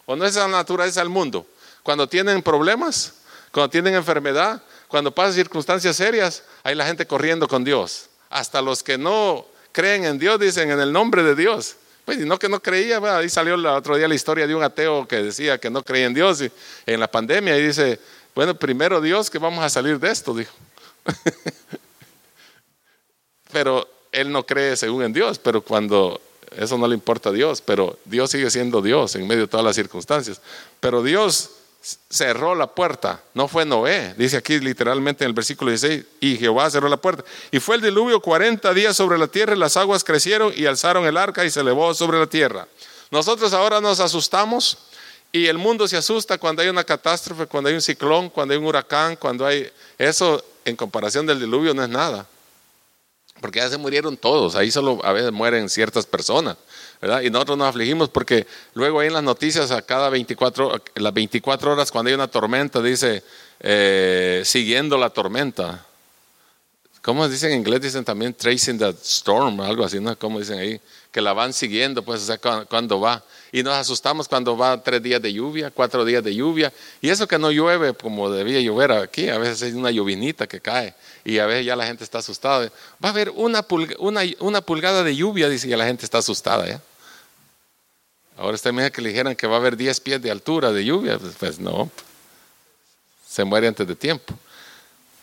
¿O 0.06 0.16
no 0.16 0.26
es 0.26 0.36
la 0.36 0.48
naturaleza 0.48 1.02
del 1.02 1.10
mundo? 1.10 1.46
Cuando 1.84 2.08
tienen 2.08 2.42
problemas, 2.42 3.14
cuando 3.52 3.70
tienen 3.70 3.96
enfermedad, 3.96 4.62
cuando 4.88 5.14
pasan 5.14 5.34
circunstancias 5.34 5.96
serias, 5.96 6.44
hay 6.64 6.76
la 6.76 6.86
gente 6.86 7.06
corriendo 7.06 7.48
con 7.48 7.64
Dios. 7.64 8.10
Hasta 8.30 8.62
los 8.62 8.84
que 8.84 8.98
no 8.98 9.46
creen 9.72 10.06
en 10.06 10.18
Dios 10.18 10.40
dicen 10.40 10.72
en 10.72 10.80
el 10.80 10.92
nombre 10.92 11.24
de 11.24 11.36
Dios. 11.36 11.76
Pues 12.06 12.20
y 12.20 12.26
no 12.26 12.40
que 12.40 12.48
no 12.48 12.62
creía, 12.62 13.00
ahí 13.18 13.30
salió 13.30 13.56
el 13.56 13.66
otro 13.66 13.98
día 13.98 14.08
la 14.08 14.16
historia 14.16 14.48
de 14.48 14.56
un 14.56 14.64
ateo 14.64 15.06
que 15.06 15.18
decía 15.18 15.58
que 15.58 15.70
no 15.70 15.84
creía 15.84 16.06
en 16.06 16.14
Dios 16.14 16.42
y, 16.42 16.50
en 16.86 17.02
la 17.02 17.12
pandemia 17.12 17.58
y 17.58 17.68
dice, 17.68 18.00
bueno, 18.34 18.56
primero 18.56 19.02
Dios 19.02 19.30
que 19.30 19.40
vamos 19.40 19.64
a 19.64 19.70
salir 19.70 20.00
de 20.00 20.10
esto, 20.10 20.34
dijo. 20.34 20.54
pero 23.52 23.97
él 24.18 24.32
no 24.32 24.46
cree 24.46 24.76
según 24.76 25.04
en 25.04 25.14
Dios, 25.14 25.40
pero 25.40 25.62
cuando 25.62 26.20
eso 26.56 26.78
no 26.78 26.88
le 26.88 26.96
importa 26.96 27.30
a 27.30 27.32
Dios, 27.32 27.62
pero 27.62 27.98
Dios 28.06 28.32
sigue 28.32 28.50
siendo 28.50 28.82
Dios 28.82 29.16
en 29.16 29.28
medio 29.28 29.42
de 29.42 29.48
todas 29.48 29.66
las 29.66 29.76
circunstancias. 29.76 30.42
Pero 30.80 31.04
Dios 31.04 31.52
cerró 32.10 32.56
la 32.56 32.68
puerta, 32.68 33.22
no 33.34 33.48
fue 33.48 33.64
Noé, 33.64 34.14
dice 34.18 34.38
aquí 34.38 34.60
literalmente 34.60 35.24
en 35.24 35.30
el 35.30 35.34
versículo 35.34 35.72
16, 35.72 36.04
y 36.20 36.36
Jehová 36.38 36.70
cerró 36.70 36.90
la 36.90 36.98
puerta. 36.98 37.24
Y 37.52 37.60
fue 37.60 37.76
el 37.76 37.82
diluvio 37.82 38.20
40 38.22 38.74
días 38.74 38.96
sobre 38.96 39.18
la 39.18 39.28
tierra 39.28 39.56
y 39.56 39.60
las 39.60 39.78
aguas 39.78 40.04
crecieron 40.04 40.52
y 40.56 40.66
alzaron 40.66 41.06
el 41.06 41.16
arca 41.16 41.46
y 41.46 41.52
se 41.52 41.62
elevó 41.62 41.94
sobre 41.94 42.20
la 42.20 42.28
tierra. 42.28 42.68
Nosotros 43.12 43.54
ahora 43.54 43.80
nos 43.80 44.00
asustamos 44.00 44.78
y 45.32 45.46
el 45.46 45.58
mundo 45.58 45.88
se 45.88 45.98
asusta 45.98 46.38
cuando 46.38 46.62
hay 46.62 46.70
una 46.70 46.84
catástrofe, 46.84 47.46
cuando 47.46 47.70
hay 47.70 47.76
un 47.76 47.82
ciclón, 47.82 48.30
cuando 48.30 48.54
hay 48.54 48.60
un 48.60 48.66
huracán, 48.66 49.16
cuando 49.16 49.46
hay... 49.46 49.70
Eso 49.98 50.44
en 50.66 50.76
comparación 50.76 51.26
del 51.26 51.40
diluvio 51.40 51.74
no 51.74 51.84
es 51.84 51.90
nada. 51.90 52.28
Porque 53.42 53.60
ya 53.60 53.70
se 53.70 53.78
murieron 53.78 54.18
todos, 54.18 54.56
ahí 54.56 54.72
solo 54.72 55.00
a 55.04 55.14
veces 55.14 55.32
mueren 55.32 55.70
ciertas 55.70 56.06
personas. 56.06 56.58
Y 57.24 57.30
nosotros 57.30 57.58
nos 57.58 57.68
afligimos 57.68 58.10
porque 58.10 58.48
luego 58.74 59.00
ahí 59.00 59.08
en 59.08 59.14
las 59.14 59.24
noticias 59.24 59.72
a 59.72 59.82
cada 59.84 60.10
24, 60.10 60.82
las 60.96 61.14
24 61.14 61.74
horas 61.74 61.92
cuando 61.92 62.10
hay 62.10 62.16
una 62.16 62.28
tormenta 62.28 62.82
dice, 62.82 63.24
eh, 63.60 64.42
siguiendo 64.46 64.98
la 64.98 65.12
tormenta. 65.12 65.87
¿Cómo 67.08 67.26
dicen 67.30 67.54
en 67.54 67.60
inglés? 67.60 67.80
Dicen 67.80 68.04
también 68.04 68.34
tracing 68.34 68.78
the 68.78 68.90
storm, 69.02 69.62
algo 69.62 69.86
así, 69.86 69.98
¿no? 69.98 70.20
¿Cómo 70.20 70.40
dicen 70.40 70.60
ahí? 70.60 70.82
Que 71.10 71.22
la 71.22 71.32
van 71.32 71.54
siguiendo, 71.54 72.04
pues, 72.04 72.24
o 72.24 72.26
sea, 72.26 72.66
cuando, 72.66 73.00
va. 73.00 73.24
Y 73.50 73.64
nos 73.64 73.76
asustamos 73.76 74.28
cuando 74.28 74.58
va 74.58 74.84
tres 74.84 75.02
días 75.02 75.22
de 75.22 75.32
lluvia, 75.32 75.72
cuatro 75.72 76.04
días 76.04 76.22
de 76.22 76.36
lluvia. 76.36 76.74
Y 77.00 77.08
eso 77.08 77.26
que 77.26 77.40
no 77.40 77.50
llueve 77.50 77.94
como 77.94 78.30
debía 78.30 78.60
llover 78.60 78.92
aquí, 78.92 79.30
a 79.30 79.38
veces 79.38 79.64
hay 79.64 79.72
una 79.72 79.90
llovinita 79.90 80.48
que 80.48 80.60
cae. 80.60 80.96
Y 81.24 81.40
a 81.40 81.46
veces 81.46 81.66
ya 81.66 81.78
la 81.78 81.86
gente 81.86 82.04
está 82.04 82.18
asustada. 82.18 82.70
Va 83.02 83.08
a 83.08 83.12
haber 83.14 83.30
una, 83.30 83.64
pulgada 83.64 85.02
de 85.02 85.16
lluvia, 85.16 85.48
dice, 85.48 85.70
y 85.70 85.76
la 85.78 85.86
gente 85.86 86.04
está 86.04 86.18
asustada, 86.18 86.68
¿ya? 86.68 86.82
Ahora 88.36 88.56
está 88.56 88.68
imagina 88.68 88.90
que 88.90 89.02
le 89.02 89.10
dijeran 89.12 89.34
que 89.34 89.48
va 89.48 89.56
a 89.56 89.60
haber 89.60 89.78
10 89.78 89.98
pies 90.02 90.22
de 90.22 90.30
altura 90.30 90.74
de 90.74 90.84
lluvia, 90.84 91.18
pues, 91.18 91.36
pues, 91.40 91.58
no, 91.58 91.90
se 93.26 93.46
muere 93.46 93.70
antes 93.70 93.88
de 93.88 93.96
tiempo. 93.96 94.34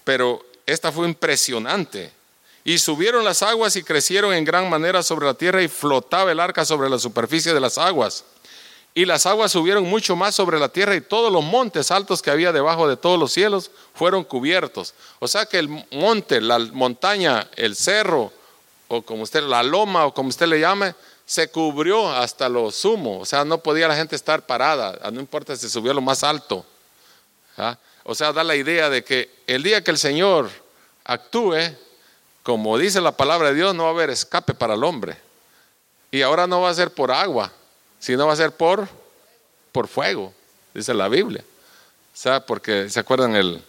Pero 0.03 0.54
esta 0.67 0.93
fue 0.93 1.07
impresionante. 1.07 2.13
Y 2.65 2.79
subieron 2.79 3.25
las 3.25 3.43
aguas 3.43 3.77
y 3.77 3.83
crecieron 3.83 4.33
en 4.33 4.45
gran 4.45 4.71
manera 4.71 5.03
sobre 5.03 5.27
la 5.27 5.35
tierra 5.35 5.63
y 5.63 5.69
flotaba 5.69 6.33
el 6.33 6.41
arca 6.41 6.65
sobre 6.65 6.89
la 6.89 6.99
superficie 6.99 7.53
de 7.53 7.61
las 7.61 7.77
aguas. 7.77 8.25
Y 8.95 9.05
las 9.05 9.27
aguas 9.27 9.53
subieron 9.53 9.85
mucho 9.85 10.15
más 10.17 10.35
sobre 10.35 10.59
la 10.59 10.69
tierra 10.69 10.95
y 10.95 11.01
todos 11.01 11.33
los 11.33 11.43
montes 11.43 11.91
altos 11.91 12.23
que 12.23 12.31
había 12.31 12.53
debajo 12.53 12.89
de 12.89 12.97
todos 12.97 13.19
los 13.19 13.33
cielos 13.33 13.71
fueron 13.93 14.25
cubiertos. 14.25 14.95
O 15.19 15.29
sea 15.29 15.47
que 15.47 15.59
el 15.59 15.69
monte, 15.91 16.41
la 16.41 16.59
montaña, 16.59 17.49
el 17.57 17.75
cerro, 17.75 18.33
o 18.89 19.03
como 19.03 19.25
usted, 19.25 19.43
la 19.43 19.63
loma, 19.63 20.07
o 20.07 20.15
como 20.15 20.29
usted 20.29 20.47
le 20.47 20.61
llame, 20.61 20.95
se 21.27 21.49
cubrió 21.49 22.09
hasta 22.09 22.49
lo 22.49 22.71
sumo, 22.71 23.21
o 23.21 23.25
sea, 23.25 23.45
no 23.45 23.59
podía 23.59 23.89
la 23.89 23.97
gente 23.97 24.15
estar 24.15 24.45
parada, 24.45 25.11
no 25.11 25.21
importa 25.21 25.57
si 25.57 25.69
subió 25.69 25.95
lo 25.95 26.03
más 26.03 26.23
alto. 26.23 26.65
¿ah? 27.57 27.77
O 28.05 28.15
sea, 28.15 28.33
da 28.33 28.45
la 28.45 28.55
idea 28.55 28.91
de 28.91 29.03
que 29.03 29.31
el 29.47 29.63
día 29.63 29.83
que 29.83 29.91
el 29.91 29.99
Señor 29.99 30.51
actúe, 31.05 31.57
como 32.43 32.79
dice 32.79 33.01
la 33.01 33.13
palabra 33.13 33.49
de 33.49 33.55
Dios, 33.55 33.75
no 33.75 33.85
va 33.85 33.89
a 33.91 33.93
haber 33.93 34.11
escape 34.11 34.55
para 34.55 34.75
el 34.75 34.85
hombre. 34.85 35.17
Y 36.11 36.23
ahora 36.23 36.47
no 36.47 36.61
va 36.61 36.71
a 36.71 36.75
ser 36.75 36.93
por 36.93 37.11
agua, 37.11 37.51
sino 37.99 38.27
va 38.27 38.35
a 38.35 38.37
ser 38.37 38.53
por, 38.53 38.87
por 39.73 39.89
fuego, 39.89 40.33
dice 40.75 40.93
la 40.93 41.09
Biblia. 41.09 41.43
O 41.43 42.17
sea, 42.17 42.45
porque 42.45 42.89
se 42.91 43.01
acuerdan 43.01 43.35
el, 43.35 43.61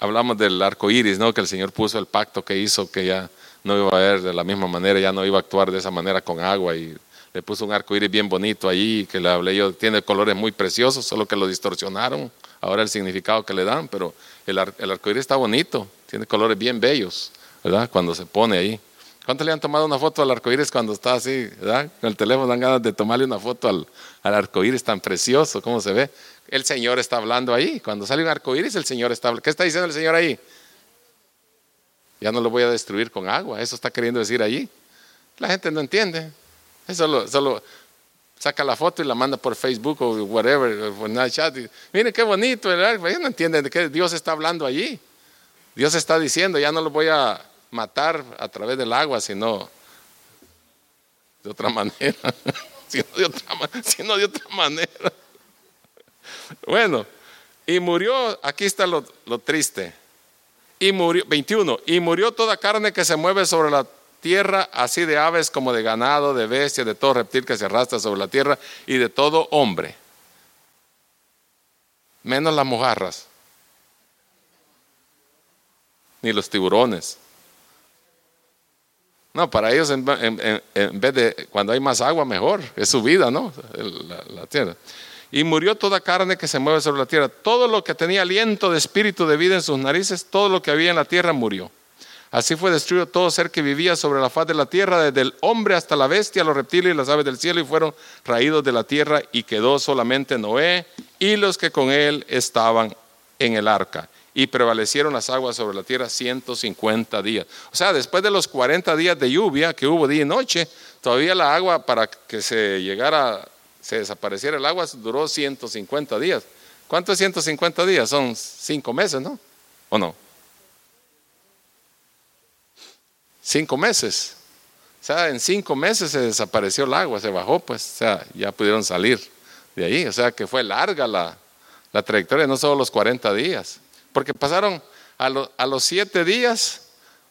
hablamos 0.00 0.38
del 0.38 0.60
arco 0.62 0.90
iris, 0.90 1.18
¿no? 1.18 1.32
Que 1.32 1.42
el 1.42 1.46
Señor 1.46 1.70
puso 1.70 1.98
el 1.98 2.06
pacto 2.06 2.44
que 2.44 2.56
hizo 2.56 2.90
que 2.90 3.06
ya 3.06 3.30
no 3.62 3.76
iba 3.76 3.90
a 3.90 4.00
ver 4.00 4.22
de 4.22 4.32
la 4.32 4.42
misma 4.42 4.66
manera, 4.66 4.98
ya 4.98 5.12
no 5.12 5.24
iba 5.24 5.36
a 5.36 5.40
actuar 5.40 5.70
de 5.70 5.78
esa 5.78 5.90
manera 5.90 6.22
con 6.22 6.40
agua 6.40 6.74
y 6.74 6.96
le 7.34 7.42
puso 7.42 7.66
un 7.66 7.72
arco 7.72 7.94
iris 7.94 8.10
bien 8.10 8.28
bonito 8.28 8.68
allí, 8.68 9.06
que 9.06 9.20
le 9.20 9.28
hablé 9.28 9.54
yo, 9.54 9.72
tiene 9.72 10.00
colores 10.00 10.34
muy 10.34 10.52
preciosos, 10.52 11.04
solo 11.04 11.26
que 11.26 11.36
lo 11.36 11.46
distorsionaron, 11.46 12.32
ahora 12.60 12.82
el 12.82 12.88
significado 12.88 13.44
que 13.44 13.54
le 13.54 13.64
dan, 13.64 13.88
pero 13.88 14.14
el, 14.46 14.58
el 14.78 14.90
arco 14.90 15.10
iris 15.10 15.20
está 15.20 15.36
bonito, 15.36 15.88
tiene 16.06 16.26
colores 16.26 16.56
bien 16.56 16.80
bellos, 16.80 17.32
¿verdad? 17.62 17.88
Cuando 17.90 18.14
se 18.14 18.26
pone 18.26 18.58
ahí. 18.58 18.80
¿Cuántos 19.24 19.44
le 19.44 19.52
han 19.52 19.58
tomado 19.58 19.84
una 19.86 19.98
foto 19.98 20.22
al 20.22 20.30
arco 20.30 20.52
iris 20.52 20.70
cuando 20.70 20.92
está 20.92 21.14
así, 21.14 21.50
¿verdad? 21.60 21.90
Con 22.00 22.08
el 22.08 22.16
teléfono 22.16 22.46
dan 22.46 22.60
ganas 22.60 22.80
de 22.80 22.92
tomarle 22.92 23.24
una 23.24 23.40
foto 23.40 23.68
al, 23.68 23.86
al 24.22 24.34
arco 24.34 24.62
iris 24.62 24.84
tan 24.84 25.00
precioso, 25.00 25.60
¿cómo 25.60 25.80
se 25.80 25.92
ve? 25.92 26.10
El 26.48 26.64
Señor 26.64 27.00
está 27.00 27.16
hablando 27.16 27.52
ahí. 27.52 27.80
Cuando 27.80 28.06
sale 28.06 28.22
un 28.22 28.28
arco 28.28 28.54
iris, 28.54 28.76
el 28.76 28.84
Señor 28.84 29.10
está 29.10 29.28
hablando. 29.28 29.42
¿Qué 29.42 29.50
está 29.50 29.64
diciendo 29.64 29.86
el 29.86 29.92
Señor 29.92 30.14
ahí? 30.14 30.38
Ya 32.20 32.30
no 32.30 32.40
lo 32.40 32.50
voy 32.50 32.62
a 32.62 32.70
destruir 32.70 33.10
con 33.10 33.28
agua. 33.28 33.60
Eso 33.60 33.74
está 33.74 33.90
queriendo 33.90 34.20
decir 34.20 34.42
allí. 34.42 34.68
La 35.38 35.48
gente 35.48 35.70
no 35.70 35.80
entiende. 35.80 36.30
Eso 36.86 37.26
solo, 37.26 37.62
saca 38.38 38.64
la 38.64 38.76
foto 38.76 39.02
y 39.02 39.06
la 39.06 39.14
manda 39.14 39.36
por 39.36 39.54
Facebook 39.56 40.02
o 40.02 40.24
whatever, 40.24 40.92
por 40.92 41.30
chat. 41.30 41.56
Miren 41.92 42.12
qué 42.12 42.22
bonito. 42.22 42.72
Ellos 42.72 43.20
no 43.20 43.26
entienden 43.26 43.64
de 43.64 43.70
qué 43.70 43.88
Dios 43.88 44.12
está 44.12 44.32
hablando 44.32 44.66
allí. 44.66 44.98
Dios 45.74 45.94
está 45.94 46.18
diciendo, 46.18 46.58
ya 46.58 46.72
no 46.72 46.80
lo 46.80 46.90
voy 46.90 47.08
a 47.08 47.40
matar 47.70 48.24
a 48.38 48.48
través 48.48 48.78
del 48.78 48.92
agua, 48.92 49.20
sino 49.20 49.68
de 51.42 51.50
otra 51.50 51.68
manera. 51.70 52.34
sino, 52.88 53.04
de 53.16 53.24
otra, 53.24 53.42
sino 53.82 54.16
de 54.16 54.24
otra 54.24 54.48
manera. 54.54 54.90
Bueno, 56.66 57.06
y 57.66 57.80
murió, 57.80 58.38
aquí 58.42 58.66
está 58.66 58.86
lo 58.86 59.02
triste 59.44 59.92
y 60.78 60.92
murió, 60.92 61.24
21, 61.26 61.80
y 61.86 62.00
murió 62.00 62.32
toda 62.32 62.56
carne 62.56 62.92
que 62.92 63.04
se 63.04 63.16
mueve 63.16 63.46
sobre 63.46 63.70
la 63.70 63.86
tierra, 64.26 64.68
así 64.72 65.04
de 65.04 65.16
aves 65.16 65.52
como 65.52 65.72
de 65.72 65.84
ganado, 65.84 66.34
de 66.34 66.48
bestia, 66.48 66.84
de 66.84 66.96
todo 66.96 67.14
reptil 67.14 67.46
que 67.46 67.56
se 67.56 67.64
arrastra 67.64 68.00
sobre 68.00 68.18
la 68.18 68.26
tierra 68.26 68.58
y 68.84 68.96
de 68.98 69.08
todo 69.08 69.46
hombre, 69.52 69.94
menos 72.24 72.52
las 72.52 72.66
mojarras, 72.66 73.28
ni 76.22 76.32
los 76.32 76.50
tiburones. 76.50 77.18
No, 79.32 79.48
para 79.48 79.70
ellos 79.70 79.90
en, 79.90 80.04
vez 80.04 81.14
de 81.14 81.48
cuando 81.52 81.72
hay 81.72 81.78
más 81.78 82.00
agua, 82.00 82.24
mejor, 82.24 82.60
es 82.74 82.88
su 82.88 83.00
vida, 83.04 83.30
¿no? 83.30 83.52
la 84.30 84.46
tierra 84.46 84.74
y 85.30 85.44
murió 85.44 85.76
toda 85.76 86.00
carne 86.00 86.36
que 86.36 86.48
se 86.48 86.58
mueve 86.58 86.80
sobre 86.80 86.98
la 86.98 87.06
tierra. 87.06 87.28
Todo 87.28 87.68
lo 87.68 87.84
que 87.84 87.94
tenía 87.94 88.22
aliento 88.22 88.70
de 88.70 88.78
espíritu 88.78 89.26
de 89.26 89.36
vida 89.36 89.56
en 89.56 89.62
sus 89.62 89.76
narices, 89.78 90.24
todo 90.24 90.48
lo 90.48 90.62
que 90.62 90.70
había 90.70 90.90
en 90.90 90.96
la 90.96 91.04
tierra 91.04 91.32
murió. 91.32 91.70
Así 92.36 92.54
fue 92.54 92.70
destruido 92.70 93.06
todo 93.06 93.30
ser 93.30 93.50
que 93.50 93.62
vivía 93.62 93.96
sobre 93.96 94.20
la 94.20 94.28
faz 94.28 94.46
de 94.46 94.52
la 94.52 94.66
tierra, 94.66 95.00
desde 95.00 95.22
el 95.22 95.34
hombre 95.40 95.74
hasta 95.74 95.96
la 95.96 96.06
bestia, 96.06 96.44
los 96.44 96.54
reptiles 96.54 96.92
y 96.92 96.94
las 96.94 97.08
aves 97.08 97.24
del 97.24 97.38
cielo, 97.38 97.62
y 97.62 97.64
fueron 97.64 97.94
raídos 98.26 98.62
de 98.62 98.72
la 98.72 98.84
tierra, 98.84 99.22
y 99.32 99.42
quedó 99.42 99.78
solamente 99.78 100.36
Noé 100.36 100.84
y 101.18 101.36
los 101.36 101.56
que 101.56 101.70
con 101.70 101.90
él 101.90 102.26
estaban 102.28 102.94
en 103.38 103.54
el 103.54 103.66
arca. 103.66 104.10
Y 104.34 104.48
prevalecieron 104.48 105.14
las 105.14 105.30
aguas 105.30 105.56
sobre 105.56 105.78
la 105.78 105.82
tierra 105.82 106.10
150 106.10 107.22
días. 107.22 107.46
O 107.72 107.74
sea, 107.74 107.94
después 107.94 108.22
de 108.22 108.30
los 108.30 108.48
40 108.48 108.94
días 108.96 109.18
de 109.18 109.30
lluvia 109.30 109.72
que 109.72 109.86
hubo 109.86 110.06
día 110.06 110.20
y 110.20 110.26
noche, 110.26 110.68
todavía 111.00 111.34
la 111.34 111.56
agua 111.56 111.86
para 111.86 112.06
que 112.06 112.42
se 112.42 112.82
llegara 112.82 113.48
se 113.80 114.00
desapareciera 114.00 114.58
el 114.58 114.66
agua, 114.66 114.84
duró 114.96 115.26
150 115.26 116.18
días. 116.18 116.42
¿Cuánto 116.86 117.12
es 117.12 117.18
150 117.18 117.86
días? 117.86 118.10
Son 118.10 118.36
cinco 118.36 118.92
meses, 118.92 119.22
¿no? 119.22 119.38
¿O 119.88 119.96
no? 119.96 120.25
Cinco 123.46 123.76
meses. 123.76 124.34
O 125.00 125.04
sea, 125.04 125.28
en 125.28 125.38
cinco 125.38 125.76
meses 125.76 126.10
se 126.10 126.18
desapareció 126.18 126.82
el 126.82 126.92
agua, 126.92 127.20
se 127.20 127.30
bajó, 127.30 127.60
pues, 127.60 127.92
o 127.94 127.98
sea, 127.98 128.26
ya 128.34 128.50
pudieron 128.50 128.82
salir 128.82 129.20
de 129.76 129.84
ahí. 129.84 130.04
O 130.04 130.12
sea, 130.12 130.32
que 130.32 130.48
fue 130.48 130.64
larga 130.64 131.06
la, 131.06 131.38
trayectoria, 132.02 132.48
no 132.48 132.56
solo 132.56 132.74
los 132.74 132.90
40 132.90 133.32
días. 133.34 133.78
Porque 134.12 134.34
pasaron 134.34 134.82
a, 135.16 135.30
a 135.56 135.66
los 135.66 135.84
siete 135.84 136.24
días, 136.24 136.88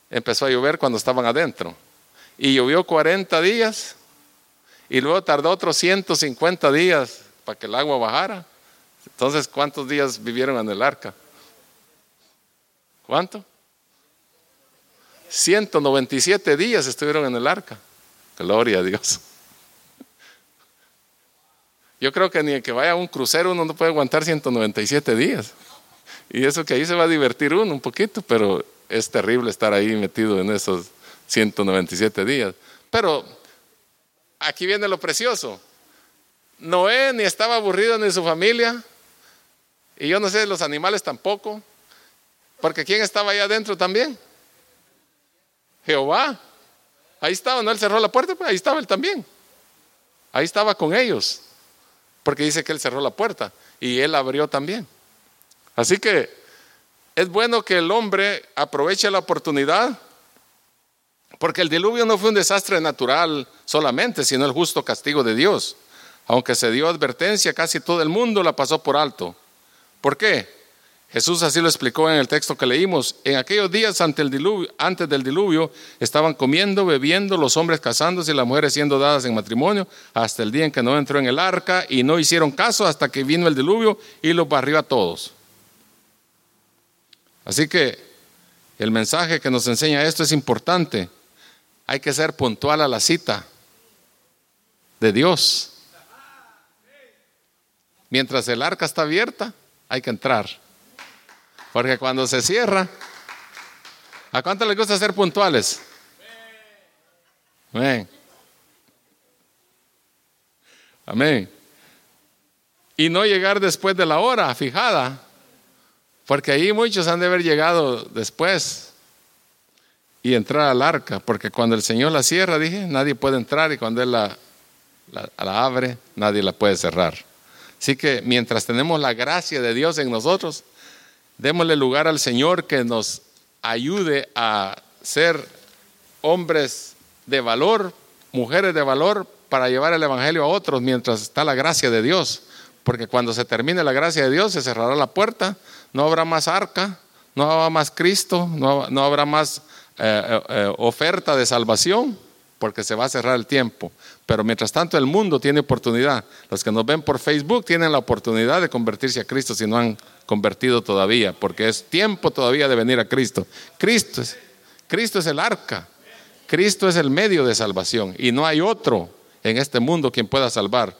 empezó 0.10 0.46
a 0.46 0.50
llover 0.50 0.80
cuando 0.80 0.98
estaban 0.98 1.26
adentro. 1.26 1.76
Y 2.38 2.54
llovió 2.54 2.86
40 2.86 3.42
días 3.42 3.98
y 4.88 5.02
luego 5.02 5.22
tardó 5.22 5.50
otros 5.50 5.76
150 5.76 6.72
días 6.72 7.24
para 7.44 7.60
que 7.60 7.66
el 7.66 7.76
agua 7.76 7.98
bajara. 7.98 8.46
Entonces, 9.06 9.50
¿cuántos 9.50 9.90
días 9.90 10.24
vivieron 10.24 10.58
en 10.60 10.70
el 10.70 10.82
arca? 10.82 11.14
¿Cuánto? 13.06 13.44
197 15.30 16.58
días 16.58 16.88
estuvieron 16.88 17.26
en 17.26 17.36
el 17.36 17.48
arca. 17.48 17.78
Gloria 18.38 18.80
a 18.80 18.84
Dios. 18.84 19.20
Yo 22.00 22.12
creo 22.12 22.30
que 22.30 22.44
ni 22.44 22.54
el 22.54 22.64
que 22.64 22.72
vaya 22.72 22.92
a 22.92 22.96
un 22.96 23.08
crucero 23.08 23.52
uno 23.52 23.66
no 23.66 23.76
puede 23.76 23.92
aguantar 23.92 24.24
197 24.24 25.16
días. 25.16 25.54
Y 26.30 26.46
eso 26.46 26.66
que 26.66 26.74
ahí 26.74 26.86
se 26.86 26.96
va 26.96 27.04
a 27.04 27.08
divertir 27.08 27.54
uno 27.54 27.74
un 27.74 27.82
poquito, 27.82 28.22
pero 28.22 28.64
es 28.90 29.10
terrible 29.10 29.50
estar 29.50 29.74
ahí 29.74 29.96
metido 29.96 30.40
en 30.40 30.52
esos 30.52 30.88
197 31.28 32.26
días. 32.26 32.54
Pero 32.90 33.26
aquí 34.40 34.66
viene 34.66 34.88
lo 34.88 35.00
precioso. 35.00 35.60
Noé 36.60 37.14
ni 37.14 37.24
estaba 37.24 37.56
aburrido 37.56 37.98
ni 37.98 38.12
su 38.12 38.24
familia. 38.24 38.84
Y 39.98 40.08
yo 40.08 40.20
no 40.20 40.30
sé, 40.30 40.46
los 40.46 40.62
animales 40.62 41.04
tampoco. 41.04 41.62
Porque 42.60 42.86
¿quién 42.86 43.02
estaba 43.02 43.32
allá 43.32 43.46
adentro 43.46 43.78
también? 43.78 44.18
Jehová. 45.86 46.40
Ahí 47.22 47.34
estaba, 47.34 47.62
no 47.64 47.72
él 47.72 47.80
cerró 47.80 48.00
la 48.00 48.10
puerta, 48.12 48.36
pues 48.36 48.50
ahí 48.50 48.56
estaba 48.56 48.80
él 48.80 48.88
también. 48.88 49.26
Ahí 50.32 50.46
estaba 50.46 50.76
con 50.76 50.94
ellos. 50.94 51.42
Porque 52.24 52.44
dice 52.44 52.64
que 52.64 52.72
él 52.72 52.80
cerró 52.80 53.00
la 53.02 53.12
puerta 53.12 53.52
y 53.80 54.00
él 54.00 54.16
abrió 54.16 54.48
también. 54.48 54.88
Así 55.76 55.98
que 55.98 56.30
es 57.16 57.30
bueno 57.30 57.62
que 57.64 57.78
el 57.78 57.92
hombre 57.92 58.44
aproveche 58.56 59.10
la 59.12 59.20
oportunidad, 59.20 59.98
porque 61.40 61.62
el 61.62 61.70
diluvio 61.70 62.06
no 62.06 62.18
fue 62.18 62.30
un 62.30 62.36
desastre 62.36 62.82
natural 62.82 63.48
solamente, 63.66 64.24
sino 64.24 64.46
el 64.46 64.52
justo 64.52 64.84
castigo 64.84 65.24
de 65.24 65.36
Dios. 65.36 65.76
Aunque 66.28 66.56
se 66.56 66.72
dio 66.72 66.88
advertencia, 66.88 67.54
casi 67.54 67.80
todo 67.80 68.02
el 68.02 68.10
mundo 68.10 68.42
la 68.42 68.56
pasó 68.56 68.82
por 68.82 68.98
alto. 68.98 69.36
¿Por 70.02 70.18
qué? 70.18 70.55
Jesús 71.16 71.44
así 71.44 71.62
lo 71.62 71.70
explicó 71.70 72.12
en 72.12 72.18
el 72.18 72.28
texto 72.28 72.58
que 72.58 72.66
leímos. 72.66 73.16
En 73.24 73.38
aquellos 73.38 73.72
días 73.72 74.02
antes 74.02 74.30
del, 75.10 75.24
diluvio, 75.24 75.72
estaban 75.98 76.34
comiendo, 76.34 76.86
bebiendo, 76.86 77.38
los 77.38 77.56
hombres 77.56 77.80
casándose 77.80 78.34
y 78.34 78.36
las 78.36 78.46
mujeres 78.46 78.74
siendo 78.74 79.00
dadas 79.00 79.24
en 79.24 79.34
matrimonio, 79.34 79.88
hasta 80.14 80.44
el 80.44 80.52
día 80.52 80.66
en 80.66 80.74
que 80.74 80.84
no 80.84 80.98
entró 80.98 81.18
en 81.18 81.28
el 81.28 81.40
arca 81.40 81.86
y 81.88 82.04
no 82.04 82.20
hicieron 82.20 82.52
caso 82.52 82.86
hasta 82.86 83.08
que 83.08 83.24
vino 83.24 83.48
el 83.48 83.56
diluvio 83.56 83.98
y 84.22 84.34
los 84.34 84.50
barrió 84.50 84.78
a 84.78 84.84
todos. 84.84 85.32
Así 87.46 87.70
que 87.70 87.98
el 88.78 88.92
mensaje 88.92 89.40
que 89.40 89.50
nos 89.50 89.66
enseña 89.68 90.04
esto 90.04 90.22
es 90.22 90.34
importante. 90.34 91.08
Hay 91.88 92.02
que 92.02 92.12
ser 92.12 92.36
puntual 92.36 92.82
a 92.82 92.90
la 92.90 93.00
cita 93.00 93.48
de 95.00 95.14
Dios. 95.14 95.76
Mientras 98.10 98.50
el 98.50 98.62
arca 98.62 98.86
está 98.86 99.04
abierta, 99.04 99.54
hay 99.88 100.02
que 100.02 100.10
entrar. 100.10 100.65
Porque 101.76 101.98
cuando 101.98 102.26
se 102.26 102.42
cierra, 102.42 102.88
¿a 104.32 104.42
cuánto 104.42 104.64
les 104.64 104.78
gusta 104.78 104.98
ser 104.98 105.14
puntuales? 105.14 105.82
Amén. 107.74 108.08
Amén. 111.06 111.50
Y 112.96 113.10
no 113.10 113.26
llegar 113.26 113.60
después 113.60 113.94
de 113.98 114.06
la 114.06 114.20
hora 114.20 114.56
fijada, 114.56 115.20
porque 116.26 116.54
ahí 116.54 116.72
muchos 116.72 117.08
han 117.08 117.20
de 117.20 117.26
haber 117.26 117.44
llegado 117.44 118.06
después 118.06 118.94
y 120.24 120.34
entrar 120.34 120.70
al 120.70 120.82
arca, 120.82 121.20
porque 121.20 121.52
cuando 121.52 121.76
el 121.76 121.82
Señor 121.82 122.14
la 122.14 122.24
cierra, 122.24 122.58
dije, 122.58 122.88
nadie 122.88 123.16
puede 123.16 123.36
entrar 123.36 123.74
y 123.74 123.78
cuando 123.78 124.02
Él 124.02 124.14
la, 124.14 124.38
la, 125.12 125.66
abre, 125.66 125.98
nadie 126.16 126.42
la 126.42 126.54
puede 126.54 126.78
cerrar. 126.78 127.18
Así 127.78 127.98
que 127.98 128.22
mientras 128.24 128.66
tenemos 128.66 128.98
la 128.98 129.14
gracia 129.14 129.62
de 129.62 129.74
Dios 129.74 129.98
en 129.98 130.10
nosotros, 130.10 130.64
démosle 131.38 131.76
lugar 131.76 132.08
al 132.08 132.20
Señor 132.20 132.66
que 132.66 132.84
nos 132.84 133.22
ayude 133.62 134.30
a 134.36 134.76
ser 135.02 135.48
hombres 136.22 136.96
de 137.26 137.42
valor, 137.42 137.94
mujeres 138.32 138.74
de 138.74 138.82
valor, 138.82 139.28
para 139.50 139.70
llevar 139.70 139.94
el 139.94 140.04
Evangelio 140.04 140.44
a 140.44 140.48
otros 140.48 140.82
mientras 140.82 141.22
está 141.22 141.44
la 141.44 141.54
gracia 141.54 141.90
de 141.90 142.02
Dios. 142.02 142.44
Porque 142.84 143.08
cuando 143.08 143.34
se 143.34 143.46
termine 143.46 143.84
la 143.84 143.94
gracia 143.94 144.24
de 144.24 144.32
Dios, 144.32 144.54
se 144.54 144.62
cerrará 144.62 144.96
la 144.96 145.08
puerta 145.08 145.58
no 145.96 146.04
habrá 146.04 146.26
más 146.26 146.50
arca, 146.50 147.00
no 147.36 147.50
habrá 147.50 147.70
más 147.70 147.90
Cristo, 147.90 148.50
no, 148.52 148.84
habrá 149.02 149.26
más 149.26 149.62
eh, 149.98 150.22
eh, 150.28 150.42
eh, 150.50 150.74
oferta 150.78 151.38
de 151.38 151.46
salvación, 151.46 152.20
porque 152.60 152.84
se 152.84 152.96
va 152.96 153.06
a 153.06 153.10
cerrar 153.10 153.36
el 153.36 153.48
tiempo. 153.48 153.94
Pero 154.26 154.44
mientras 154.44 154.74
tanto 154.74 154.98
el 154.98 155.06
mundo 155.06 155.40
tiene 155.40 155.62
oportunidad. 155.62 156.26
Los 156.50 156.66
que 156.66 156.72
nos 156.74 156.86
ven 156.86 157.02
por 157.02 157.18
Facebook 157.18 157.64
tienen 157.64 157.94
la 157.94 157.98
oportunidad 157.98 158.60
de 158.60 158.68
convertirse 158.68 159.22
a 159.22 159.24
Cristo 159.24 159.56
si 159.56 159.66
no 159.66 159.78
han 159.78 159.98
convertido 160.26 160.82
todavía, 160.82 161.34
porque 161.34 161.68
es 161.68 161.84
tiempo 161.84 162.32
todavía 162.32 162.68
de 162.68 162.76
venir 162.76 163.00
a 163.00 163.08
Cristo. 163.08 163.46
Cristo 163.78 164.22
es, 164.22 164.38
Cristo 164.88 165.20
es 165.20 165.26
el 165.28 165.40
arca, 165.40 165.88
Cristo 166.48 166.88
es 166.88 166.96
el 166.96 167.10
medio 167.10 167.46
de 167.46 167.56
salvación 167.56 168.16
y 168.18 168.32
no 168.32 168.46
hay 168.46 168.62
otro 168.62 169.10
en 169.44 169.58
este 169.58 169.80
mundo 169.80 170.12
quien 170.12 170.28
pueda 170.28 170.50
salvar. 170.50 170.96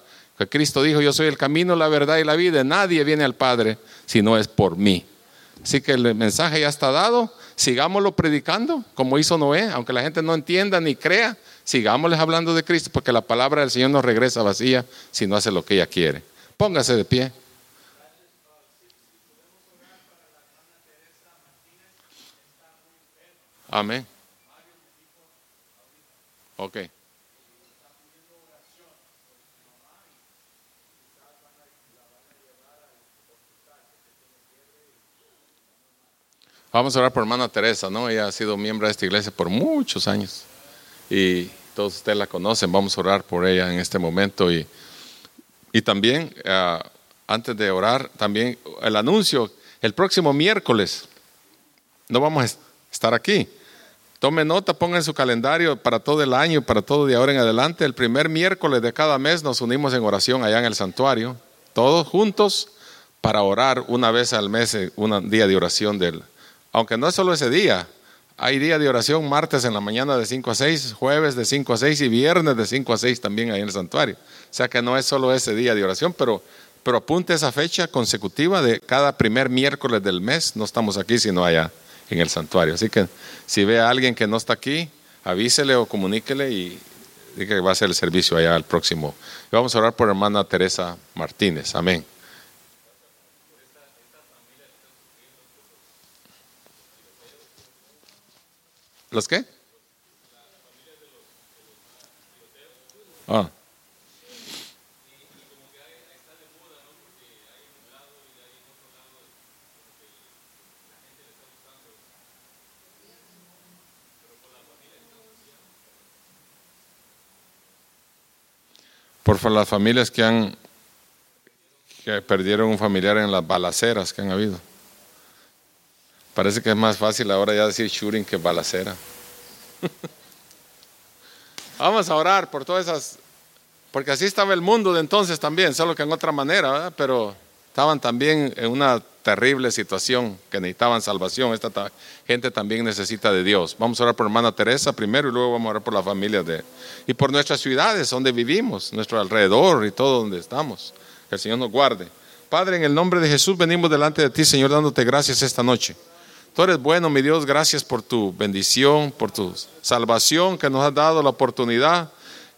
Cristo 0.50 0.84
dijo, 0.84 1.02
yo 1.02 1.14
soy 1.14 1.28
el 1.28 1.38
camino, 1.38 1.76
la 1.76 1.88
verdad 1.88 2.18
y 2.18 2.26
la 2.26 2.36
vida. 2.36 2.64
Nadie 2.64 3.04
viene 3.04 3.24
al 3.24 3.36
Padre 3.36 3.78
si 4.06 4.22
no 4.22 4.38
es 4.38 4.48
por 4.48 4.76
mí. 4.76 5.06
Así 5.64 5.82
que 5.82 5.94
el 5.94 6.14
mensaje 6.14 6.60
ya 6.60 6.68
está 6.68 6.92
dado. 6.92 7.34
Sigámoslo 7.56 8.12
predicando, 8.12 8.84
como 8.96 9.18
hizo 9.18 9.38
Noé, 9.38 9.70
aunque 9.72 9.94
la 9.94 10.02
gente 10.02 10.22
no 10.22 10.34
entienda 10.34 10.82
ni 10.82 10.96
crea, 10.96 11.38
sigámosles 11.64 12.20
hablando 12.20 12.54
de 12.54 12.66
Cristo, 12.66 12.90
porque 12.92 13.14
la 13.14 13.22
palabra 13.22 13.62
del 13.62 13.72
Señor 13.72 13.92
no 13.92 14.02
regresa 14.02 14.44
vacía 14.44 14.86
si 15.10 15.26
no 15.26 15.38
hace 15.38 15.52
lo 15.52 15.64
que 15.64 15.76
ella 15.76 15.88
quiere. 15.88 16.22
Póngase 16.58 16.98
de 16.98 17.06
pie. 17.06 17.32
Amén. 23.76 24.08
Ok. 26.56 26.78
Vamos 36.72 36.96
a 36.96 37.00
orar 37.00 37.12
por 37.12 37.24
hermana 37.24 37.50
Teresa, 37.50 37.90
¿no? 37.90 38.08
Ella 38.08 38.28
ha 38.28 38.32
sido 38.32 38.56
miembro 38.56 38.88
de 38.88 38.92
esta 38.92 39.06
iglesia 39.06 39.30
por 39.30 39.50
muchos 39.50 40.08
años 40.08 40.46
y 41.10 41.48
todos 41.76 41.98
ustedes 41.98 42.18
la 42.18 42.28
conocen. 42.28 42.72
Vamos 42.72 42.98
a 42.98 43.02
orar 43.02 43.26
por 43.26 43.46
ella 43.46 43.74
en 43.74 43.80
este 43.80 44.00
momento 44.00 44.50
y, 44.50 44.66
y 45.74 45.82
también, 45.82 46.34
ah, 46.46 46.82
antes 47.28 47.58
de 47.58 47.72
orar, 47.72 48.08
también 48.16 48.58
el 48.82 48.96
anuncio, 48.96 49.52
el 49.82 49.94
próximo 49.94 50.32
miércoles, 50.32 51.10
no 52.08 52.22
vamos 52.22 52.42
a 52.42 52.58
estar 52.90 53.14
aquí. 53.14 53.50
Tome 54.20 54.46
nota, 54.46 54.74
ponga 54.74 54.98
en 54.98 55.04
su 55.04 55.14
calendario 55.14 55.76
para 55.76 56.00
todo 56.00 56.24
el 56.24 56.34
año, 56.34 56.62
para 56.62 56.82
todo 56.82 57.06
de 57.06 57.16
ahora 57.16 57.34
en 57.34 57.38
adelante. 57.40 57.84
El 57.84 57.94
primer 57.94 58.30
miércoles 58.30 58.82
de 58.82 58.94
cada 58.94 59.18
mes 59.20 59.44
nos 59.44 59.62
unimos 59.62 59.94
en 59.94 60.04
oración 60.04 60.44
allá 60.44 60.60
en 60.60 60.66
el 60.66 60.76
santuario, 60.76 61.36
todos 61.74 62.08
juntos 62.08 62.70
para 63.20 63.42
orar 63.42 63.84
una 63.88 64.12
vez 64.12 64.34
al 64.34 64.50
mes, 64.50 64.78
un 64.96 65.30
día 65.30 65.48
de 65.48 65.56
oración 65.56 66.00
del 66.00 66.24
aunque 66.72 66.98
no 66.98 67.08
es 67.08 67.16
solo 67.16 67.34
ese 67.34 67.50
día. 67.50 67.88
Hay 68.38 68.60
día 68.60 68.78
de 68.78 68.90
oración 68.90 69.30
martes 69.30 69.64
en 69.64 69.74
la 69.74 69.80
mañana 69.80 70.18
de 70.18 70.26
5 70.26 70.52
a 70.52 70.56
6, 70.56 70.94
jueves 70.94 71.36
de 71.36 71.46
5 71.46 71.72
a 71.72 71.78
6 71.78 72.02
y 72.02 72.10
viernes 72.10 72.58
de 72.58 72.66
5 72.66 72.92
a 72.92 72.98
6 72.98 73.22
también 73.22 73.52
ahí 73.52 73.62
en 73.62 73.68
el 73.68 73.72
santuario. 73.72 74.16
O 74.16 74.54
sea 74.54 74.68
que 74.68 74.82
no 74.82 74.98
es 74.98 75.06
solo 75.06 75.34
ese 75.34 75.56
día 75.56 75.74
de 75.74 75.82
oración, 75.82 76.12
pero, 76.12 76.44
pero 76.84 76.98
apunte 76.98 77.34
esa 77.34 77.54
fecha 77.54 77.88
consecutiva 77.88 78.62
de 78.62 78.82
cada 78.82 79.18
primer 79.18 79.50
miércoles 79.50 80.04
del 80.04 80.20
mes. 80.20 80.58
No 80.58 80.66
estamos 80.66 80.98
aquí, 80.98 81.18
sino 81.18 81.46
allá 81.46 81.72
en 82.10 82.20
el 82.20 82.30
santuario. 82.30 82.74
Así 82.74 82.90
que 82.90 83.08
si 83.46 83.66
ve 83.66 83.80
a 83.80 83.90
alguien 83.90 84.16
que 84.16 84.28
no 84.28 84.38
está 84.38 84.54
aquí, 84.54 84.90
avísele 85.24 85.76
o 85.76 85.86
comuníquele 85.86 86.52
y 86.52 86.80
diga 87.36 87.56
que 87.56 87.62
va 87.62 87.72
a 87.72 87.76
ser 87.76 87.90
el 87.90 87.96
servicio 87.96 88.38
allá 88.38 88.56
el 88.56 88.64
próximo. 88.64 89.16
vamos 89.52 89.76
a 89.76 89.80
orar 89.80 89.94
por 89.94 90.08
hermana 90.08 90.44
Teresa 90.44 90.98
Martínez. 91.14 91.76
Amén. 91.76 92.06
¿Los 99.12 99.28
qué? 99.28 99.46
Ah. 103.28 103.50
Por 119.26 119.52
las 119.52 119.68
familias 119.68 120.12
que 120.12 120.24
han 120.24 120.56
que 122.04 122.22
perdieron 122.22 122.70
un 122.70 122.78
familiar 122.78 123.18
en 123.18 123.32
las 123.32 123.46
balaceras 123.46 124.14
que 124.14 124.22
han 124.22 124.30
habido. 124.30 124.60
Parece 126.36 126.62
que 126.62 126.70
es 126.70 126.76
más 126.76 126.98
fácil 126.98 127.32
ahora 127.32 127.56
ya 127.56 127.66
decir 127.66 127.88
shooting 127.88 128.24
que 128.24 128.38
balacera. 128.38 128.96
Vamos 131.80 132.08
a 132.08 132.16
orar 132.16 132.52
por 132.52 132.64
todas 132.64 132.86
esas, 132.86 133.18
porque 133.92 134.12
así 134.12 134.26
estaba 134.26 134.54
el 134.54 134.62
mundo 134.62 134.94
de 134.94 135.00
entonces 135.00 135.40
también, 135.40 135.74
solo 135.74 135.96
que 135.96 136.04
en 136.04 136.12
otra 136.12 136.32
manera, 136.32 136.72
¿verdad? 136.72 136.94
pero 136.96 137.36
estaban 137.70 138.00
también 138.00 138.54
en 138.56 138.72
una 138.72 139.02
terrible 139.26 139.72
situación 139.72 140.38
que 140.52 140.60
necesitaban 140.60 141.02
salvación. 141.02 141.52
Esta 141.52 141.92
gente 142.28 142.52
también 142.52 142.86
necesita 142.86 143.32
de 143.34 143.44
Dios. 143.44 143.76
Vamos 143.80 144.00
a 144.00 144.04
orar 144.04 144.16
por 144.16 144.28
hermana 144.28 144.52
Teresa 144.52 144.94
primero 144.94 145.30
y 145.30 145.32
luego 145.32 145.54
vamos 145.54 145.66
a 145.66 145.70
orar 145.72 145.82
por 145.82 145.96
la 145.96 146.04
familia 146.04 146.44
de 146.44 146.64
y 147.08 147.14
por 147.16 147.32
nuestras 147.32 147.60
ciudades 147.60 148.08
donde 148.12 148.32
vivimos, 148.32 148.94
nuestro 148.94 149.20
alrededor 149.20 149.84
y 149.84 149.90
todo 149.90 150.20
donde 150.20 150.38
estamos. 150.38 150.94
Que 151.28 151.36
el 151.36 151.42
Señor 151.42 151.58
nos 151.58 151.72
guarde. 151.72 152.08
Padre, 152.50 152.78
en 152.78 152.84
el 152.84 152.94
nombre 152.94 153.20
de 153.20 153.28
Jesús 153.28 153.58
venimos 153.58 153.90
delante 153.90 154.22
de 154.22 154.30
ti, 154.30 154.46
Señor, 154.46 154.70
dándote 154.70 155.04
gracias 155.04 155.42
esta 155.42 155.64
noche. 155.64 155.96
Tú 156.56 156.62
eres 156.62 156.78
bueno, 156.78 157.10
mi 157.10 157.24
Dios, 157.24 157.48
gracias 157.48 157.84
por 157.84 158.04
tu 158.04 158.32
bendición, 158.32 159.12
por 159.12 159.32
tu 159.32 159.56
salvación 159.82 160.56
que 160.56 160.70
nos 160.70 160.86
has 160.86 160.94
dado 160.94 161.24
la 161.24 161.30
oportunidad 161.30 162.12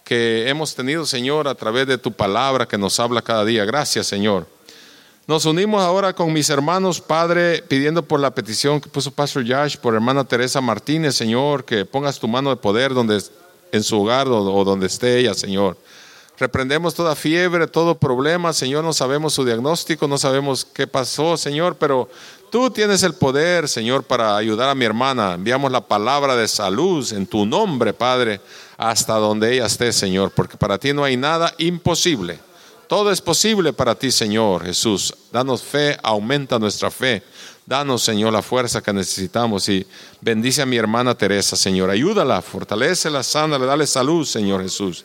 que 0.03 0.49
hemos 0.49 0.75
tenido, 0.75 1.05
Señor, 1.05 1.47
a 1.47 1.55
través 1.55 1.87
de 1.87 1.97
tu 1.97 2.11
palabra 2.11 2.67
que 2.67 2.77
nos 2.77 2.99
habla 2.99 3.21
cada 3.21 3.45
día. 3.45 3.63
Gracias, 3.63 4.05
Señor. 4.07 4.56
Nos 5.27 5.45
unimos 5.45 5.83
ahora 5.83 6.13
con 6.13 6.31
mis 6.31 6.49
hermanos, 6.49 7.01
Padre, 7.01 7.61
pidiendo 7.61 8.01
por 8.01 8.17
la 8.17 8.33
petición 8.33 8.79
que 8.79 8.87
puso 8.87 9.11
Pastor 9.11 9.43
Josh, 9.45 9.75
por 9.75 9.93
hermana 9.93 10.23
Teresa 10.23 10.61
Martínez, 10.61 11.15
Señor, 11.15 11.65
que 11.65 11.83
pongas 11.83 12.17
tu 12.17 12.29
mano 12.29 12.49
de 12.49 12.55
poder 12.55 12.93
donde, 12.93 13.21
en 13.73 13.83
su 13.83 14.01
hogar 14.01 14.29
o 14.29 14.63
donde 14.63 14.87
esté 14.87 15.19
ella, 15.19 15.33
Señor. 15.33 15.75
Reprendemos 16.39 16.95
toda 16.95 17.13
fiebre, 17.13 17.67
todo 17.67 17.95
problema, 17.95 18.53
Señor, 18.53 18.85
no 18.85 18.93
sabemos 18.93 19.33
su 19.33 19.43
diagnóstico, 19.43 20.07
no 20.07 20.17
sabemos 20.17 20.63
qué 20.63 20.87
pasó, 20.87 21.35
Señor, 21.35 21.75
pero 21.75 22.07
tú 22.49 22.69
tienes 22.69 23.03
el 23.03 23.13
poder, 23.13 23.67
Señor, 23.67 24.03
para 24.03 24.37
ayudar 24.37 24.69
a 24.69 24.75
mi 24.75 24.85
hermana. 24.85 25.33
Enviamos 25.33 25.73
la 25.73 25.81
palabra 25.81 26.37
de 26.37 26.47
salud 26.47 27.05
en 27.11 27.27
tu 27.27 27.45
nombre, 27.45 27.91
Padre, 27.91 28.39
hasta 28.77 29.15
donde 29.15 29.55
ella 29.55 29.65
esté, 29.65 29.91
Señor, 29.91 30.31
porque 30.31 30.55
para 30.55 30.77
ti 30.77 30.93
no 30.93 31.03
hay 31.03 31.17
nada 31.17 31.53
imposible. 31.57 32.39
Todo 32.87 33.11
es 33.11 33.21
posible 33.21 33.73
para 33.73 33.95
ti, 33.95 34.11
Señor 34.11 34.63
Jesús. 34.63 35.13
Danos 35.31 35.61
fe, 35.61 35.97
aumenta 36.01 36.57
nuestra 36.57 36.89
fe. 36.89 37.21
Danos, 37.65 38.01
Señor, 38.01 38.31
la 38.31 38.41
fuerza 38.41 38.81
que 38.81 38.93
necesitamos 38.93 39.67
y 39.67 39.85
bendice 40.21 40.61
a 40.61 40.65
mi 40.65 40.77
hermana 40.77 41.17
Teresa, 41.17 41.57
Señor. 41.57 41.89
Ayúdala, 41.89 42.41
fortalecela, 42.41 43.23
sánala, 43.23 43.65
dale 43.65 43.85
salud, 43.85 44.25
Señor 44.25 44.61
Jesús. 44.61 45.03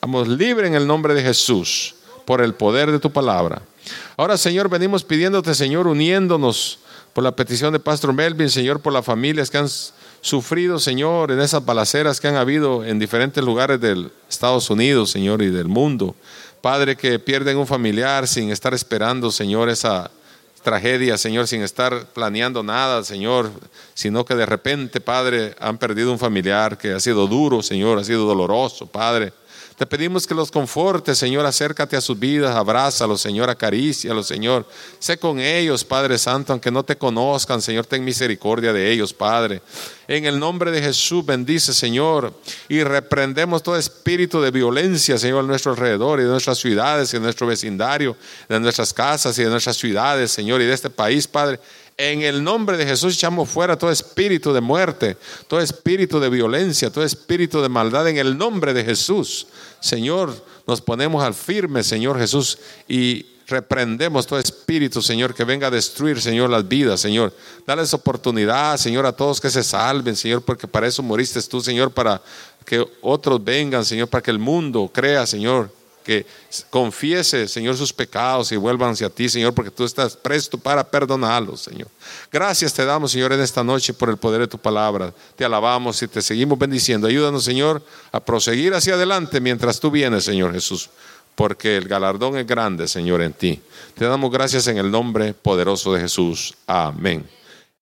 Vamos 0.00 0.28
libre 0.28 0.66
en 0.66 0.74
el 0.74 0.86
nombre 0.86 1.12
de 1.12 1.22
Jesús 1.22 1.94
por 2.24 2.40
el 2.40 2.54
poder 2.54 2.90
de 2.90 2.98
tu 2.98 3.12
palabra. 3.12 3.60
Ahora, 4.16 4.38
Señor, 4.38 4.70
venimos 4.70 5.04
pidiéndote, 5.04 5.54
Señor, 5.54 5.86
uniéndonos 5.86 6.78
por 7.12 7.22
la 7.22 7.36
petición 7.36 7.74
de 7.74 7.80
Pastor 7.80 8.14
Melvin, 8.14 8.48
Señor, 8.48 8.80
por 8.80 8.94
las 8.94 9.04
familias 9.04 9.50
que 9.50 9.58
han 9.58 9.68
sufrido, 10.22 10.78
Señor, 10.78 11.32
en 11.32 11.40
esas 11.40 11.64
balaceras 11.64 12.18
que 12.18 12.28
han 12.28 12.36
habido 12.36 12.84
en 12.84 12.98
diferentes 12.98 13.44
lugares 13.44 13.78
del 13.78 14.10
Estados 14.28 14.70
Unidos, 14.70 15.10
Señor, 15.10 15.42
y 15.42 15.50
del 15.50 15.68
mundo. 15.68 16.14
Padre, 16.60 16.96
que 16.96 17.18
pierden 17.18 17.56
un 17.56 17.66
familiar 17.66 18.28
sin 18.28 18.50
estar 18.50 18.74
esperando, 18.74 19.30
Señor, 19.30 19.68
esa 19.68 20.10
tragedia, 20.62 21.16
Señor, 21.16 21.48
sin 21.48 21.62
estar 21.62 22.06
planeando 22.12 22.62
nada, 22.62 23.02
Señor, 23.02 23.50
sino 23.94 24.24
que 24.24 24.34
de 24.34 24.46
repente, 24.46 25.00
Padre, 25.00 25.54
han 25.58 25.78
perdido 25.78 26.12
un 26.12 26.18
familiar 26.18 26.76
que 26.76 26.92
ha 26.92 27.00
sido 27.00 27.26
duro, 27.26 27.62
Señor, 27.62 27.98
ha 27.98 28.04
sido 28.04 28.26
doloroso, 28.26 28.86
Padre. 28.86 29.32
Te 29.80 29.86
pedimos 29.86 30.26
que 30.26 30.34
los 30.34 30.50
confortes, 30.50 31.16
Señor, 31.16 31.46
acércate 31.46 31.96
a 31.96 32.02
sus 32.02 32.18
vidas, 32.18 32.54
abrázalos, 32.54 33.22
Señor, 33.22 33.48
acarícialos, 33.48 34.26
Señor. 34.26 34.66
Sé 34.98 35.16
con 35.16 35.40
ellos, 35.40 35.86
Padre 35.86 36.18
Santo, 36.18 36.52
aunque 36.52 36.70
no 36.70 36.82
te 36.82 36.98
conozcan, 36.98 37.62
Señor, 37.62 37.86
ten 37.86 38.04
misericordia 38.04 38.74
de 38.74 38.92
ellos, 38.92 39.14
Padre. 39.14 39.62
En 40.06 40.26
el 40.26 40.38
nombre 40.38 40.70
de 40.70 40.82
Jesús, 40.82 41.24
bendice, 41.24 41.72
Señor, 41.72 42.34
y 42.68 42.82
reprendemos 42.82 43.62
todo 43.62 43.78
espíritu 43.78 44.42
de 44.42 44.50
violencia, 44.50 45.16
Señor, 45.16 45.44
a 45.44 45.46
nuestro 45.46 45.72
alrededor 45.72 46.20
y 46.20 46.24
de 46.24 46.28
nuestras 46.28 46.58
ciudades 46.58 47.14
y 47.14 47.16
de 47.16 47.22
nuestro 47.22 47.46
vecindario, 47.46 48.18
de 48.50 48.60
nuestras 48.60 48.92
casas 48.92 49.38
y 49.38 49.44
de 49.44 49.48
nuestras 49.48 49.78
ciudades, 49.78 50.30
Señor, 50.30 50.60
y 50.60 50.66
de 50.66 50.74
este 50.74 50.90
país, 50.90 51.26
Padre. 51.26 51.58
En 52.02 52.22
el 52.22 52.42
nombre 52.42 52.78
de 52.78 52.86
Jesús 52.86 53.12
echamos 53.12 53.50
fuera 53.50 53.76
todo 53.76 53.90
espíritu 53.90 54.54
de 54.54 54.62
muerte, 54.62 55.18
todo 55.46 55.60
espíritu 55.60 56.18
de 56.18 56.30
violencia, 56.30 56.90
todo 56.90 57.04
espíritu 57.04 57.60
de 57.60 57.68
maldad 57.68 58.08
en 58.08 58.16
el 58.16 58.38
nombre 58.38 58.72
de 58.72 58.82
Jesús. 58.82 59.48
Señor, 59.80 60.34
nos 60.66 60.80
ponemos 60.80 61.22
al 61.22 61.34
firme, 61.34 61.82
Señor 61.82 62.18
Jesús, 62.18 62.56
y 62.88 63.26
reprendemos 63.46 64.26
todo 64.26 64.38
espíritu, 64.38 65.02
Señor, 65.02 65.34
que 65.34 65.44
venga 65.44 65.66
a 65.66 65.70
destruir, 65.70 66.22
Señor, 66.22 66.48
las 66.48 66.66
vidas, 66.66 67.02
Señor. 67.02 67.34
Dales 67.66 67.92
oportunidad, 67.92 68.78
Señor, 68.78 69.04
a 69.04 69.12
todos 69.12 69.38
que 69.38 69.50
se 69.50 69.62
salven, 69.62 70.16
Señor, 70.16 70.40
porque 70.40 70.66
para 70.66 70.86
eso 70.86 71.02
moriste 71.02 71.42
tú, 71.42 71.60
Señor, 71.60 71.90
para 71.90 72.22
que 72.64 72.82
otros 73.02 73.44
vengan, 73.44 73.84
Señor, 73.84 74.08
para 74.08 74.22
que 74.22 74.30
el 74.30 74.38
mundo 74.38 74.90
crea, 74.90 75.26
Señor, 75.26 75.70
que 76.04 76.26
confiese, 76.70 77.46
Señor, 77.48 77.76
sus 77.76 77.92
pecados 77.92 78.50
y 78.52 78.56
vuelvan 78.56 78.90
hacia 78.90 79.08
ti, 79.08 79.28
Señor, 79.28 79.54
porque 79.54 79.70
tú 79.70 79.84
estás 79.84 80.16
presto 80.16 80.58
para 80.58 80.82
perdonarlos, 80.82 81.60
Señor. 81.60 81.88
Gracias 82.32 82.72
te 82.72 82.84
damos, 82.84 83.12
Señor, 83.12 83.32
en 83.32 83.40
esta 83.40 83.62
noche 83.62 83.94
por 83.94 84.10
el 84.10 84.16
poder 84.16 84.40
de 84.40 84.48
tu 84.48 84.58
palabra. 84.58 85.12
Te 85.36 85.44
alabamos 85.44 86.02
y 86.02 86.08
te 86.08 86.22
seguimos 86.22 86.58
bendiciendo. 86.58 87.06
Ayúdanos, 87.06 87.44
Señor, 87.44 87.82
a 88.12 88.20
proseguir 88.20 88.74
hacia 88.74 88.94
adelante 88.94 89.40
mientras 89.40 89.80
tú 89.80 89.90
vienes, 89.90 90.24
Señor 90.24 90.52
Jesús, 90.52 90.90
porque 91.34 91.76
el 91.76 91.88
galardón 91.88 92.36
es 92.36 92.46
grande, 92.46 92.88
Señor, 92.88 93.22
en 93.22 93.32
ti. 93.32 93.60
Te 93.94 94.04
damos 94.04 94.30
gracias 94.30 94.66
en 94.66 94.78
el 94.78 94.90
nombre 94.90 95.34
poderoso 95.34 95.92
de 95.92 96.00
Jesús. 96.00 96.54
Amén. 96.66 97.39